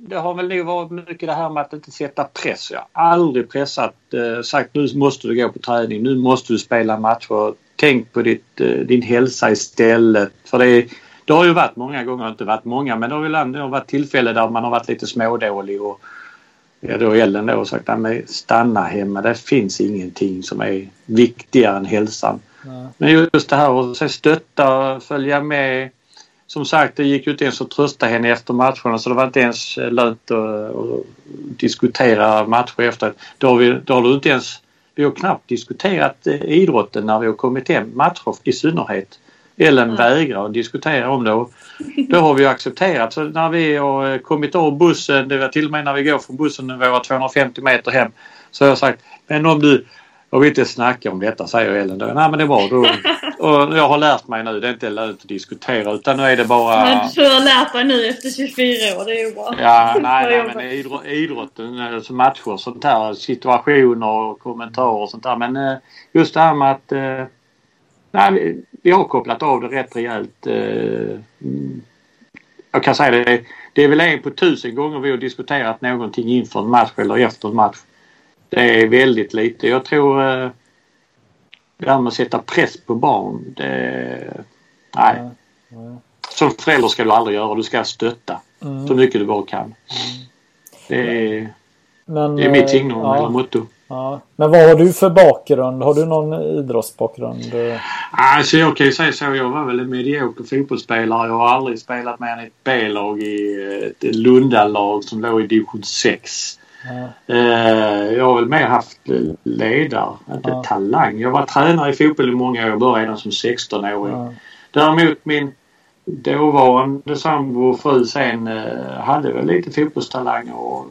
det 0.09 0.15
har 0.15 0.33
väl 0.33 0.47
nog 0.47 0.65
varit 0.65 0.91
mycket 0.91 1.27
det 1.29 1.33
här 1.33 1.49
med 1.49 1.61
att 1.61 1.73
inte 1.73 1.91
sätta 1.91 2.23
press. 2.23 2.71
Jag 2.71 2.79
har 2.93 3.11
aldrig 3.11 3.49
pressat, 3.51 3.95
eh, 4.13 4.41
sagt 4.41 4.69
nu 4.73 4.87
måste 4.95 5.27
du 5.27 5.35
gå 5.35 5.49
på 5.49 5.59
träning, 5.59 6.03
nu 6.03 6.15
måste 6.15 6.53
du 6.53 6.57
spela 6.57 6.99
matcher. 6.99 7.53
Tänk 7.75 8.13
på 8.13 8.21
ditt, 8.21 8.61
eh, 8.61 8.67
din 8.67 9.01
hälsa 9.01 9.51
istället. 9.51 10.31
För 10.45 10.59
det, 10.59 10.85
det 11.25 11.33
har 11.33 11.45
ju 11.45 11.53
varit 11.53 11.75
många 11.75 12.03
gånger, 12.03 12.29
inte 12.29 12.43
varit 12.43 12.65
många, 12.65 12.95
men 12.95 13.09
det 13.09 13.15
har 13.15 13.23
väl 13.23 13.35
ändå 13.35 13.67
varit 13.67 13.87
tillfällen 13.87 14.35
där 14.35 14.49
man 14.49 14.63
har 14.63 14.71
varit 14.71 14.87
lite 14.87 15.07
smådålig 15.07 15.81
och 15.81 16.01
ja, 16.89 16.97
då 16.97 17.11
Ellen 17.11 17.45
då 17.45 17.65
sagt 17.65 17.89
att 17.89 18.29
stanna 18.29 18.83
hemma. 18.83 19.21
Det 19.21 19.35
finns 19.35 19.81
ingenting 19.81 20.43
som 20.43 20.61
är 20.61 20.87
viktigare 21.05 21.77
än 21.77 21.85
hälsan. 21.85 22.39
Nej. 22.65 22.87
Men 22.97 23.29
just 23.33 23.49
det 23.49 23.55
här 23.55 23.91
att 23.91 24.11
stötta, 24.11 24.99
följa 24.99 25.41
med 25.41 25.89
som 26.47 26.65
sagt, 26.65 26.97
det 26.97 27.03
gick 27.03 27.27
ju 27.27 27.31
inte 27.31 27.43
ens 27.43 27.61
att 27.61 27.69
trösta 27.69 28.05
henne 28.05 28.29
efter 28.29 28.53
matcherna 28.53 28.97
så 28.97 29.09
det 29.09 29.15
var 29.15 29.25
inte 29.25 29.39
ens 29.39 29.77
lönt 29.77 30.31
att, 30.31 30.75
att 30.75 31.05
diskutera 31.59 32.47
matcher 32.47 32.81
efter. 32.81 33.13
Då 33.37 33.47
har, 33.47 33.55
vi, 33.55 33.79
då 33.85 33.93
har 33.93 34.01
du 34.01 34.13
inte 34.13 34.29
ens... 34.29 34.61
Vi 34.95 35.03
har 35.03 35.11
knappt 35.11 35.49
diskuterat 35.49 36.27
eh, 36.27 36.43
idrotten 36.43 37.05
när 37.05 37.19
vi 37.19 37.27
har 37.27 37.33
kommit 37.33 37.69
hem. 37.69 37.91
Matcher 37.95 38.35
i 38.43 38.53
synnerhet. 38.53 39.19
Ellen 39.57 39.83
mm. 39.83 39.95
vägrar 39.95 40.45
att 40.45 40.53
diskutera 40.53 41.09
om 41.09 41.23
det. 41.23 41.45
Då 42.09 42.19
har 42.19 42.33
vi 42.33 42.45
accepterat. 42.45 43.13
Så 43.13 43.23
när 43.23 43.49
vi 43.49 43.75
har 43.75 44.13
eh, 44.13 44.17
kommit 44.17 44.55
av 44.55 44.77
bussen, 44.77 45.27
det 45.27 45.37
var 45.37 45.47
till 45.47 45.65
och 45.65 45.71
med 45.71 45.85
när 45.85 45.93
vi 45.93 46.03
går 46.03 46.19
från 46.19 46.37
bussen 46.37 46.79
våra 46.79 46.99
250 46.99 47.61
meter 47.61 47.91
hem, 47.91 48.11
så 48.51 48.63
har 48.63 48.69
jag 48.69 48.77
sagt 48.77 49.03
men 49.27 49.45
om 49.45 49.59
du 49.59 49.85
jag 50.35 50.39
vill 50.39 50.49
inte 50.49 50.65
snacka 50.65 51.11
om 51.11 51.19
detta 51.19 51.47
säger 51.47 51.71
Ellen 51.71 51.97
då. 51.97 52.05
Nej 52.05 52.29
men 52.29 52.31
det 52.31 52.43
är 52.43 52.47
bra. 52.47 52.67
Då, 52.69 52.79
och 53.47 53.77
jag 53.77 53.87
har 53.87 53.97
lärt 53.97 54.27
mig 54.27 54.43
nu. 54.43 54.59
Det 54.59 54.67
är 54.67 54.73
inte 54.73 54.89
lönt 54.89 55.21
att 55.21 55.27
diskutera 55.27 55.91
utan 55.91 56.17
nu 56.17 56.23
är 56.23 56.37
det 56.37 56.45
bara... 56.45 56.85
Men 56.85 57.09
du 57.15 57.21
har 57.21 57.45
lärt 57.45 57.73
dig 57.73 57.83
nu 57.83 58.05
efter 58.05 58.29
24 58.29 59.01
år. 59.01 59.05
Det 59.05 59.19
är 59.21 59.29
ju 59.29 59.35
bra. 59.35 59.55
Ja, 59.59 59.97
nej, 60.01 60.25
nej 60.45 60.51
men 60.55 60.71
idrott, 60.71 61.05
idrotten, 61.05 61.79
alltså 61.79 62.13
matcher 62.13 62.47
och 62.47 62.59
sånt 62.59 62.83
här. 62.83 63.13
Situationer 63.13 64.07
och 64.07 64.39
kommentarer 64.39 65.01
och 65.01 65.09
sånt 65.09 65.23
där. 65.23 65.35
Men 65.35 65.55
eh, 65.57 65.77
just 66.13 66.33
det 66.33 66.39
här 66.39 66.53
med 66.53 66.71
att... 66.71 66.91
Eh, 68.15 68.31
nej, 68.31 68.63
vi 68.81 68.91
har 68.91 69.03
kopplat 69.03 69.43
av 69.43 69.61
det 69.61 69.67
rätt 69.67 69.95
rejält. 69.95 70.47
Eh, 70.47 71.19
mm. 71.41 71.81
jag 72.71 72.83
kan 72.83 72.95
säga 72.95 73.11
det. 73.11 73.41
Det 73.73 73.83
är 73.83 73.87
väl 73.87 74.01
en 74.01 74.21
på 74.21 74.29
tusen 74.29 74.75
gånger 74.75 74.99
vi 74.99 75.11
har 75.11 75.17
diskuterat 75.17 75.81
någonting 75.81 76.27
inför 76.27 76.59
en 76.59 76.69
match 76.69 76.91
eller 76.95 77.17
efter 77.17 77.49
en 77.49 77.55
match. 77.55 77.77
Det 78.49 78.81
är 78.81 78.87
väldigt 78.87 79.33
lite. 79.33 79.67
Jag 79.67 79.85
tror 79.85 80.21
eh, 80.21 80.49
det 81.77 81.89
här 81.89 82.01
med 82.01 82.07
att 82.07 82.13
sätta 82.13 82.39
press 82.39 82.77
på 82.77 82.95
barn. 82.95 83.53
Det, 83.57 84.43
nej. 84.95 85.15
Mm. 85.19 85.31
Mm. 85.71 85.97
Som 86.29 86.51
förälder 86.51 86.87
ska 86.87 87.03
du 87.03 87.11
aldrig 87.11 87.35
göra. 87.35 87.55
Du 87.55 87.63
ska 87.63 87.83
stötta 87.83 88.41
mm. 88.61 88.87
så 88.87 88.95
mycket 88.95 89.21
du 89.21 89.25
bara 89.25 89.45
kan. 89.45 89.61
Mm. 89.61 89.75
Det, 90.87 91.27
är, 91.37 91.53
Men, 92.05 92.35
det 92.35 92.43
är 92.43 92.51
mitt 92.51 92.69
signum 92.69 92.99
ja. 92.99 93.17
eller 93.17 93.29
motto. 93.29 93.65
Ja. 93.95 94.21
Men 94.35 94.51
vad 94.51 94.69
har 94.69 94.75
du 94.75 94.93
för 94.93 95.09
bakgrund? 95.09 95.83
Har 95.83 95.93
du 95.93 96.05
någon 96.05 96.33
idrottsbakgrund? 96.33 97.43
Alltså 98.11 98.57
jag 98.57 98.77
kan 98.77 98.85
ju 98.85 98.91
säga 98.91 99.11
så. 99.11 99.25
Jag 99.25 99.49
var 99.49 99.65
väl 99.65 99.79
en 99.79 99.89
medioker 99.89 100.43
fotbollsspelare. 100.43 101.27
Jag 101.27 101.37
har 101.37 101.49
aldrig 101.49 101.79
spelat 101.79 102.19
mer 102.19 102.27
än 102.27 102.39
ett 102.39 102.53
B-lag 102.63 103.21
i 103.21 103.57
ett 103.87 104.15
Lundalag 104.15 105.03
som 105.03 105.21
låg 105.21 105.41
i 105.41 105.47
division 105.47 105.83
6. 105.83 106.59
Eh, 107.27 107.37
jag 108.17 108.25
har 108.25 108.35
väl 108.35 108.45
mer 108.45 108.65
haft 108.65 108.99
ledare, 109.43 110.13
inte 110.33 110.49
ja. 110.49 110.63
talang. 110.63 111.19
Jag 111.19 111.31
var 111.31 111.45
tränare 111.45 111.89
i 111.89 111.93
fotboll 111.93 112.29
i 112.29 112.35
många 112.35 112.63
år. 112.63 112.69
Jag 112.69 112.79
började 112.79 113.01
redan 113.01 113.17
som 113.17 113.31
16-åring. 113.31 114.15
Ja. 114.15 114.33
Däremot 114.71 115.17
min 115.23 115.51
dåvarande 116.05 117.15
sambo 117.15 117.69
och 117.69 117.79
fru 117.79 118.05
sen 118.05 118.47
eh, 118.47 118.99
hade 118.99 119.31
väl 119.31 119.45
lite 119.45 119.71
fotbollstalang 119.71 120.49
och 120.49 120.87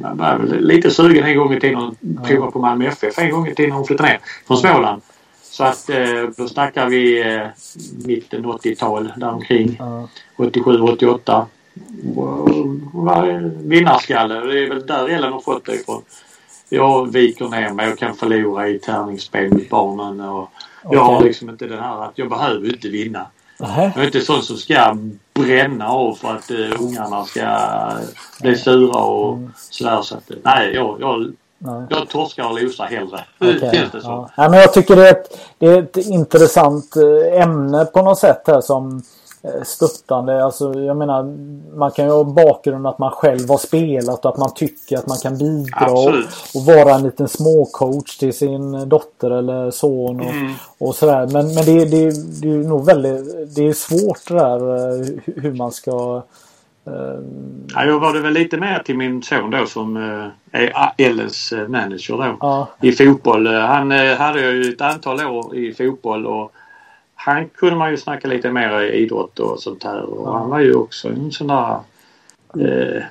man 0.00 0.16
var 0.16 0.46
lite 0.60 0.90
sugen 0.90 1.24
en 1.24 1.36
gång 1.36 1.54
i 1.54 1.60
tiden 1.60 1.78
att 1.78 2.28
prova 2.28 2.50
på 2.50 2.58
Malmö 2.58 2.86
FF 2.86 3.18
en 3.18 3.30
gång 3.30 3.46
i 3.46 3.54
tiden 3.54 3.70
när 3.70 3.76
hon 3.76 3.86
flyttade 3.86 4.08
ner 4.08 4.20
från 4.46 4.56
Småland. 4.56 5.02
Så 5.42 5.64
att 5.64 5.90
eh, 5.90 6.22
då 6.36 6.48
snackar 6.48 6.88
vi 6.88 7.20
eh, 7.20 7.46
mitten 8.04 8.46
80-tal 8.46 9.12
däromkring. 9.16 9.76
Ja. 9.78 10.08
87, 10.36 10.80
88 10.80 11.46
vinnarskalle. 13.62 14.34
Det 14.34 14.64
är 14.64 14.68
väl 14.68 14.86
där 14.86 15.08
Ellen 15.08 15.32
har 15.32 15.40
fått 15.40 15.66
det 15.66 15.74
ifrån. 15.74 16.02
Jag 16.68 17.12
viker 17.12 17.48
ner 17.48 17.72
mig 17.72 17.92
och 17.92 17.98
kan 17.98 18.14
förlora 18.14 18.68
i 18.68 18.78
tärningsspel 18.78 19.52
mot 19.52 19.68
barnen. 19.68 20.20
Och. 20.20 20.50
Jag 20.90 21.04
har 21.04 21.24
liksom 21.24 21.50
inte 21.50 21.66
det 21.66 21.80
här 21.80 22.04
att 22.04 22.18
jag 22.18 22.28
behöver 22.28 22.74
inte 22.74 22.88
vinna. 22.88 23.26
Jag 23.60 23.96
är 23.96 24.04
inte 24.04 24.20
sån 24.20 24.42
som 24.42 24.56
ska 24.56 24.96
bränna 25.34 25.88
av 25.88 26.14
för 26.14 26.28
att 26.28 26.50
uh, 26.50 26.72
ungarna 26.80 27.24
ska 27.24 27.68
bli 28.40 28.56
sura 28.56 28.98
och 28.98 29.36
mm. 29.36 29.52
sådär. 29.56 30.02
Så 30.02 30.16
att, 30.16 30.30
nej, 30.44 30.74
jag, 30.74 30.96
jag, 31.00 31.32
nej. 31.58 31.86
jag 31.90 32.08
torskar 32.08 32.48
och 32.50 32.62
losar 32.62 32.84
hellre. 32.84 33.24
Okay. 33.40 33.72
Känns 33.72 33.92
det 33.92 34.00
så. 34.00 34.30
Ja. 34.36 34.48
men 34.48 34.60
jag 34.60 34.72
tycker 34.72 34.96
det 34.96 35.08
är, 35.08 35.12
ett, 35.12 35.40
det 35.58 35.66
är 35.66 35.82
ett 35.82 35.96
intressant 35.96 36.96
eh, 36.96 37.42
ämne 37.42 37.84
på 37.84 38.02
något 38.02 38.18
sätt 38.18 38.42
här 38.46 38.60
som 38.60 39.02
Eh, 39.02 39.19
stöttande. 39.62 40.44
Alltså, 40.44 40.74
jag 40.74 40.96
menar, 40.96 41.22
man 41.76 41.90
kan 41.90 42.04
ju 42.04 42.10
ha 42.10 42.24
bakgrund 42.24 42.86
att 42.86 42.98
man 42.98 43.10
själv 43.10 43.48
har 43.48 43.58
spelat 43.58 44.24
och 44.24 44.30
att 44.30 44.38
man 44.38 44.54
tycker 44.54 44.96
att 44.96 45.06
man 45.06 45.18
kan 45.18 45.38
bidra 45.38 45.90
och, 45.90 46.14
och, 46.54 46.64
vara 46.66 46.94
en 46.94 47.02
liten 47.02 47.28
småcoach 47.28 48.16
till 48.16 48.32
sin 48.32 48.88
dotter 48.88 49.30
eller 49.30 49.70
son 49.70 50.20
och, 50.20 50.26
mm. 50.26 50.52
och 50.78 50.94
sådär. 50.94 51.28
Men, 51.32 51.54
men 51.54 51.64
det, 51.64 51.84
det, 51.84 52.10
det 52.40 52.48
är 52.48 52.68
nog 52.68 52.86
väldigt 52.86 53.54
det 53.56 53.68
är 53.68 53.72
svårt 53.72 54.28
det 54.28 54.34
där 54.34 54.76
eh, 54.76 55.06
hur 55.42 55.52
man 55.52 55.72
ska 55.72 56.22
uh... 56.88 57.20
Ja, 57.74 57.84
jag 57.84 58.00
var 58.00 58.12
det 58.12 58.20
väl 58.20 58.32
lite 58.32 58.56
mer 58.56 58.78
till 58.78 58.96
min 58.96 59.22
son 59.22 59.50
då 59.50 59.66
som 59.66 59.96
är 60.50 60.92
Ellens 60.98 61.52
manager 61.68 62.16
då 62.16 62.36
ja. 62.40 62.68
i 62.80 62.92
fotboll. 62.92 63.46
Han 63.46 63.90
hade 63.90 64.40
ju 64.40 64.72
ett 64.72 64.80
antal 64.80 65.26
år 65.26 65.56
i 65.56 65.74
fotboll 65.74 66.26
och 66.26 66.52
han 67.22 67.48
kunde 67.48 67.76
man 67.76 67.90
ju 67.90 67.96
snacka 67.96 68.28
lite 68.28 68.50
mer 68.50 68.82
idrott 68.82 69.38
och 69.38 69.60
sånt 69.60 69.84
här 69.84 70.02
och 70.02 70.32
han 70.38 70.50
var 70.50 70.60
ju 70.60 70.74
också 70.74 71.08
en 71.08 71.32
sån 71.32 71.46
där 71.46 71.78
eh, 72.58 73.02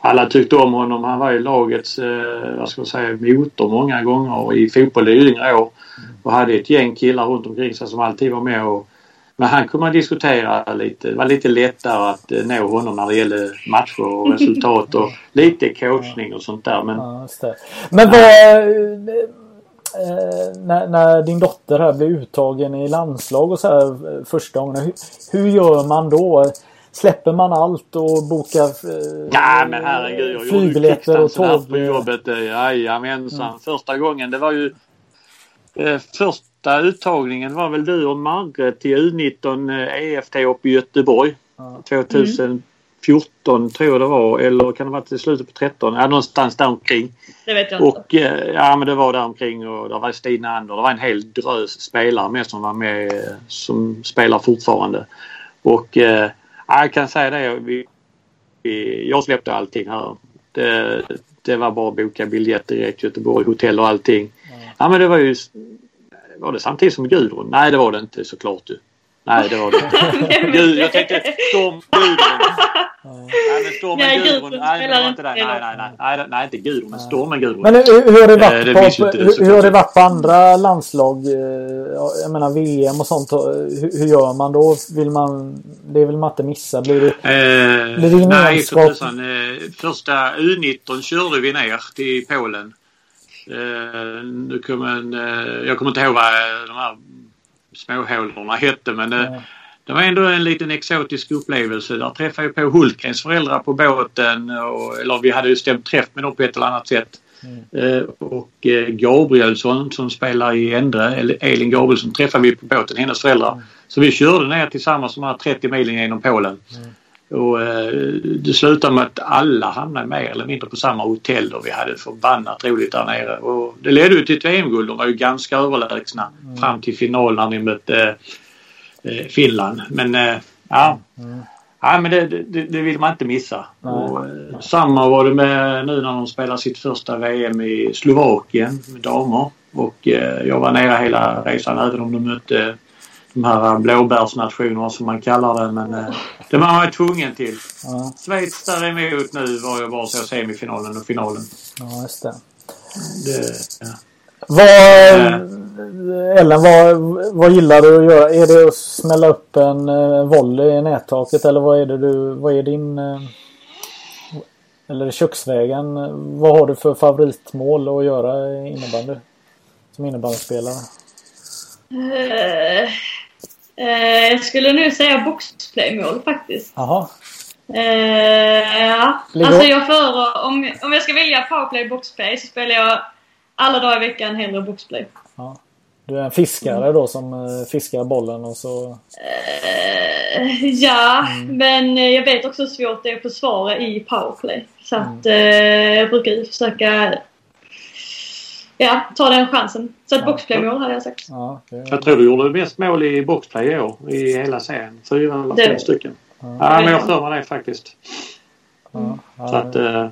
alla 0.00 0.26
tyckte 0.26 0.56
om 0.56 0.72
honom. 0.72 1.04
Han 1.04 1.18
var 1.18 1.30
ju 1.30 1.38
lagets, 1.38 1.98
eh, 1.98 2.58
vad 2.58 2.68
ska 2.68 2.80
man 2.80 2.86
säga, 2.86 3.16
motor 3.20 3.68
många 3.68 4.02
gånger 4.02 4.54
i 4.54 4.70
fotboll 4.70 5.08
i 5.08 5.28
yngre 5.28 5.54
år. 5.54 5.70
och 6.22 6.32
hade 6.32 6.54
ett 6.54 6.70
gäng 6.70 6.94
killar 6.94 7.26
runt 7.26 7.46
omkring 7.46 7.74
sig 7.74 7.86
som 7.86 8.00
alltid 8.00 8.32
var 8.32 8.40
med 8.40 8.64
och 8.64 8.88
men 9.38 9.48
han 9.48 9.68
kunde 9.68 9.84
man 9.86 9.92
diskutera 9.92 10.74
lite. 10.74 11.10
Det 11.10 11.14
var 11.14 11.24
lite 11.24 11.48
lättare 11.48 12.10
att 12.10 12.32
eh, 12.32 12.46
nå 12.46 12.68
honom 12.68 12.96
när 12.96 13.06
det 13.06 13.14
gällde 13.14 13.50
matcher 13.70 14.00
och 14.00 14.32
resultat 14.32 14.94
och 14.94 15.10
lite 15.32 15.74
coachning 15.74 16.34
och 16.34 16.42
sånt 16.42 16.64
där. 16.64 16.82
Men, 16.82 16.96
Ja. 16.96 17.54
Men 17.90 18.10
vad... 18.10 19.45
eh, 20.02 20.60
när, 20.60 20.88
när 20.88 21.22
din 21.22 21.38
dotter 21.38 21.78
här 21.78 21.92
blev 21.92 22.08
uttagen 22.08 22.74
i 22.74 22.88
landslag 22.88 23.50
och 23.50 23.60
så 23.60 23.68
här 23.68 24.18
eh, 24.18 24.24
första 24.24 24.60
gången. 24.60 24.76
Hur, 24.76 24.92
hur 25.32 25.48
gör 25.48 25.88
man 25.88 26.10
då? 26.10 26.52
Släpper 26.92 27.32
man 27.32 27.52
allt 27.52 27.96
och 27.96 28.28
bokar 28.30 28.64
eh, 28.64 29.30
men 29.68 29.84
herregud, 29.84 30.34
jag 30.34 30.48
flygbiljetter 30.48 31.20
och 31.20 31.32
tåg? 31.32 31.68
på 31.68 31.78
jobbet. 31.78 32.28
eh, 32.28 32.44
Jajamensan. 32.44 33.58
Första 33.60 33.98
gången 33.98 34.30
det 34.30 34.38
var 34.38 34.52
ju 34.52 34.74
eh, 35.74 36.00
första 36.18 36.80
uttagningen 36.80 37.54
var 37.54 37.68
väl 37.68 37.84
du 37.84 38.06
och 38.06 38.16
Marre 38.16 38.72
till 38.72 38.96
U19 38.96 39.70
eh, 39.70 40.02
EFT 40.02 40.36
uppe 40.36 40.68
i 40.68 40.72
Göteborg. 40.72 41.34
2014 43.06 43.70
tror 43.70 43.90
jag 43.90 44.00
det 44.00 44.06
var 44.06 44.38
eller 44.38 44.72
kan 44.72 44.86
det 44.86 44.92
ha 44.92 45.00
varit 45.00 45.12
i 45.12 45.18
slutet 45.18 45.46
på 45.46 45.52
13? 45.52 45.94
Ja 45.94 46.06
någonstans 46.06 46.56
där 46.56 46.66
omkring. 46.66 47.12
Det 47.44 47.54
vet 47.54 47.70
jag 47.70 47.80
inte. 47.80 47.98
Och 47.98 48.14
eh, 48.14 48.54
ja 48.54 48.76
men 48.76 48.88
det 48.88 48.94
var 48.94 49.12
där 49.12 49.24
omkring 49.24 49.68
och 49.68 49.88
det 49.88 49.98
var 49.98 50.12
Stina 50.12 50.56
Ander. 50.56 50.76
Det 50.76 50.82
var 50.82 50.90
en 50.90 50.98
hel 50.98 51.32
drös 51.32 51.80
spelare 51.80 52.30
med 52.30 52.46
som 52.46 52.62
var 52.62 52.72
med 52.72 53.12
som 53.48 54.04
spelar 54.04 54.38
fortfarande. 54.38 55.06
Och 55.62 55.96
eh, 55.96 56.30
ja, 56.66 56.80
jag 56.80 56.92
kan 56.92 57.08
säga 57.08 57.30
det. 57.30 57.58
Vi, 57.58 57.84
vi, 58.62 59.08
jag 59.10 59.24
släppte 59.24 59.52
allting 59.52 59.88
här. 59.88 60.16
Det, 60.52 61.02
det 61.42 61.56
var 61.56 61.70
bara 61.70 61.88
att 61.88 61.96
boka 61.96 62.26
biljett 62.26 62.66
direkt 62.66 63.02
Göteborg, 63.02 63.46
hotell 63.46 63.80
och 63.80 63.88
allting. 63.88 64.32
Ja 64.78 64.88
men 64.88 65.00
det 65.00 65.08
var 65.08 65.18
ju... 65.18 65.34
Var 66.38 66.52
det 66.52 66.60
samtidigt 66.60 66.94
som 66.94 67.08
Gudrun? 67.08 67.48
Nej 67.50 67.70
det 67.70 67.76
var 67.76 67.92
det 67.92 67.98
inte 67.98 68.24
såklart 68.24 68.62
du. 68.64 68.78
Nej 69.26 69.48
det 69.50 69.56
var 69.56 69.70
det 69.70 69.76
inte. 69.76 70.58
Gud, 70.58 70.78
jag 70.78 70.92
tänkte 70.92 71.22
Storm 71.50 71.80
Gudrun. 71.92 72.16
Nej 73.04 73.62
men 73.64 73.72
Stormen 73.72 73.98
Nej, 74.06 74.18
Gudrun. 74.18 74.60
Nej 74.60 74.88
det 74.88 74.94
var 75.00 75.08
inte 75.08 75.22
det. 75.22 75.28
Nej 75.34 75.46
nej 75.60 75.74
nej. 75.76 75.90
Nej, 75.98 76.26
nej 76.28 76.44
inte 76.44 76.56
Gudrun 76.56 76.90
men 76.90 77.00
Stormen 77.00 77.40
Gudrun. 77.40 77.62
Men 77.62 77.74
hur, 77.74 78.12
hur 78.12 78.20
har 78.20 78.28
det 78.28 78.34
Eh, 78.34 78.74
varit, 78.74 78.96
på, 78.98 79.06
hur, 79.06 79.44
hur 79.44 79.54
har 79.54 79.62
det 79.62 79.70
varit 79.70 79.94
på 79.94 80.00
andra 80.00 80.56
landslag? 80.56 81.16
eh, 81.26 81.32
ja, 81.94 82.10
Jag 82.22 82.30
menar 82.30 82.50
VM 82.50 83.00
och 83.00 83.06
sånt. 83.06 83.32
Hur, 83.32 83.98
hur 83.98 84.06
gör 84.06 84.32
man 84.34 84.52
då? 84.52 84.76
Vill 84.96 85.10
man, 85.10 85.62
det 85.86 86.04
vill 86.04 86.16
man 86.16 86.30
inte 86.30 86.42
missa. 86.42 86.82
Blir 86.82 87.00
det, 87.00 87.06
Eh, 87.06 87.96
Blir 87.98 88.10
det 88.20 88.26
nej, 88.26 88.62
för 88.62 88.88
tusan. 88.88 89.18
Eh, 89.20 89.56
första 89.78 90.12
U19 90.36 91.02
körde 91.02 91.40
vi 91.40 91.52
ner 91.52 91.80
till 91.94 92.26
Polen. 92.28 92.72
Eh, 93.50 94.24
nu 94.24 94.58
kommer 94.66 94.86
en, 94.86 95.14
eh, 95.14 95.66
jag 95.68 95.78
kommer 95.78 95.90
inte 95.90 96.00
ihåg 96.00 96.14
vad 96.14 96.24
eh, 96.24 96.66
de 96.68 96.76
här 96.76 96.96
småhålorna 97.76 98.54
hette 98.56 98.92
men 98.92 99.12
Ja. 99.12 99.42
det 99.84 99.92
var 99.92 100.02
ändå 100.02 100.22
en 100.22 100.44
liten 100.44 100.70
exotisk 100.70 101.30
upplevelse. 101.30 101.96
Där 101.96 102.10
träffade 102.10 102.48
jag 102.48 102.54
på 102.54 102.78
Hultgrens 102.78 103.22
föräldrar 103.22 103.58
på 103.58 103.72
båten. 103.72 104.50
Och, 104.50 105.00
eller 105.00 105.18
vi 105.22 105.30
hade 105.30 105.48
ju 105.48 105.56
stämt 105.56 105.86
träff 105.86 106.06
med 106.14 106.24
dem 106.24 106.34
på 106.36 106.42
ett 106.42 106.56
eller 106.56 106.66
annat 106.66 106.88
sätt. 106.88 107.08
Eh, 107.82 108.02
och 108.18 108.66
eh, 108.66 108.86
Gabrielsson 108.88 109.92
som 109.92 110.10
spelar 110.10 110.54
i 110.54 110.74
Endre, 110.74 111.14
eller 111.14 111.36
Elin 111.40 111.70
Gabrielsson, 111.70 112.12
träffade 112.12 112.42
vi 112.42 112.56
på 112.56 112.66
båten, 112.66 112.96
hennes 112.96 113.20
föräldrar. 113.20 113.62
Så 113.88 114.00
vi 114.00 114.12
körde 114.12 114.48
ner 114.48 114.66
tillsammans 114.66 115.14
de 115.14 115.24
här 115.24 115.34
30 115.34 115.68
milen 115.68 115.94
genom 115.94 116.22
Polen. 116.22 116.58
Och 117.30 117.62
eh, 117.62 117.92
det 118.22 118.52
slutade 118.52 118.94
med 118.94 119.04
att 119.04 119.18
alla 119.18 119.70
hamnade 119.70 120.06
mer 120.06 120.30
eller 120.30 120.46
mindre 120.46 120.68
på 120.68 120.76
samma 120.76 121.02
hotell 121.02 121.52
och 121.52 121.66
vi 121.66 121.70
hade 121.70 121.96
förbannat 121.96 122.64
roligt 122.64 122.92
där 122.92 123.04
nere. 123.04 123.38
Och 123.38 123.74
det 123.80 123.90
ledde 123.90 124.14
ju 124.14 124.24
till 124.24 124.36
ett 124.36 124.44
VM-guld. 124.44 124.88
De 124.88 124.96
var 124.96 125.06
ju 125.06 125.14
ganska 125.14 125.56
överlägsna 125.56 126.32
fram 126.60 126.80
till 126.80 126.96
final 126.96 127.34
när 127.34 127.50
ni 127.50 127.58
mötte 127.58 128.16
eh, 129.02 129.26
Finland. 129.26 129.82
Men 129.90 130.14
eh, 130.14 130.36
ja. 130.68 130.98
Ja 131.80 132.00
men 132.00 132.10
det, 132.10 132.26
det, 132.26 132.62
det 132.62 132.82
vill 132.82 132.98
man 132.98 133.12
inte 133.12 133.24
missa. 133.24 133.66
Nej. 133.80 133.92
Och, 133.92 134.26
eh, 134.26 134.60
samma 134.60 135.08
var 135.08 135.24
det 135.24 135.34
med 135.34 135.86
nu 135.86 136.00
när 136.02 136.12
de 136.12 136.26
spelar 136.26 136.56
sitt 136.56 136.78
första 136.78 137.16
VM 137.18 137.60
i 137.60 137.90
Slovakien 137.94 138.82
med 138.92 139.02
damer. 139.02 139.50
Och 139.72 140.08
eh, 140.08 140.46
jag 140.46 140.60
var 140.60 140.72
nere 140.72 141.04
hela 141.04 141.42
resan 141.42 141.88
även 141.88 142.00
om 142.00 142.12
de 142.12 142.24
mötte 142.24 142.74
de 143.36 143.44
här 143.44 143.78
blåbärsnationerna 143.78 144.90
som 144.90 145.06
man 145.06 145.20
kallar 145.20 145.66
det. 145.66 145.72
Men 145.72 145.94
eh, 145.94 146.14
det 146.50 146.56
var 146.56 146.66
man 146.66 146.84
ju 146.84 146.90
tvungen 146.90 147.34
till. 147.34 147.58
ja, 147.84 148.12
Schweiz 148.24 148.64
däremot 148.64 149.32
nu 149.32 149.58
var 149.58 149.80
jag 149.80 149.90
bara 149.90 150.06
så 150.06 150.18
semifinalen 150.18 150.96
och 150.96 151.06
finalen. 151.06 151.42
ja, 151.80 152.02
just 152.02 152.22
det. 152.22 152.34
Det, 153.24 153.56
ja. 153.80 153.86
Vad, 154.48 154.68
Ellen, 156.38 156.62
vad, 156.62 156.96
vad 157.34 157.52
gillar 157.52 157.82
du 157.82 157.96
att 157.96 158.12
göra? 158.12 158.30
Är 158.30 158.46
det 158.46 158.68
att 158.68 158.74
smälla 158.74 159.28
upp 159.28 159.56
en 159.56 159.88
eh, 159.88 160.24
volley 160.24 160.70
i 160.70 160.82
nättaket 160.82 161.44
eller 161.44 161.60
vad 161.60 161.80
är 161.80 161.86
det 161.86 161.98
du, 161.98 162.34
vad 162.34 162.58
är 162.58 162.62
din 162.62 162.98
eh, 162.98 163.20
eller 164.88 165.10
köksvägen? 165.10 165.94
Vad 166.40 166.58
har 166.58 166.66
du 166.66 166.74
för 166.74 166.94
favoritmål 166.94 167.98
att 167.98 168.04
göra 168.04 168.48
i 168.48 168.68
innebandy? 168.68 169.20
Som 169.92 170.04
innebandyspelare? 170.04 170.74
Eh, 171.90 172.88
eh, 173.76 174.28
jag 174.30 174.44
skulle 174.44 174.72
nu 174.72 174.90
säga 174.90 175.18
boxplaymål 175.24 176.22
faktiskt. 176.24 176.72
Jaha. 176.76 177.08
Eh, 177.74 178.86
ja. 178.86 179.24
Alltså 179.34 179.62
jag 179.62 179.86
föredrar, 179.86 180.44
om, 180.44 180.72
om 180.82 180.92
jag 180.92 181.02
ska 181.02 181.14
välja 181.14 181.42
powerplay 181.42 181.88
boxplay 181.88 182.36
så 182.36 182.46
spelar 182.46 182.74
jag 182.74 183.00
alla 183.54 183.78
dagar 183.78 184.04
i 184.04 184.08
veckan 184.08 184.36
hellre 184.36 184.62
boxplay. 184.62 185.06
Du 186.04 186.18
är 186.18 186.22
en 186.22 186.30
fiskare 186.30 186.92
då 186.92 187.06
som 187.06 187.32
eh, 187.32 187.66
fiskar 187.70 188.04
bollen 188.04 188.44
och 188.44 188.56
så... 188.56 188.98
Eh, 190.36 190.64
ja, 190.64 191.28
men 191.48 191.98
eh, 191.98 192.08
jag 192.08 192.24
vet 192.24 192.44
också 192.44 192.62
hur 192.62 192.68
svårt 192.68 193.02
det 193.02 193.10
är 193.10 193.16
att 193.16 193.22
försvara 193.22 193.78
i 193.78 194.00
powerplay. 194.00 194.66
Så 194.82 194.96
att 194.96 195.26
eh, 195.26 195.34
jag 195.94 196.10
brukar 196.10 196.44
försöka 196.44 197.18
ja, 198.78 199.00
ta 199.16 199.28
den 199.28 199.46
chansen. 199.46 199.94
Så 200.06 200.16
ett 200.16 200.24
boxplaymål 200.24 200.78
hade 200.78 200.94
jag 200.94 201.02
sagt. 201.02 201.26
Ja, 201.28 201.60
det, 201.70 201.84
Jag 201.90 202.02
tror 202.02 202.16
du 202.16 202.24
gjorde 202.24 202.50
mest 202.50 202.78
mål 202.78 203.02
i 203.02 203.22
boxplay 203.26 203.66
i 203.66 203.78
år 203.78 203.96
i 204.08 204.32
hela 204.36 204.60
serien. 204.60 205.00
Fyra 205.08 205.34
eller 205.44 205.54
fem 205.56 205.78
stycken. 205.78 206.12
Ja, 206.40 206.46
men 206.58 206.84
jag 206.84 206.98
har 207.00 207.06
för 207.06 207.28
mig 207.30 207.38
det 207.38 207.44
faktiskt. 207.46 207.96
ja, 208.92 209.18
ja, 209.38 209.48
Så 209.48 209.56
att, 209.56 209.76
eh, 209.76 210.06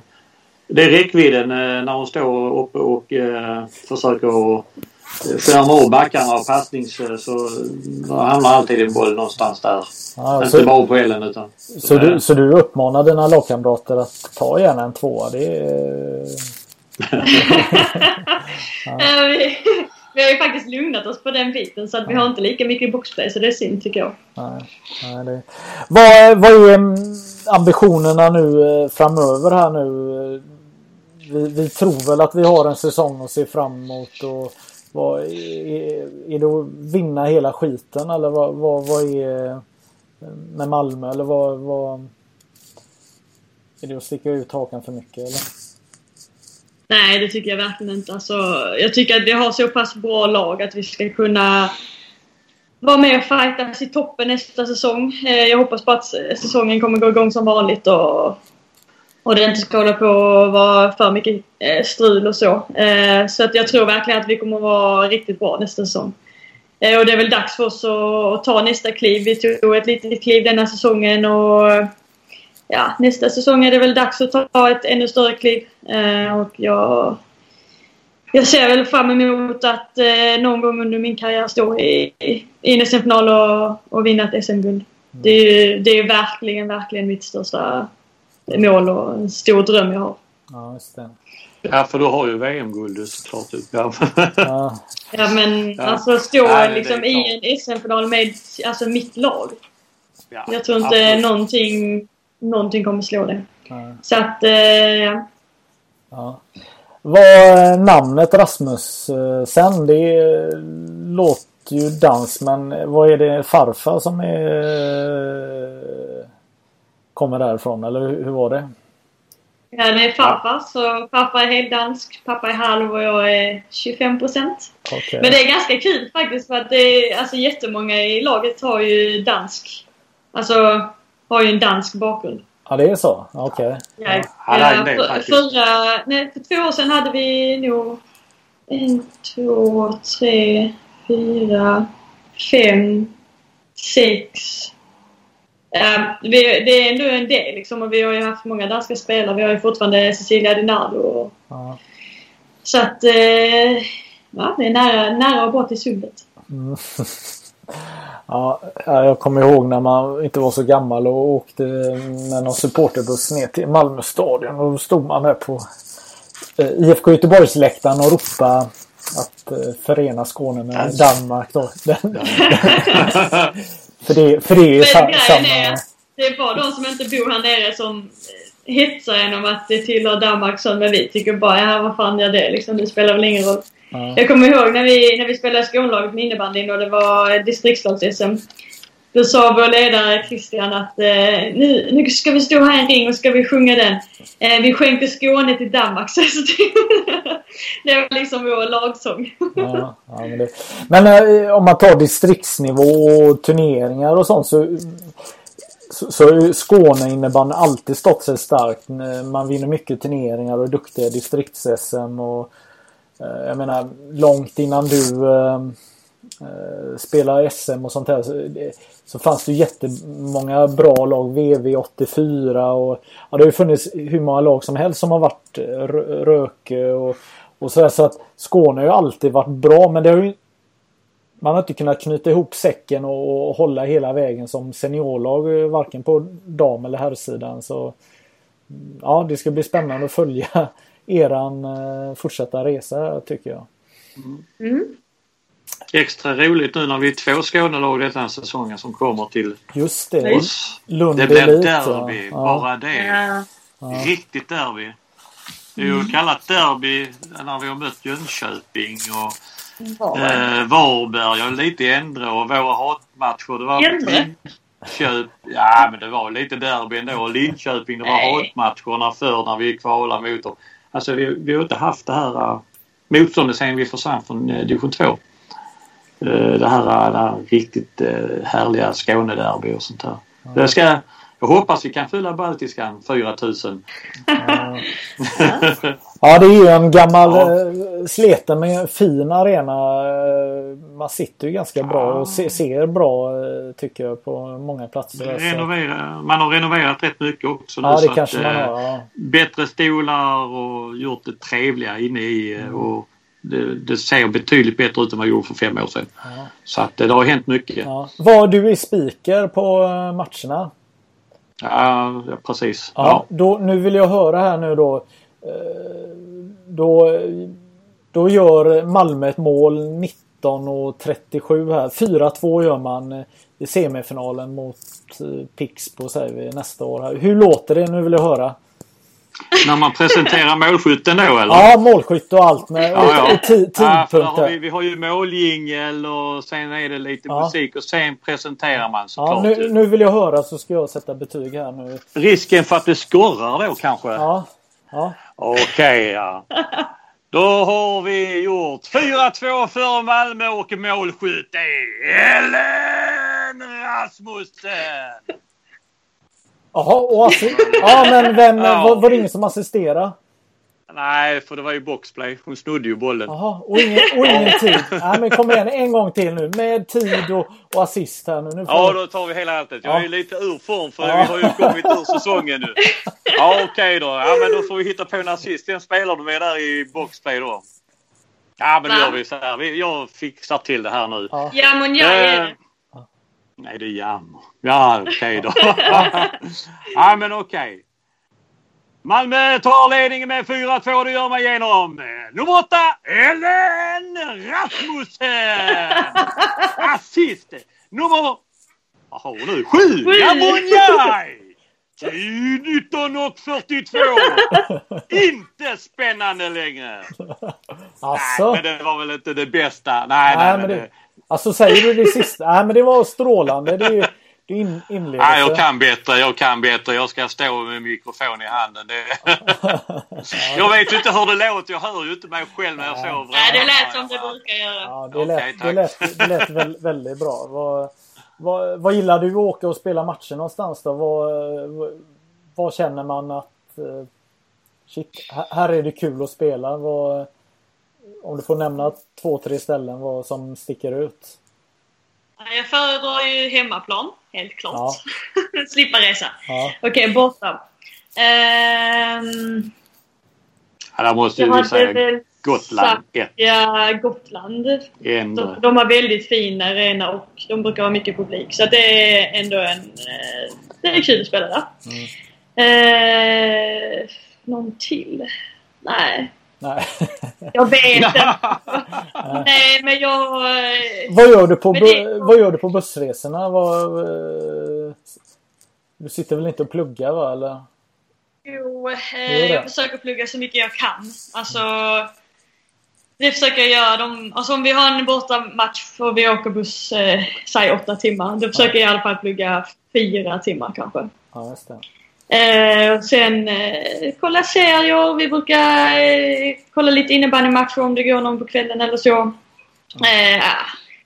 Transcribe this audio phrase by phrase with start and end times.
[0.67, 4.65] det är räckvidden eh, när hon står uppe och eh, försöker att
[5.31, 7.49] eh, skärma av backarna och passnings eh, så
[8.07, 9.83] då hamnar alltid en boll någonstans där.
[10.17, 11.49] ja, Inte så, bara på elen utan.
[11.57, 15.29] så, du, så du uppmanar dina lagkamrater att ta gärna en tvåa?
[15.29, 16.25] Det är...
[18.87, 19.57] Eh, vi,
[20.15, 22.65] vi har ju faktiskt lugnat oss på den biten så att vi har inte lika
[22.65, 24.11] mycket boxplay så det är synd tycker jag.
[24.33, 24.69] Nej,
[25.03, 25.41] nej, det...
[25.89, 26.95] vad, vad är mm,
[27.45, 30.43] ambitionerna nu eh, framöver här nu?
[31.31, 34.23] Vi, vi tror väl att vi har en säsong att se fram emot.
[34.23, 34.53] Och
[34.91, 39.57] vad, är, är det att vinna hela skiten eller vad, vad, vad är eh,
[40.55, 41.11] med Malmö?
[41.11, 42.07] Eller vad, vad,
[43.81, 45.17] är det att sticka ut hakan för mycket?
[45.17, 45.64] Eller?
[46.87, 48.13] Nej, det tycker jag verkligen inte.
[48.13, 48.33] Alltså,
[48.79, 51.69] jag tycker att vi har så pass bra lag att vi ska kunna
[52.79, 55.13] vara med och fightas i toppen nästa säsong.
[55.27, 58.37] Eh, jag hoppas på att säsongen kommer gå igång som vanligt och,
[59.23, 62.67] och det inte ska hålla på att vara för mycket eh, strul och så.
[62.75, 66.13] Eh, så att jag tror verkligen att vi kommer att vara riktigt bra nästa säsong.
[66.99, 69.23] Och det är väl dags för oss att, att ta nästa kliv.
[69.23, 71.71] Vi tog ett litet kliv denna säsongen och
[72.67, 75.63] ja, nästa säsong är det väl dags att ta ett ännu större kliv.
[75.89, 77.17] Eh, och jag,
[78.31, 82.45] jag ser väl fram emot att eh, någon gång under min karriär stå i, i,
[82.61, 84.85] en SM-final och, och vinna ett SM-guld.
[85.11, 87.87] Det, är ju- det är verkligen, verkligen mitt största
[88.57, 90.15] mål och en stor dröm jag har.
[90.51, 91.09] Ja, just det.
[91.61, 93.45] Ja, för du har ju VM-guldet såklart.
[93.71, 93.93] Ja.
[94.35, 94.79] Ja,
[95.11, 95.83] Ja men Ja.
[95.83, 98.33] alltså stå Ja, det är liksom i en SM-final med
[98.65, 99.51] alltså mitt lag.
[100.29, 101.21] Ja, Jag tror inte absolut.
[101.23, 102.07] någonting,
[102.39, 103.41] någonting kommer slå det.
[103.63, 104.51] ja, Så att, eh,
[104.95, 105.27] ja.
[106.09, 106.39] ja.
[107.01, 109.87] Vad namnet Rasmus eh, sen?
[109.87, 110.51] Det
[111.15, 116.25] låter ju dans men vad är det farfar som är eh,
[117.13, 118.69] kommer därifrån eller hur var det?
[119.69, 120.59] Ja, det är farfar.
[120.59, 124.71] Så farfar är helt dansk, pappa är halv och jag är 25 procent.
[124.91, 125.19] Okej.
[125.21, 128.79] Men det är ganska kul faktiskt för att det är, alltså jättemånga i laget har
[128.79, 129.87] ju dansk.
[130.31, 130.89] Alltså
[131.27, 132.41] har ju en dansk bakgrund.
[132.69, 133.25] Ja det är så?
[133.31, 133.77] Okej.
[133.97, 135.29] Ja, Ja, del för, faktiskt.
[135.29, 137.99] förra, nej, för två år sedan hade vi nog
[138.67, 139.05] en,
[139.35, 140.73] två, tre,
[141.07, 141.85] fyra,
[142.51, 143.13] fem,
[143.95, 144.39] sex.
[145.71, 148.95] Ja, vi, det är ändå en del liksom och vi har ju haft många danska
[148.95, 149.35] spelare.
[149.35, 150.97] Vi har ju fortfarande Cecilia Dinardo.
[150.99, 151.77] och- Ja.
[152.63, 153.71] Så att eh,
[154.31, 156.13] ja, det är nära, nära att gå till sundet.
[158.27, 161.63] Ja, jag kommer ihåg när man inte var så gammal och åkte
[162.31, 164.59] med någon supporterbuss ner till Malmö stadion.
[164.59, 165.61] Och då stod man där på
[166.57, 168.67] eh, IFK Göteborgsläktaren och ropade
[169.17, 171.49] att eh, förena Skåne med Danmark.
[171.53, 171.61] Då.
[174.05, 175.73] För, det, för det är Men sa, är samma...
[175.73, 175.79] att
[176.15, 178.09] det är bara de som inte bor här nere som
[178.65, 181.95] eh, hetsar en om att det tillhör Danmark så men vi tycker bara ja vad
[181.95, 183.61] fan gör det liksom, det spelar väl ingen roll.
[183.89, 184.13] Ja.
[184.17, 188.37] Jag kommer ihåg när vi, när vi spelade Skånelaget med innebandyn och det var distriktslags-SM.
[189.13, 191.05] Då sa vår ledare Christian att eh,
[191.55, 193.93] nu, nu ska vi stå här i en ring och ska vi sjunga den.
[194.39, 196.09] Eh, vi skänker Skåne till Danmark.
[196.09, 196.21] Så
[197.83, 199.35] det var liksom vår lagsång.
[199.55, 200.49] Ja, ja, men det,
[200.89, 204.77] men eh, om man tar distriktsnivå och turneringar och sånt så
[205.89, 208.89] så, så Skåne innebandy alltid stått sig starkt.
[208.89, 212.19] Eh, Man vinner mycket turneringar och är duktiga distrikts-SM.
[212.19, 212.47] Och, eh,
[213.19, 215.55] Eh, jag menar långt innan du eh,
[216.41, 218.49] eh spelade SM och sånt här så,
[219.05, 221.37] så fanns det jättemånga bra lag.
[221.37, 222.99] VV84 och
[223.31, 225.87] ja, det har ju funnits hur många lag som helst som har varit eh,
[226.25, 227.15] Röke och,
[227.59, 227.89] och sådär.
[227.89, 230.33] Så att Skåne har ju alltid varit bra men det har ju
[231.39, 236.03] man har inte kunnat knyta ihop säcken och, och hålla hela vägen som seniorlag varken
[236.03, 237.61] på dam eller herrsidan.
[237.61, 237.93] Så
[238.69, 240.69] mm, ja, det ska bli spännande att följa
[241.07, 243.67] eran eh, fortsatta resa tycker jag.
[245.93, 250.35] Extra roligt nu när vi är två Skånelag den säsongen som kommer till Just det.
[250.35, 250.81] Oss.
[250.85, 252.31] Lund Det blir Elit, derby, ja.
[252.31, 253.05] bara det.
[253.05, 253.43] Ja.
[254.05, 254.93] Riktigt derby.
[255.75, 257.07] Det är ju kallat derby
[257.45, 263.59] när vi har mött Jönköping och eh, Varberg och lite i Endre och våra hatmatcher.
[263.59, 263.81] Det var?
[263.81, 264.35] Linköping.
[265.43, 267.21] Ja men det var lite derby ändå.
[267.21, 270.55] Och Linköping, det var hatmatcherna förr när vi kvalade mot dem.
[270.95, 272.59] Alltså vi, vi har inte haft det här uh,
[273.07, 275.03] motståndet sen vi försvann från uh, division 2.
[275.03, 275.17] Uh,
[276.59, 278.01] det här, det här riktigt
[278.43, 280.17] härliga Skånederby och sånt där.
[280.53, 280.97] Jag, ska,
[281.39, 283.83] jag hoppas vi kan fylla Baltiskan 4000.
[286.21, 287.51] Ja, det är ju en gammal Ja.
[287.51, 289.71] eh, sleten men fin arena.
[290.07, 294.87] Eh, Man sitter ju ganska bra och se, ser bra eh, tycker jag på många
[294.87, 295.25] platser.
[295.25, 297.87] Renovera, man har renoverat rätt mycket också nu.
[297.87, 298.81] Ja, så det kanske att, man har.
[298.81, 298.99] Ja.
[299.15, 302.59] Bättre stolar och gjort det trevliga inne i.
[302.61, 303.07] eh, Och
[303.41, 306.05] det, det ser betydligt bättre ut än vad det gjorde för fem år sedan.
[306.63, 307.77] Så att eh, det har hänt mycket.
[307.77, 308.23] Ja, Ja.
[308.23, 310.71] Var du är speaker på matcherna?
[311.61, 312.91] Ja precis.
[312.95, 313.25] Ja, Ja.
[313.29, 314.95] Då, nu vill jag höra här nu då.
[315.41, 315.51] eh,
[316.67, 317.19] Då,
[318.11, 321.87] då gör Malmö ett mål 19 och 37 här.
[321.89, 323.23] 4-2 gör man
[323.57, 324.77] i semifinalen mot
[325.19, 327.01] eh, Pixbo säger vi nästa år.
[327.01, 327.15] Här.
[327.15, 327.91] Hur låter det?
[327.91, 328.55] Nu vill jag höra.
[329.67, 331.55] När man presenterar målskytten då eller?
[331.55, 333.23] Ja, målskytt och allt med Ja, ja.
[333.23, 337.27] och, och ti- Ja, har vi, vi har ju måljingel och sen är det lite
[337.27, 337.39] Ja.
[337.43, 339.43] musik och sen presenterar man Ja, såklart.
[339.43, 341.99] nu, nu vill jag höra så ska jag sätta betyg här nu.
[342.13, 344.07] Risken för att det skorrar då kanske?
[344.09, 344.43] Ja,
[344.91, 345.13] ja.
[345.35, 346.45] Okej, ja.
[347.29, 354.71] Då har vi gjort 4-2 för Malmö och målskytt är Ellen Rasmussen.
[356.75, 358.83] Jaha, och assi- ja men vem, Ja.
[358.83, 360.11] var, var det ingen som assisterade?
[360.93, 362.37] Nej, för det var ju boxplay.
[362.45, 363.27] Hon snodde ju bollen.
[363.29, 364.83] Jaha, och ingen, och ingen tid.
[364.91, 366.51] Nej men kom igen en gång till nu.
[366.57, 368.49] Med tid och, och assist här nu.
[368.49, 369.81] nu Ja, då tar vi hela alltet.
[369.83, 370.07] Jag är Ja.
[370.07, 371.15] lite ur form för Ja.
[371.15, 372.73] vi har ju kommit ur säsongen nu.
[373.37, 374.05] Ja, okej då.
[374.05, 375.65] Ja, men då får vi hitta på en assist.
[375.65, 377.61] Den spelar du med där i boxplay då.
[378.57, 379.57] Ja, men då gör vi så här.
[379.57, 381.27] Vi- Jag fixar till det här nu.
[381.31, 381.49] Ja.
[381.53, 382.55] Ja men jag är Eh, det.
[383.57, 384.41] Nej, det är jammer.
[384.61, 385.51] Ja, okej då.
[386.95, 387.85] ja, men okej.
[389.01, 391.03] Malmö tar ledningen med 4-2.
[391.03, 394.17] Det gör man genom eh, nummer 8, Ellen
[394.51, 396.03] Rasmussen!
[396.77, 397.53] Assist!
[397.89, 398.37] Nummer...
[399.09, 399.63] Vad har hon nu?
[399.63, 399.77] 7,
[400.19, 401.41] Gabonjaj!
[402.61, 403.97] 19 och 42!
[405.09, 407.03] inte spännande längre!
[407.99, 410.05] Alltså, Nej, men det var väl inte det bästa.
[410.05, 410.89] Nej, nej, Nej, men det...
[411.27, 412.51] alltså säger du det sista?
[412.51, 413.77] Nej men det var strålande.
[413.77, 414.03] Det är ju
[414.47, 415.31] det är in, inlevelse.
[415.31, 416.19] Nej, jag kan bättre.
[416.19, 416.93] Jag kan bättre.
[416.93, 418.87] Jag ska stå med mikrofon i handen.
[418.87, 419.03] Det...
[420.57, 421.73] jag vet ju inte hur det låter.
[421.73, 423.31] Jag hör ju inte mig själv när jag sover.
[423.31, 424.81] Nej, det lät som det brukar göra.
[424.81, 427.47] Ja, det lät, Okej, det lät, det lät väl, väldigt bra.
[427.49, 427.89] Vad,
[428.37, 430.93] vad, vad gillar du att åka och spela matcher någonstans då?
[430.93, 431.31] Vad,
[431.69, 432.01] vad,
[432.55, 434.05] vad känner man att eh,
[434.87, 436.77] shit, här- här är det kul att spela?
[436.77, 437.27] Vad,
[438.23, 438.91] om du får nämna
[439.21, 441.37] två, tre ställen vad som sticker ut.
[442.57, 444.75] Jag föredrar ju hemmaplan, helt klart.
[444.75, 444.95] Ja.
[445.69, 446.25] Slippa resa.
[446.47, 447.61] Ja, Okej, borta.
[448.17, 449.71] Ehm,
[450.97, 453.29] Ja, där måste ju hade säga väl Gotland sagt 1.
[453.35, 454.67] ja, Gotland.
[455.03, 455.43] Ändå.
[455.43, 458.53] De, de har väldigt fin arena och de brukar ha mycket publik.
[458.53, 459.77] Så det är ändå en...
[459.79, 461.63] Eh, det är kul att spela där.
[462.55, 464.07] Eh,
[464.43, 465.27] någon till?
[465.79, 466.31] Nej,
[466.65, 466.85] nej.
[467.53, 468.35] jag vet inte.
[469.45, 470.21] Nej, men jag...
[470.35, 473.49] eh, vad, gör du på, det- vad gör du på bussresorna?
[473.49, 474.93] Vad, eh,
[475.97, 477.31] du sitter väl inte och pluggar va?
[477.33, 477.61] Eller?
[478.43, 481.11] Jo, eh, jag försöker plugga så mycket jag kan.
[481.33, 481.59] Alltså,
[483.17, 483.97] det försöker jag göra.
[483.97, 488.35] De, alltså om vi har en bortamatch och vi åker buss, eh, säg åtta timmar.
[488.35, 491.09] Då försöker jag i alla fall plugga fyra timmar kanske.
[491.33, 491.79] Ja, just det.
[492.27, 495.13] Eh, och sen eh, kolla serier.
[495.13, 499.33] Vi brukar eh, kolla lite innebandymatcher om det går någon på kvällen eller så.
[499.95, 500.43] Eh,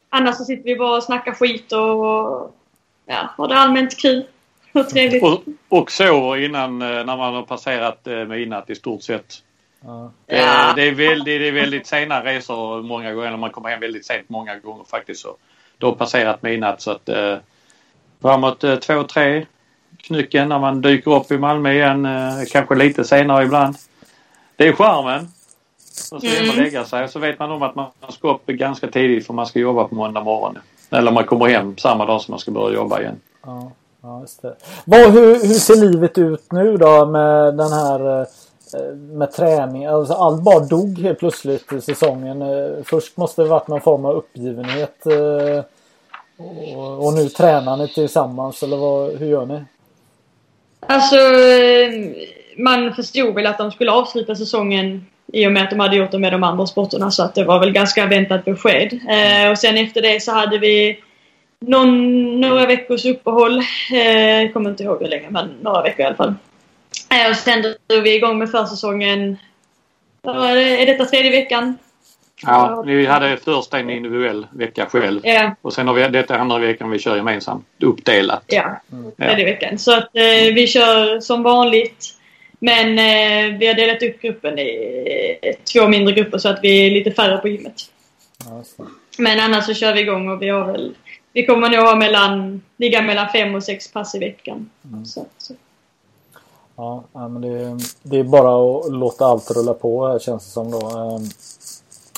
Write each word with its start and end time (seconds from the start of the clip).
annars 0.09 0.36
så 0.36 0.43
sitter 0.43 0.63
vi 0.63 0.76
bara 0.76 0.97
och 0.97 1.03
snackar 1.03 1.32
skit 1.32 1.72
och 1.72 2.55
ja, 3.05 3.30
har 3.38 3.47
det 3.47 3.55
allmänt 3.55 3.97
kul. 4.01 4.26
Och 4.74 4.89
trevligt. 4.89 5.24
Och, 5.24 5.43
och 5.70 5.91
sover 5.91 6.38
innan 6.38 6.82
eh, 6.82 6.88
när 6.88 7.17
man 7.17 7.34
har 7.34 7.43
passerat 7.43 8.07
eh, 8.07 8.26
midnatt 8.26 8.70
i 8.70 8.76
stort 8.76 9.03
sett. 9.03 9.36
Ja. 9.82 10.11
Eh. 10.28 10.76
Det, 10.76 10.88
är 10.88 10.91
väldigt, 10.91 11.41
det 11.41 11.47
är 11.47 11.51
väldigt 11.51 11.88
sena 11.88 12.24
resor 12.24 12.82
många 12.82 13.13
gånger. 13.13 13.30
När 13.30 13.38
man 13.38 13.49
kommer 13.49 13.70
hem 13.70 13.80
väldigt 13.80 14.05
sent 14.05 14.30
många 14.30 14.55
gånger 14.59 14.84
faktiskt. 14.84 15.22
Så. 15.22 15.36
Då 15.78 15.88
har 15.88 15.95
passerat 15.95 16.41
midnatt 16.41 16.82
så 16.82 16.91
att 16.91 17.09
eh, 17.09 17.38
framåt 18.22 18.63
eh, 18.63 18.76
två, 18.76 19.03
tre 19.03 19.45
knycken 20.03 20.49
när 20.49 20.59
man 20.59 20.81
dyker 20.81 21.15
upp 21.15 21.31
i 21.31 21.37
Malmö 21.37 21.73
igen. 21.73 22.05
Eh, 22.05 22.33
kanske 22.51 22.75
lite 22.75 23.03
senare 23.03 23.43
ibland. 23.43 23.75
Det 24.55 24.67
är 24.67 24.73
charmen. 24.73 25.27
Och 26.11 26.21
så 26.21 26.27
Mm. 26.27 26.55
lägga 26.63 26.85
sig. 26.85 27.07
Så 27.09 27.19
vet 27.19 27.39
man 27.39 27.51
om 27.51 27.61
att 27.63 27.75
man 27.75 27.87
ska 28.09 28.31
upp 28.33 28.45
ganska 28.45 28.87
tidigt 28.87 29.27
för 29.27 29.33
man 29.33 29.45
ska 29.45 29.59
jobba 29.59 29.83
på 29.83 29.95
måndag 29.95 30.23
morgon. 30.23 30.57
Eller 30.89 31.11
man 31.11 31.23
kommer 31.23 31.47
hem 31.47 31.77
samma 31.77 32.05
dag 32.05 32.21
som 32.21 32.31
man 32.31 32.39
ska 32.39 32.51
börja 32.51 32.75
jobba 32.75 32.99
igen. 33.01 33.19
Ja, 33.45 33.71
ja 34.01 34.21
just 34.21 34.41
det. 34.41 34.55
Vad, 34.85 35.11
hur, 35.11 35.27
hur 35.47 35.53
ser 35.53 35.75
livet 35.75 36.17
ut 36.17 36.51
nu 36.51 36.77
då 36.77 37.05
med 37.05 37.57
den 37.57 37.71
här 37.71 38.21
eh, 38.21 38.27
med 38.95 39.31
träning? 39.31 39.85
Alltså 39.85 40.13
allt 40.13 40.41
bara 40.43 40.59
dog 40.59 40.99
helt 40.99 41.19
plötsligt 41.19 41.73
i 41.73 41.81
säsongen. 41.81 42.41
Eh, 42.41 42.83
Först 42.85 43.17
måste 43.17 43.41
det 43.41 43.47
varit 43.47 43.67
någon 43.67 43.81
form 43.81 44.05
av 44.05 44.15
uppgivenhet. 44.15 45.05
Och, 46.75 47.05
och 47.07 47.13
nu 47.13 47.29
tränar 47.29 47.77
ni 47.77 47.87
tillsammans 47.87 48.63
eller 48.63 48.77
vad, 48.77 49.11
hur 49.15 49.27
gör 49.27 49.45
ni? 49.45 49.63
Alltså, 50.80 51.15
eh, 51.15 51.91
man 52.57 52.93
förstod 52.95 53.36
väl 53.36 53.45
att 53.45 53.57
de 53.57 53.71
skulle 53.71 53.91
avsluta 53.91 54.36
säsongen 54.36 55.05
i 55.34 55.47
och 55.47 55.51
med 55.51 55.63
att 55.63 55.69
de 55.69 55.80
hade 55.80 55.95
gjort 55.95 56.11
det 56.11 56.19
med 56.19 56.34
de 56.34 56.43
andra 56.43 56.67
sporterna 56.67 57.11
så 57.11 57.23
att 57.23 57.36
det 57.36 57.43
var 57.43 57.59
väl 57.59 57.71
ganska 57.71 58.05
väntat 58.05 58.45
besked. 58.45 58.99
Eh, 59.09 59.51
och 59.51 59.57
sen 59.57 59.77
efter 59.77 60.01
det 60.01 60.23
så 60.23 60.32
hade 60.32 60.57
vi 60.57 60.99
någon, 61.59 62.41
några 62.41 62.65
veckors 62.65 63.05
uppehåll. 63.05 63.59
Eh, 63.91 64.41
jag 64.41 64.53
kommer 64.53 64.69
inte 64.69 64.84
ihåg 64.84 65.01
hur 65.01 65.07
länge 65.07 65.30
men 65.30 65.49
några 65.61 65.82
veckor 65.82 65.99
i 65.99 66.03
alla 66.03 66.15
fall. 66.15 66.34
Eh, 67.09 67.30
och 67.30 67.36
sen 67.36 67.61
drog 67.61 68.03
vi 68.03 68.15
igång 68.15 68.38
med 68.38 68.51
försäsongen. 68.51 69.38
Är 70.23 70.86
detta 70.86 71.05
tredje 71.05 71.32
veckan? 71.32 71.77
Ja, 72.41 72.83
vi 72.85 73.05
hade 73.05 73.37
först 73.37 73.73
en 73.73 73.89
individuell 73.89 74.47
vecka 74.51 74.85
själv. 74.85 75.21
Ja, 75.23 75.55
Och 75.61 75.73
sen 75.73 75.87
har 75.87 75.93
vi 75.93 76.07
detta 76.07 76.37
andra 76.37 76.59
veckan 76.59 76.89
vi 76.89 76.99
kör 76.99 77.15
gemensamt. 77.15 77.65
Uppdelat. 77.83 78.43
ja. 78.47 78.81
Ja. 79.17 79.25
tredje 79.25 79.45
veckan. 79.45 79.77
Så 79.77 79.97
att 79.97 80.15
eh, 80.15 80.53
vi 80.53 80.67
kör 80.67 81.19
som 81.19 81.43
vanligt. 81.43 82.15
Men 82.59 82.89
eh, 82.89 83.57
vi 83.57 83.67
har 83.67 83.73
delat 83.73 84.03
upp 84.03 84.21
gruppen 84.21 84.59
i 84.59 85.39
eh, 85.41 85.55
två 85.73 85.87
mindre 85.87 86.13
grupper 86.13 86.37
så 86.37 86.49
att 86.49 86.59
vi 86.63 86.87
är 86.87 86.91
lite 86.91 87.11
färre 87.11 87.37
på 87.37 87.47
gymmet. 87.47 87.81
Ja, 88.45 88.63
det. 88.77 88.83
Men 89.17 89.39
annars 89.39 89.65
så 89.65 89.73
kör 89.73 89.93
vi 89.93 90.01
igång 90.01 90.29
och 90.29 90.41
vi 90.41 90.49
har 90.49 90.71
väl... 90.71 90.95
Vi 91.33 91.45
kommer 91.45 91.69
nog 91.69 91.79
ha 91.79 91.95
mellan, 91.95 92.61
ligga 92.77 93.01
mellan 93.01 93.29
fem 93.29 93.55
och 93.55 93.63
sex 93.63 93.91
pass 93.91 94.15
i 94.15 94.19
veckan. 94.19 94.69
Så, 95.05 95.25
så. 95.37 95.53
Ja, 96.75 97.03
ja, 97.13 97.27
men 97.27 97.41
det, 97.41 97.77
det 98.03 98.19
är 98.19 98.23
bara 98.23 98.79
att 98.79 98.91
låta 98.93 99.25
allt 99.25 99.51
rulla 99.51 99.73
på 99.73 100.19
känns 100.21 100.45
det 100.45 100.51
som 100.51 100.71
då. 100.71 100.79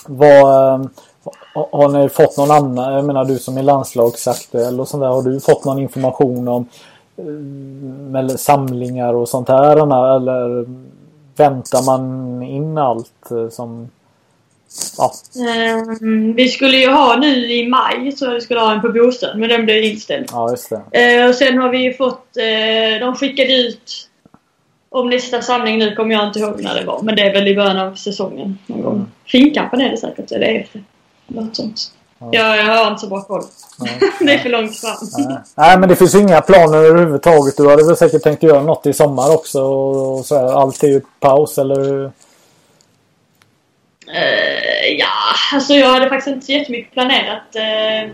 Vad, 0.08 0.74
eh, 0.82 0.88
har- 1.54 1.89
ni 1.89 2.10
fått 2.10 2.38
någon 2.38 2.52
annan, 2.52 2.93
jag 2.93 3.06
menar 3.06 3.26
du 3.26 3.38
som 3.39 3.58
är 3.58 3.64
landslagsaktuell 3.64 4.80
och 4.80 4.88
sånt 4.88 5.02
där, 5.04 5.08
har 5.08 5.22
du 5.22 5.39
fått 5.39 5.66
någon 5.66 5.80
information 5.80 6.47
om 6.47 6.66
eh, 7.18 8.20
eller 8.20 8.38
samlingar 8.38 9.14
och 9.14 9.30
sånt 9.30 9.47
här 9.49 9.78
eller 10.16 10.66
väntar 11.36 11.86
man 11.86 12.43
in 12.43 12.78
allt 12.78 13.32
eh, 13.32 13.49
som 13.49 13.89
ja, 14.97 15.14
Ehm, 15.49 16.34
vi 16.34 16.47
skulle 16.49 16.78
ju 16.78 16.89
ha 16.91 17.16
nu 17.18 17.52
i 17.52 17.70
maj 17.70 18.12
så 18.12 18.34
vi 18.34 18.41
skulle 18.41 18.60
ha 18.60 18.74
en 18.74 18.82
på 18.82 18.89
bostad 18.89 19.39
men 19.39 19.49
den 19.49 19.66
blev 19.66 19.84
inställd. 19.84 20.30
ja 20.32 20.49
just 20.52 20.70
det. 20.91 21.16
Eh, 21.22 21.30
och 21.30 21.36
sen 21.36 21.58
har 21.58 21.70
vi 21.70 21.78
ju 21.78 21.93
fått, 21.93 22.38
eh, 22.38 22.99
de 23.08 23.16
skickade 23.16 23.54
ut 23.58 24.08
om 24.92 25.10
nästa 25.10 25.42
samling 25.42 25.80
nu 25.80 25.96
kommer 25.96 26.16
jag 26.16 26.28
inte 26.28 26.39
ihåg 26.39 26.62
när 26.62 26.76
det 26.76 26.86
var 26.86 27.02
men 27.02 27.16
det 27.16 27.22
är 27.22 27.34
väl 27.34 27.48
i 27.48 27.56
början 27.56 27.80
av 27.80 27.96
säsongen 27.96 28.58
någon 28.68 28.82
gång. 28.82 29.12
Finkampen 29.26 29.82
är 29.82 29.89
det 29.89 29.98
säkert 29.98 30.32
eller 30.32 30.48
efter. 30.48 30.84
Något 31.28 31.56
sånt. 31.56 31.92
Jag, 32.32 32.58
jag 32.58 32.64
har 32.64 32.88
inte 32.88 33.02
så 33.02 33.08
bra 33.08 33.22
koll. 33.22 33.44
det 34.20 34.34
är 34.34 34.38
för 34.38 34.50
långt 34.50 34.78
fram. 34.78 34.96
Nej. 35.18 35.38
Nej 35.56 35.80
men 35.80 35.89
det 35.89 35.96
finns 35.96 36.16
inga 36.16 36.42
planer 36.42 36.78
överhuvudtaget. 36.78 37.58
Du 37.58 37.70
hade 37.70 37.86
väl 37.86 37.98
säkert 37.98 38.24
tänkt 38.24 38.44
göra 38.44 38.64
något 38.64 38.86
i 38.86 38.94
sommar 38.94 39.34
också 39.34 39.62
och, 39.62 40.26
så 40.26 40.36
här. 40.36 40.62
Allt 40.62 40.84
är 40.84 40.88
ju 40.88 41.02
paus 41.20 41.58
eller? 41.58 42.04
Eh, 44.14 44.94
ja, 44.98 45.08
alltså 45.54 45.74
jag 45.74 45.88
hade 45.88 46.10
faktiskt 46.10 46.36
inte 46.36 46.46
så 46.46 46.52
jättemycket 46.52 46.94
planerat. 46.94 47.56
Uh, 47.56 48.12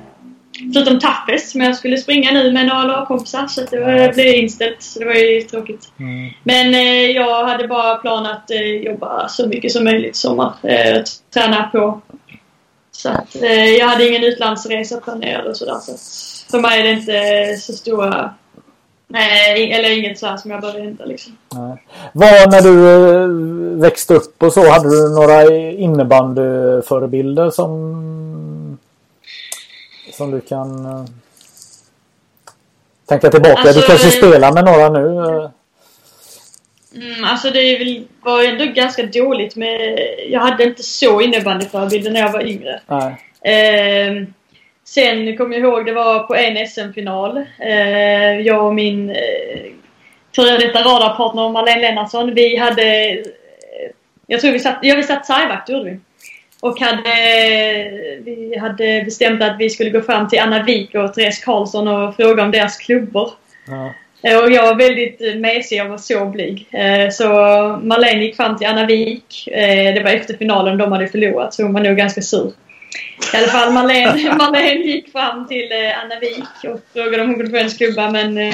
förutom 0.74 1.00
Tappes 1.00 1.52
som 1.52 1.62
jag 1.62 1.76
skulle 1.76 1.98
springa 1.98 2.32
nu 2.32 2.52
med 2.52 2.66
några 2.66 2.84
lagkompisar 2.84 3.48
så 3.48 3.64
att 3.64 3.72
det 3.72 3.80
var, 3.80 4.14
blev 4.14 4.36
inställt. 4.36 4.84
Så 4.84 5.00
det 5.00 5.06
var 5.06 5.14
ju 5.14 5.42
tråkigt. 5.42 5.92
Mm. 6.00 6.30
Men 6.44 6.74
eh, 6.74 7.12
jag 7.12 7.46
hade 7.46 7.68
bara 7.68 7.96
planerat 7.96 8.38
att 8.38 8.52
eh, 8.52 8.62
jobba 8.62 9.28
så 9.28 9.48
mycket 9.48 9.72
som 9.72 9.84
möjligt 9.84 10.16
i 10.16 10.18
sommar. 10.18 10.54
Eh, 10.64 11.04
träna 11.34 11.70
på. 11.72 12.02
Så 12.92 13.10
att 13.10 13.36
eh, 13.42 13.66
jag 13.66 13.88
hade 13.88 14.08
ingen 14.08 14.24
utlandsresa 14.24 15.02
planerad 15.02 15.48
och 15.48 15.58
sådär. 15.58 15.78
Så 15.80 15.98
för 16.52 16.60
mig 16.60 16.80
är 16.80 16.84
det 16.84 16.92
inte 16.92 17.62
så 17.62 17.74
stora... 17.74 18.34
Nej, 19.10 19.72
eller 19.72 19.98
inget 19.98 20.20
så 20.20 20.28
här 20.28 20.38
som 20.38 20.52
jag 20.52 20.62
behöver 20.62 20.82
hämta 20.82 21.06
liksom. 21.06 21.38
Nej. 21.56 21.84
Vad 22.14 22.52
när 22.52 22.62
du 22.62 22.90
eh, 22.90 23.82
växte 23.82 24.14
upp 24.14 24.44
och 24.44 24.54
så, 24.54 24.70
hade 24.70 24.90
du 24.90 25.10
några 25.10 25.44
innebandyförebilder 25.72 27.50
som 27.50 27.72
som 30.18 30.32
du 30.32 30.42
kan 30.42 30.86
eh, 30.86 31.06
tänka 33.06 33.30
tillbaka? 33.30 33.62
Alltså, 33.62 33.80
du 33.80 33.88
kanske 33.88 34.08
eh, 34.08 34.12
spelar 34.12 34.54
med 34.54 34.66
några 34.66 34.90
nu? 34.90 35.18
eh. 35.20 35.50
Mm, 36.96 37.24
alltså 37.24 37.50
det 37.50 38.04
var 38.22 38.44
ändå 38.44 38.66
ganska 38.66 39.04
dåligt 39.04 39.56
med... 39.56 40.00
Jag 40.30 40.40
hade 40.40 40.64
inte 40.64 40.84
så 40.84 41.22
innebandyförebilder 41.22 42.12
när 42.12 42.20
jag 42.20 42.32
var 42.32 42.48
yngre. 42.48 42.80
Eh, 43.42 44.28
sen 44.84 45.38
kommer 45.38 45.58
jag 45.58 45.64
ihåg, 45.64 45.86
det 45.86 45.94
var 45.94 46.20
på 46.24 46.36
en 46.36 46.68
SM-final. 46.68 47.46
Eh, 47.60 48.40
jag 48.40 48.66
och 48.66 48.76
min 48.76 49.10
eh, 49.10 49.72
före 50.36 50.58
detta 50.58 50.80
radarpartner 50.80 51.50
Marlene 51.50 51.82
Lennartsson, 51.82 52.34
vi 52.34 52.58
hade... 52.58 53.18
Jag 54.28 54.42
tror 54.42 54.52
vi 54.52 54.60
satt... 54.60 54.80
Ja, 54.82 54.96
vi 54.96 55.04
satt 55.04 55.26
sargvakt 55.26 55.70
gjorde 55.70 55.84
vi. 55.84 56.00
Och 56.60 56.80
hade, 56.80 57.14
vi 58.24 58.58
hade 58.62 59.02
bestämt 59.06 59.44
att 59.44 59.56
vi 59.60 59.70
skulle 59.70 59.90
gå 59.90 60.02
fram 60.02 60.28
till 60.30 60.40
Anna 60.40 60.64
Wik 60.64 60.96
och 60.96 61.14
Therese 61.14 61.44
Karlsson 61.44 61.88
och 61.88 62.16
fråga 62.16 62.44
om 62.44 62.52
deras 62.52 62.78
klubbor. 62.78 63.32
Ja. 63.68 63.94
Eh, 64.24 64.38
Och 64.38 64.52
jag 64.52 64.64
var 64.66 64.76
väldigt 64.76 65.38
mesig, 65.40 65.78
jag 65.78 65.86
var 65.90 65.98
så 65.98 66.26
blyg. 66.26 66.68
Eh, 66.72 67.10
Så 67.10 67.26
Marlene 67.84 68.24
gick 68.24 68.36
fram 68.36 68.58
till 68.58 68.68
Anna 68.68 68.86
Wik. 68.86 69.48
Eh, 69.48 69.94
Det 69.94 70.02
var 70.04 70.12
efter 70.12 70.38
finalen, 70.38 70.78
de 70.78 70.92
hade 70.92 71.08
förlorat 71.08 71.54
så 71.54 71.64
hon 71.64 71.74
var 71.74 71.82
nog 71.82 71.98
ganska 71.98 72.22
sur. 72.22 72.52
I 73.34 73.38
alla 73.38 73.48
fall 73.48 73.74
Marlene, 73.74 74.34
Marlene 74.38 74.82
gick 74.86 75.12
fram 75.12 75.48
till 75.48 75.72
eh, 75.72 76.00
Anna 76.04 76.20
Wik 76.20 76.74
och 76.74 76.80
frågade 76.94 77.22
om 77.24 77.28
hon 77.30 77.36
kunde 77.36 77.52
få 77.52 77.58
hennes 77.58 77.78
klubba 77.78 78.12
men 78.12 78.38
eh, 78.38 78.54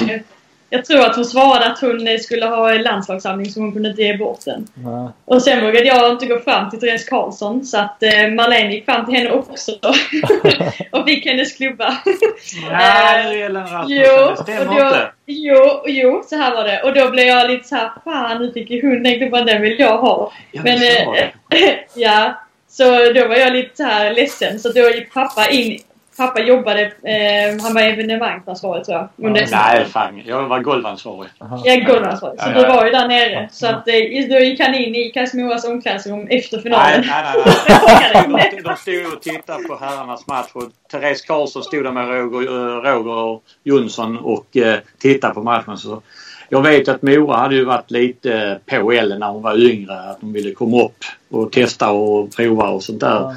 jag 0.74 0.84
tror 0.84 1.00
att 1.00 1.16
hon 1.16 1.24
svarade 1.24 1.66
att 1.66 1.80
hon 1.80 2.08
eh, 2.08 2.18
skulle 2.18 2.46
ha 2.46 2.74
en 2.74 2.82
landslagssamling 2.82 3.50
så 3.50 3.60
hon 3.60 3.72
kunde 3.72 3.88
inte 3.88 4.02
ge 4.02 4.16
bort 4.16 4.44
den. 4.44 4.66
Nej. 4.74 5.08
Och 5.24 5.42
sen 5.42 5.64
vågade 5.64 5.86
jag 5.86 6.10
inte 6.10 6.26
gå 6.26 6.38
fram 6.38 6.70
till 6.70 6.80
Therese 6.80 7.08
Karlsson 7.08 7.64
så 7.64 7.78
att 7.78 8.02
eh, 8.02 8.28
Marlene 8.28 8.74
gick 8.74 8.84
fram 8.84 9.06
till 9.06 9.14
henne 9.14 9.30
också 9.30 9.72
och 10.92 11.04
fick 11.04 11.26
hennes 11.26 11.52
klubba. 11.52 11.96
Nej, 12.70 13.42
Ellen 13.42 13.62
Rasmussen, 13.66 14.04
Jo, 14.06 14.30
det 14.30 14.42
stämmer 14.42 14.68
och 14.68 14.74
då, 14.74 14.86
inte. 14.86 15.10
jo, 15.26 15.82
jo, 15.86 16.22
så 16.26 16.36
här 16.36 16.54
var 16.54 16.64
det. 16.64 16.82
Och 16.82 16.94
då 16.94 17.10
blev 17.10 17.26
jag 17.26 17.50
lite 17.50 17.68
så 17.68 17.76
här, 17.76 17.90
fan 18.04 18.42
nu 18.42 18.52
fick 18.52 18.70
ju 18.70 18.82
hon 18.82 19.02
den 19.02 19.18
klubban, 19.18 19.46
den 19.46 19.62
vill 19.62 19.80
jag 19.80 19.98
ha. 19.98 20.32
Ja, 20.52 20.62
Men, 20.64 20.82
eh, 20.82 21.74
ja, 21.94 22.34
så 22.68 23.12
då 23.12 23.28
var 23.28 23.36
jag 23.36 23.52
lite 23.52 23.76
så 23.76 23.82
här 23.82 24.14
ledsen. 24.14 24.58
Så 24.58 24.68
då 24.72 24.80
gick 24.80 25.14
pappa 25.14 25.48
in. 25.48 25.78
Pappa 26.16 26.40
jobbade, 26.40 26.80
eh, 26.82 27.62
han 27.62 27.74
var 27.74 27.80
evenemangsansvarig 27.82 28.84
tror 28.84 28.96
jag. 28.98 29.26
Under 29.28 29.48
Nej, 29.50 29.84
fan. 29.84 30.22
Jag 30.26 30.48
var 30.48 30.60
golvansvarig. 30.60 31.30
jag 31.64 31.86
golvansvarig. 31.86 32.40
Så 32.40 32.48
Ja, 32.48 32.54
du 32.54 32.60
ja, 32.60 32.66
ja. 32.68 32.74
var 32.76 32.84
ju 32.84 32.90
där 32.90 33.08
nere. 33.08 33.48
Så 33.52 33.66
att, 33.66 33.88
eh, 33.88 33.94
då 34.30 34.38
gick 34.38 34.60
han 34.60 34.74
in 34.74 34.94
i 34.94 35.10
Kasimoras 35.14 35.64
omklädningsrum 35.64 36.26
efter 36.30 36.56
Nej, 36.56 36.62
finalen. 36.62 37.04
nej, 37.06 37.24
nej. 37.34 38.24
nej. 38.28 38.52
De, 38.56 38.62
de 38.62 38.76
stod 38.76 39.12
och 39.16 39.22
tittade 39.22 39.64
på 39.64 39.76
herrarnas 39.76 40.26
match 40.26 40.50
och 40.52 40.62
Therese 40.90 41.22
Karlsson 41.22 41.62
stod 41.62 41.84
där 41.84 41.92
med 41.92 42.08
Roger, 42.08 42.48
eh, 42.48 42.92
Roger 42.92 43.40
Jonsson 43.64 44.18
och 44.18 44.56
eh, 44.56 44.78
tittade 44.98 45.34
på 45.34 45.42
matchen. 45.42 45.78
Så 45.78 46.02
jag 46.48 46.62
vet 46.62 46.88
att 46.88 47.02
Mora 47.02 47.36
hade 47.36 47.54
ju 47.54 47.64
varit 47.64 47.90
lite 47.90 48.58
på 48.66 48.92
Ellen 48.92 49.20
när 49.20 49.28
hon 49.28 49.42
var 49.42 49.70
yngre. 49.70 49.94
Att 50.10 50.20
de 50.20 50.32
ville 50.32 50.50
komma 50.50 50.82
upp 50.84 51.04
och 51.30 51.52
testa 51.52 51.90
och 51.90 52.36
prova 52.36 52.68
och 52.68 52.82
sånt 52.82 53.00
där. 53.00 53.34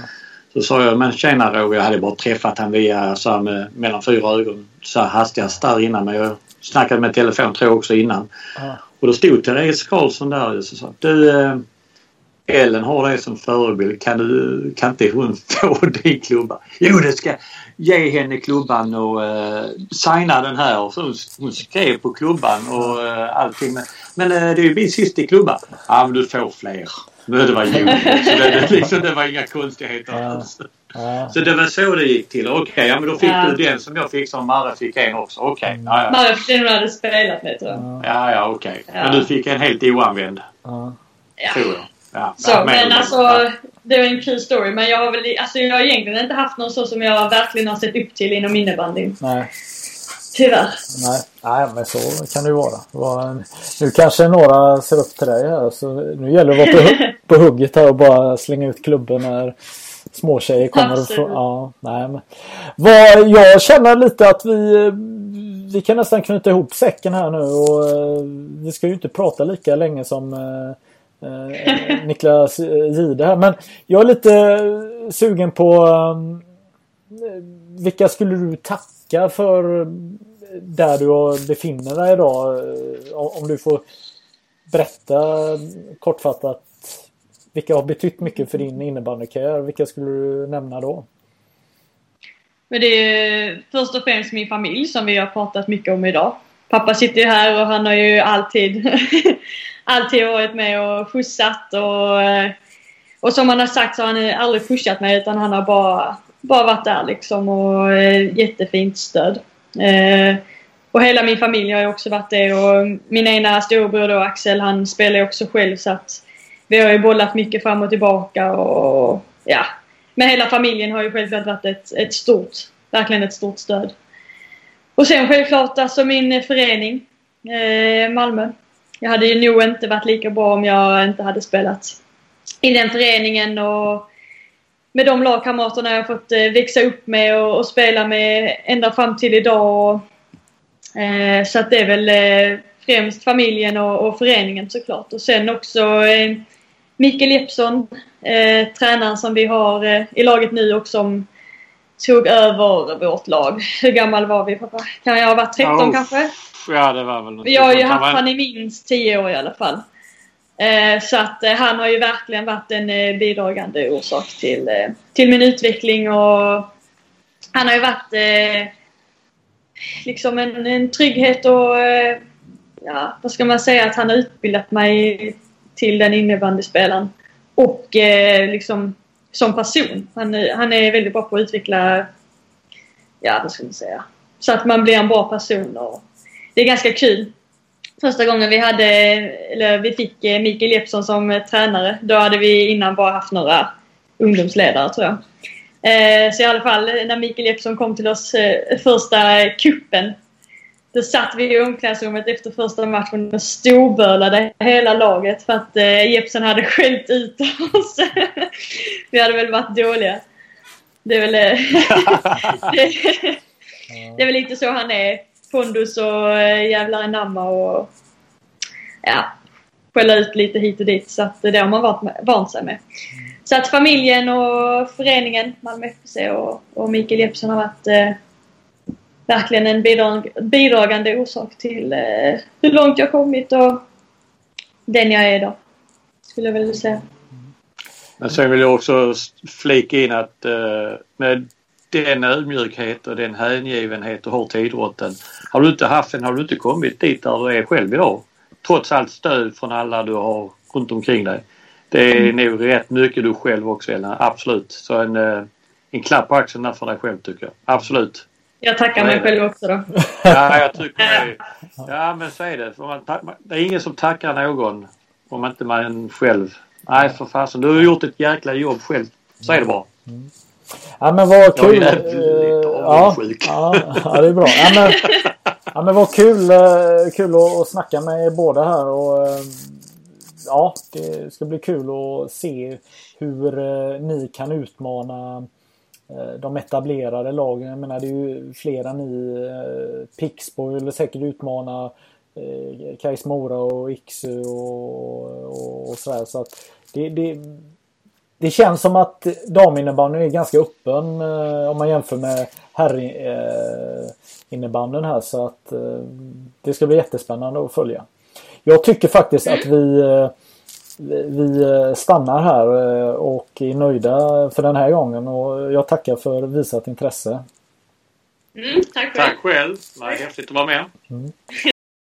Så 0.57 0.63
sa 0.63 0.83
jag, 0.83 0.97
men 0.97 1.11
tjena 1.11 1.53
Roger, 1.53 1.77
jag 1.77 1.83
hade 1.83 1.99
bara 1.99 2.15
träffat 2.15 2.59
han 2.59 2.71
via 2.71 3.15
så 3.15 3.31
här 3.31 3.41
med, 3.41 3.67
mellan 3.75 4.01
fyra 4.01 4.29
ögon 4.29 4.67
så 4.81 4.99
här 4.99 5.07
hastigast 5.07 5.61
där 5.61 5.79
innan. 5.79 6.05
Men 6.05 6.15
jag 6.15 6.35
snackade 6.61 7.01
med 7.01 7.13
telefon 7.13 7.53
tror 7.53 7.69
jag 7.69 7.77
också 7.77 7.95
innan. 7.95 8.29
Ja. 8.55 8.77
Och 8.99 9.07
då 9.07 9.13
stod 9.13 9.43
Therese 9.43 9.83
Karlsson 9.83 10.29
där 10.29 10.57
och 10.57 10.63
sa 10.63 10.93
du 10.99 11.29
eh, 11.29 11.57
Ellen 12.47 12.83
har 12.83 13.09
dig 13.09 13.17
som 13.17 13.37
förebild. 13.37 14.01
Kan, 14.01 14.17
du, 14.17 14.73
kan 14.77 14.89
inte 14.89 15.11
hon 15.13 15.35
få 15.47 15.85
din 15.85 16.21
klubba? 16.21 16.59
Jo, 16.79 16.97
det 16.97 17.11
ska 17.13 17.35
ge 17.75 18.09
henne 18.09 18.37
klubban 18.37 18.93
och 18.93 19.25
eh, 19.25 19.65
signa 19.91 20.41
den 20.41 20.55
här. 20.55 20.79
Och 20.79 20.93
så 20.93 21.01
hon, 21.01 21.15
hon 21.39 21.53
skrev 21.53 21.97
på 21.97 22.13
klubban 22.13 22.67
och 22.67 23.03
eh, 23.03 23.37
allting. 23.37 23.73
Men, 23.73 23.83
men 24.15 24.31
eh, 24.31 24.55
det 24.55 24.61
är 24.61 24.65
ju 24.65 24.75
min 24.75 24.91
sista 24.91 25.23
klubba. 25.23 25.59
Ja, 25.87 26.03
men 26.03 26.13
du 26.13 26.27
får 26.27 26.49
fler. 26.49 26.89
Men 27.27 27.47
det 27.47 27.53
var 27.53 27.63
jul. 27.65 27.87
Så 28.25 28.31
det, 28.43 28.51
det, 28.61 28.71
liksom, 28.71 29.01
det 29.01 29.11
var 29.11 29.25
inga 29.25 29.47
konstigheter 29.47 30.13
Ja. 30.13 30.25
alls. 30.31 30.57
Ja. 30.93 31.29
Så 31.33 31.39
det 31.39 31.53
var 31.55 31.65
så 31.65 31.95
det 31.95 32.03
gick 32.03 32.29
till. 32.29 32.47
Okej, 32.47 32.87
ja, 32.87 32.99
men 32.99 33.09
då 33.09 33.17
fick 33.17 33.29
Ja. 33.29 33.53
du 33.57 33.63
den 33.63 33.79
som 33.79 33.95
jag 33.95 34.11
fick 34.11 34.29
som 34.29 34.47
Marre 34.47 34.75
fick 34.75 34.97
en 34.97 35.15
också. 35.15 35.39
Okej, 35.39 35.79
ja, 35.85 36.03
ja. 36.03 36.11
Mario 36.11 36.35
den 36.47 36.59
hon 36.59 36.67
hade 36.67 36.89
spelat 36.89 37.43
med 37.43 37.59
tror 37.59 37.71
jag. 37.71 38.01
Ja, 38.05 38.31
ja, 38.31 38.47
okej. 38.49 38.83
Ja. 38.87 38.93
Men 39.03 39.11
du 39.19 39.25
fick 39.25 39.47
en 39.47 39.61
helt 39.61 39.83
oanvänd, 39.83 40.41
Ja. 40.63 40.93
Tror 41.53 41.65
jag. 41.73 41.85
Ja, 42.11 42.35
Så, 42.37 42.63
men 42.65 42.75
eller 42.75 42.95
alltså 42.95 43.51
det 43.83 43.97
var 43.97 44.03
en 44.05 44.21
kul 44.21 44.39
story. 44.39 44.71
Men 44.71 44.89
jag 44.89 44.97
har 44.97 45.11
väl 45.11 45.23
alltså, 45.39 45.59
jag 45.59 45.75
har 45.75 45.81
egentligen 45.83 46.19
inte 46.23 46.33
haft 46.33 46.57
någon 46.57 46.71
så 46.71 46.87
som 46.87 47.01
jag 47.01 47.29
verkligen 47.29 47.67
har 47.67 47.75
sett 47.75 47.95
upp 47.95 48.15
till 48.15 48.33
inom 48.33 48.55
innebandyn. 48.55 49.15
Nej. 49.21 49.49
Tyvärr. 50.37 50.67
Nej. 51.03 51.21
Nej, 51.43 51.67
men 51.75 51.85
så 51.85 51.97
kan 52.33 52.43
det 52.43 52.49
ju 52.49 52.55
vara. 52.55 53.37
Nu 53.81 53.91
kanske 53.91 54.27
några 54.27 54.81
ser 54.81 54.99
upp 54.99 55.15
till 55.17 55.27
dig 55.27 55.49
här. 55.49 55.69
Så 55.69 55.93
nu 55.93 56.31
gäller 56.31 56.55
det 56.55 56.63
att 56.63 56.73
vara 56.73 56.83
på, 56.83 56.89
hu- 56.89 57.13
på 57.27 57.35
hugget 57.35 57.75
här 57.75 57.87
och 57.89 57.95
bara 57.95 58.37
slänga 58.37 58.67
ut 58.67 58.83
klubben 58.83 59.21
när 59.21 59.55
småtjejer 60.11 60.67
kommer. 60.67 60.99
Och 60.99 61.29
ja, 61.29 61.71
nej, 61.79 62.07
men... 62.07 62.21
Vad, 62.75 63.29
jag 63.29 63.61
känner 63.61 63.95
lite 63.95 64.29
att 64.29 64.45
vi, 64.45 64.91
vi 65.73 65.81
kan 65.81 65.97
nästan 65.97 66.21
knyta 66.21 66.49
ihop 66.49 66.73
säcken 66.73 67.13
här 67.13 67.31
nu. 67.31 67.37
Och, 67.39 67.89
eh, 67.89 68.21
vi 68.63 68.71
ska 68.71 68.87
ju 68.87 68.93
inte 68.93 69.09
prata 69.09 69.43
lika 69.43 69.75
länge 69.75 70.03
som 70.03 70.33
eh, 70.33 70.69
eh, 71.29 72.05
Niklas 72.05 72.59
Gide 72.59 73.25
här. 73.25 73.35
Men 73.35 73.53
jag 73.85 74.01
är 74.01 74.05
lite 74.05 74.59
sugen 75.11 75.51
på 75.51 75.87
eh, 77.11 77.43
vilka 77.83 78.09
skulle 78.09 78.35
du 78.35 78.55
tacka 78.55 79.29
för 79.29 79.87
där 80.61 80.97
du 80.97 81.47
befinner 81.47 81.95
dig 81.95 82.13
idag? 82.13 82.59
Eh, 82.59 83.13
om 83.13 83.47
du 83.47 83.57
får 83.57 83.81
berätta 84.71 85.15
kortfattat 85.99 86.63
vilka 87.53 87.75
har 87.75 87.83
betytt 87.83 88.19
mycket 88.19 88.51
för 88.51 88.57
din 88.57 88.81
innebandykarriär? 88.81 89.59
Vilka 89.59 89.85
skulle 89.85 90.05
du 90.05 90.47
nämna 90.47 90.81
då? 90.81 91.05
Men 92.67 92.81
det 92.81 92.87
är 92.87 93.61
först 93.71 93.95
och 93.95 94.03
främst 94.03 94.33
min 94.33 94.47
familj 94.47 94.85
som 94.85 95.05
vi 95.05 95.17
har 95.17 95.27
pratat 95.27 95.67
mycket 95.67 95.93
om 95.93 96.05
idag. 96.05 96.35
Pappa 96.69 96.93
sitter 96.93 97.21
ju 97.21 97.27
här 97.27 97.61
och 97.61 97.67
han 97.67 97.85
har 97.85 97.93
ju 97.93 98.19
alltid, 98.19 98.87
alltid 99.83 100.27
varit 100.27 100.55
med 100.55 100.81
och 100.81 101.09
skjutsat 101.09 101.73
och, 101.73 102.21
eh, 102.21 102.51
och 103.19 103.33
som 103.33 103.49
han 103.49 103.59
har 103.59 103.67
sagt 103.67 103.95
så 103.95 104.03
har 104.03 104.13
han 104.13 104.41
aldrig 104.41 104.67
pushat 104.67 104.99
mig 104.99 105.17
utan 105.17 105.37
han 105.37 105.51
har 105.51 105.61
bara, 105.61 106.17
bara 106.47 106.63
varit 106.63 106.85
där 106.85 107.03
liksom 107.03 107.49
och 107.49 107.93
eh, 107.93 108.37
jättefint 108.37 108.97
stöd. 108.97 109.39
Eh, 109.79 110.35
och 110.91 111.03
hela 111.03 111.23
min 111.23 111.37
familj 111.37 111.71
har 111.71 111.81
ju 111.81 111.87
också 111.87 112.09
varit 112.09 112.29
det 112.29 112.53
och 112.53 112.87
min 113.07 113.27
ena 113.27 113.61
storebror 113.61 114.07
då 114.07 114.19
Axel 114.19 114.59
han 114.59 114.87
spelar 114.87 115.19
ju 115.19 115.25
också 115.25 115.45
själv 115.51 115.77
så 115.77 115.91
att 115.91 116.23
vi 116.67 116.79
har 116.79 116.91
ju 116.91 116.99
bollat 116.99 117.35
mycket 117.35 117.63
fram 117.63 117.81
och 117.81 117.89
tillbaka 117.89 118.51
och 118.51 119.25
ja. 119.43 119.65
Men 120.15 120.29
hela 120.29 120.45
familjen 120.45 120.91
har 120.91 121.03
ju 121.03 121.11
självklart 121.11 121.45
varit 121.45 121.65
ett, 121.65 121.93
ett 121.97 122.13
stort, 122.13 122.51
verkligen 122.91 123.23
ett 123.23 123.33
stort 123.33 123.59
stöd. 123.59 123.93
Och 124.95 125.07
sen 125.07 125.27
självklart 125.27 125.79
alltså 125.79 126.05
min 126.05 126.43
förening, 126.43 127.05
eh, 127.43 128.09
Malmö. 128.09 128.49
Jag 128.99 129.09
hade 129.09 129.25
ju 129.25 129.51
nog 129.51 129.63
inte 129.63 129.87
varit 129.87 130.05
lika 130.05 130.29
bra 130.29 130.53
om 130.53 130.65
jag 130.65 131.05
inte 131.05 131.23
hade 131.23 131.41
spelat 131.41 132.01
i 132.61 132.73
den 132.73 132.89
föreningen 132.89 133.57
och 133.57 134.09
med 134.91 135.05
de 135.05 135.23
lagkamraterna 135.23 135.95
jag 135.95 136.07
fått 136.07 136.31
eh, 136.31 136.51
växa 136.53 136.81
upp 136.81 137.07
med 137.07 137.41
och, 137.41 137.57
och 137.57 137.65
spela 137.65 138.07
med 138.07 138.57
ända 138.65 138.91
fram 138.91 139.17
till 139.17 139.33
idag. 139.33 140.01
Och, 140.93 141.01
eh, 141.01 141.45
så 141.45 141.59
att 141.59 141.69
det 141.69 141.79
är 141.79 141.87
väl 141.87 142.09
eh, 142.09 142.59
främst 142.85 143.23
familjen 143.23 143.77
och, 143.77 144.07
och 144.07 144.17
föreningen 144.17 144.69
såklart. 144.69 145.13
Och 145.13 145.21
sen 145.21 145.49
också 145.49 146.05
eh, 146.05 146.37
Mikael 146.97 147.31
Jeppsson, 147.31 147.87
eh, 148.21 148.67
tränaren 148.67 149.17
som 149.17 149.33
vi 149.33 149.45
har 149.45 149.85
eh, 149.85 150.03
i 150.11 150.23
laget 150.23 150.51
nu 150.51 150.73
och 150.73 150.87
som 150.87 151.27
tog 152.05 152.27
över 152.27 153.05
vårt 153.05 153.27
lag. 153.27 153.61
Hur 153.81 153.91
gammal 153.91 154.25
var 154.25 154.45
vi 154.45 154.55
pappa? 154.55 154.77
Kan 155.03 155.17
jag 155.17 155.27
ha 155.27 155.35
varit 155.35 155.53
13 155.53 155.75
Oh, 155.75 155.91
kanske? 155.91 156.29
Ja, 156.69 156.93
det 156.93 157.03
var 157.03 157.21
väl 157.21 157.33
något. 157.33 157.49
Jag 157.49 157.63
har 157.63 157.73
ju 157.73 157.83
haft 157.83 158.15
han 158.15 158.27
i 158.27 158.35
minst 158.35 158.87
10 158.87 159.17
år 159.17 159.29
i 159.29 159.35
alla 159.35 159.53
fall. 159.53 159.81
Eh, 160.57 161.01
så 161.01 161.17
att 161.17 161.43
eh, 161.43 161.51
han 161.53 161.79
har 161.79 161.87
ju 161.87 161.99
verkligen 161.99 162.45
varit 162.45 162.71
en 162.71 162.89
eh, 162.89 163.17
bidragande 163.17 163.89
orsak 163.89 164.27
till, 164.39 164.69
till 165.13 165.29
min 165.29 165.41
utveckling 165.41 166.11
och 166.11 166.65
han 167.51 167.67
har 167.67 167.73
ju 167.73 167.79
varit 167.79 168.13
liksom 170.05 170.39
en, 170.39 170.67
en 170.67 170.91
trygghet 170.91 171.45
och 171.45 171.75
ja, 172.81 173.17
vad 173.21 173.31
ska 173.31 173.45
man 173.45 173.59
säga 173.59 173.85
att 173.85 173.95
han 173.95 174.09
har 174.09 174.15
utbildat 174.17 174.71
mig 174.71 175.35
till 175.75 175.97
den 175.97 176.13
innebandyspelaren. 176.13 177.09
Och 177.55 177.87
liksom 178.49 178.95
som 179.31 179.55
person. 179.55 180.07
Han, 180.13 180.33
är- 180.35 180.55
han 180.55 180.73
är 180.73 180.91
väldigt 180.91 181.13
bra 181.13 181.21
på 181.21 181.35
att 181.35 181.41
utveckla, 181.41 182.05
ja 183.19 183.39
vad 183.43 183.51
ska 183.51 183.63
man 183.63 183.73
säga, 183.73 184.03
så 184.39 184.51
att 184.53 184.65
man 184.65 184.83
blir 184.83 184.93
en 184.93 185.07
bra 185.07 185.29
person. 185.29 185.77
Och 185.77 186.03
det 186.53 186.61
är 186.61 186.65
ganska 186.65 186.93
kul. 186.93 187.31
Första 188.01 188.25
gången 188.25 188.49
vi 188.49 188.57
hade, 188.57 188.85
eller 188.85 189.77
vi 189.77 189.93
fick 189.93 190.23
eh, 190.23 190.41
Mikael 190.41 190.71
Jeppsson 190.71 191.03
som 191.03 191.31
eh, 191.31 191.43
tränare, 191.43 191.97
då 192.01 192.15
hade 192.15 192.37
vi 192.37 192.67
innan 192.67 192.95
bara 192.95 193.11
haft 193.11 193.31
några 193.31 193.67
ungdomsledare 194.17 194.93
tror 194.93 195.05
jag. 195.05 195.17
Eh, 195.81 196.31
så 196.31 196.43
i 196.43 196.45
alla 196.45 196.61
fall 196.61 196.85
när 196.85 197.17
Mikael 197.17 197.47
Jeppsson 197.47 197.77
kom 197.77 197.95
till 197.95 198.07
oss 198.07 198.35
första 198.83 199.49
kuppen 199.49 200.13
då 200.97 201.03
satt 201.03 201.33
vi 201.37 201.53
i 201.53 201.59
omklädningsrummet 201.59 202.27
efter 202.27 202.51
första 202.51 202.85
matchen 202.85 203.33
och 203.33 203.41
storbölade 203.41 204.53
hela 204.59 204.93
laget 204.93 205.43
för 205.43 205.53
att 205.53 205.77
eh, 205.77 206.11
Jeppsen 206.11 206.43
hade 206.43 206.65
skällt 206.65 207.09
ut 207.09 207.41
oss. 207.73 207.97
vi 209.11 209.19
hade 209.19 209.33
väl 209.33 209.51
varit 209.51 209.75
dåliga. 209.75 210.19
Det 211.03 211.15
är 211.15 211.21
väl, 211.21 211.31
det, 211.31 211.57
det 214.17 214.21
är 214.21 214.25
väl 214.25 214.33
lite 214.33 214.55
så 214.55 214.71
han 214.71 214.91
är. 214.91 215.19
Pondus 215.51 215.97
och 215.97 216.31
eh, 216.31 216.69
jävlar 216.69 217.03
anamma 217.03 217.49
och 217.49 217.89
ja, 219.01 219.25
skälla 219.93 220.15
ut 220.15 220.35
lite 220.35 220.59
hit 220.59 220.79
och 220.79 220.85
dit. 220.85 221.09
Så 221.09 221.23
att 221.23 221.41
det 221.41 221.57
har 221.57 221.67
man 221.67 221.81
varit 221.81 222.01
med, 222.01 222.19
vant 222.23 222.51
sig 222.51 222.63
med. 222.63 222.77
Så 223.43 223.55
att 223.55 223.67
familjen 223.67 224.29
och 224.29 224.89
föreningen 224.89 225.53
Malmö 225.61 225.87
FFC 225.87 226.17
och, 226.31 226.63
och 226.73 226.89
Mikael 226.89 227.19
Jeppsson 227.19 227.49
har 227.49 227.57
varit 227.57 227.87
eh, 227.87 228.15
verkligen 229.25 229.67
en 229.67 229.81
bidrag, 229.81 230.27
bidragande 230.41 231.17
orsak 231.17 231.57
till 231.57 231.93
eh, 231.93 232.39
hur 232.61 232.71
långt 232.71 232.99
jag 232.99 233.11
kommit 233.11 233.51
och 233.51 233.81
den 234.85 235.11
jag 235.11 235.23
är 235.23 235.35
idag. 235.35 235.53
Skulle 236.21 236.47
jag 236.47 236.53
vilja 236.53 236.73
säga. 236.73 237.01
Men 238.17 238.29
sen 238.29 238.51
vill 238.51 238.59
jag 238.59 238.73
också 238.73 239.13
flika 239.47 239.97
in 239.97 240.11
att 240.11 240.45
eh, 240.45 240.93
med 241.17 241.49
den 242.05 242.23
ödmjukhet 242.23 243.07
och 243.07 243.15
den 243.15 243.35
hängivenhet 243.35 244.23
du 244.23 244.29
har 244.29 244.45
till 244.45 244.65
idrotten. 244.65 245.13
Har 245.51 245.61
du 245.61 245.69
inte 245.69 245.85
haft 245.85 246.11
den 246.11 246.23
har 246.23 246.33
du 246.33 246.41
inte 246.41 246.55
kommit 246.55 246.99
dit 246.99 247.23
där 247.23 247.37
du 247.37 247.57
är 247.57 247.65
själv 247.65 247.93
idag. 247.93 248.21
Trots 248.67 248.91
allt 248.91 249.11
stöd 249.11 249.55
från 249.55 249.71
alla 249.71 250.03
du 250.03 250.13
har 250.13 250.51
runt 250.73 250.91
omkring 250.91 251.23
dig. 251.23 251.43
Det 251.89 252.11
är 252.11 252.29
mm. 252.29 252.51
nog 252.51 252.65
rätt 252.65 252.89
mycket 252.89 253.23
du 253.23 253.33
själv 253.33 253.69
också 253.69 253.91
Elna. 253.91 254.17
Absolut. 254.19 254.71
Så 254.71 255.01
en, 255.01 255.15
eh, 255.15 255.43
en 255.91 256.03
klapp 256.03 256.27
på 256.27 256.35
axeln 256.35 256.63
där 256.63 256.73
för 256.73 256.85
dig 256.85 256.97
själv 256.97 257.17
tycker 257.17 257.45
jag. 257.45 257.53
Absolut. 257.65 258.27
Jag 258.59 258.77
tackar 258.77 259.05
mig 259.05 259.21
själv 259.21 259.43
också 259.43 259.67
då. 259.67 259.83
Ja, 260.23 260.59
jag 260.59 260.73
tycker 260.73 260.97
det. 260.97 261.35
Ja, 261.87 262.15
men 262.15 262.31
så 262.31 262.43
är 262.43 262.57
det. 262.57 262.73
Det 263.39 263.55
är 263.55 263.59
ingen 263.59 263.81
som 263.81 263.95
tackar 263.95 264.33
någon 264.33 264.87
om 265.29 265.45
inte 265.45 265.65
man 265.65 266.09
själv... 266.09 266.55
Nej, 266.81 267.09
för 267.09 267.25
fasen. 267.25 267.61
Du 267.61 267.67
har 267.67 267.81
gjort 267.81 268.03
ett 268.03 268.19
jäkla 268.19 268.53
jobb 268.53 268.81
själv. 268.81 269.05
Så 269.39 269.53
är 269.53 269.59
det 269.59 269.65
bara. 269.65 269.83
Ja 270.99 271.11
men 271.11 271.29
vad 271.29 271.55
kul. 271.55 271.81
Jag 271.81 271.93
är 271.93 271.95
lite 271.95 272.27
ja, 272.87 273.15
ja, 273.47 273.95
ja, 274.03 274.21
det 274.21 274.27
är 274.27 274.33
bra. 274.33 274.47
Ja, 274.47 274.71
men, 274.75 274.91
ja, 275.73 275.81
men 275.81 275.95
vad 275.95 276.13
kul, 276.13 276.49
eh, 276.49 277.11
kul 277.15 277.35
att, 277.35 277.67
snacka 277.67 278.01
med 278.01 278.35
båda 278.35 278.63
här. 278.63 278.85
Och, 278.87 279.27
eh, 279.27 279.39
ja, 280.45 280.73
det 280.91 281.33
ska 281.33 281.45
bli 281.45 281.59
kul 281.59 281.89
att 281.89 282.31
se 282.31 282.77
hur 283.17 283.59
eh, 283.59 283.99
ni 283.99 284.29
kan 284.33 284.51
utmana 284.51 285.47
de 286.39 286.57
etablerade 286.57 287.31
lagen. 287.31 287.67
Jag 287.67 287.79
menar 287.79 287.99
det 287.99 288.07
är 288.07 288.11
ju 288.11 288.53
flera 288.53 288.93
ni. 288.93 289.37
Pixbo 290.19 290.67
vill 290.67 290.91
säkert 290.91 291.21
utmana 291.21 291.91
Kais 292.99 293.25
Mora 293.25 293.57
och 293.57 293.91
Iksu 293.91 294.41
och, 294.41 295.43
och, 295.43 295.89
och 295.89 295.97
sådär. 295.97 296.25
Så 296.25 296.41
att 296.41 296.47
det, 296.93 297.09
det, 297.09 297.37
det 298.37 298.51
känns 298.51 298.81
som 298.81 298.95
att 298.95 299.27
daminnebandyn 299.47 300.21
är 300.21 300.27
ganska 300.27 300.59
öppen 300.59 301.21
eh, 301.21 301.69
om 301.69 301.77
man 301.77 301.89
jämför 301.89 302.17
med 302.17 302.47
herrinnebandyn 302.73 305.03
här 305.03 305.21
så 305.21 305.45
att 305.45 305.71
eh, 305.71 305.99
det 306.61 306.73
ska 306.73 306.87
bli 306.87 306.95
jättespännande 306.95 307.65
att 307.65 307.73
följa. 307.73 308.05
Jag 308.63 308.83
tycker 308.83 309.07
faktiskt 309.07 309.47
att 309.47 309.65
vi 309.65 310.01
eh, 310.01 310.29
vi 310.99 311.93
stannar 311.95 312.41
här 312.41 312.67
och 313.15 313.61
är 313.61 313.73
nöjda 313.73 314.49
för 314.49 314.63
den 314.63 314.75
här 314.75 314.91
gången 314.91 315.27
och 315.27 315.73
jag 315.73 315.87
tackar 315.87 316.15
för 316.15 316.41
visat 316.41 316.87
intresse. 316.87 317.39
Mm, 318.55 318.81
tack 318.93 319.13
själv. 319.13 319.15
Tack 319.15 319.37
själv. 319.37 319.77
Det 319.93 319.99
var 319.99 320.11
häftigt 320.11 320.45
att 320.45 320.51
vara 320.55 320.65
med. 320.65 320.85
Mm. 321.09 321.31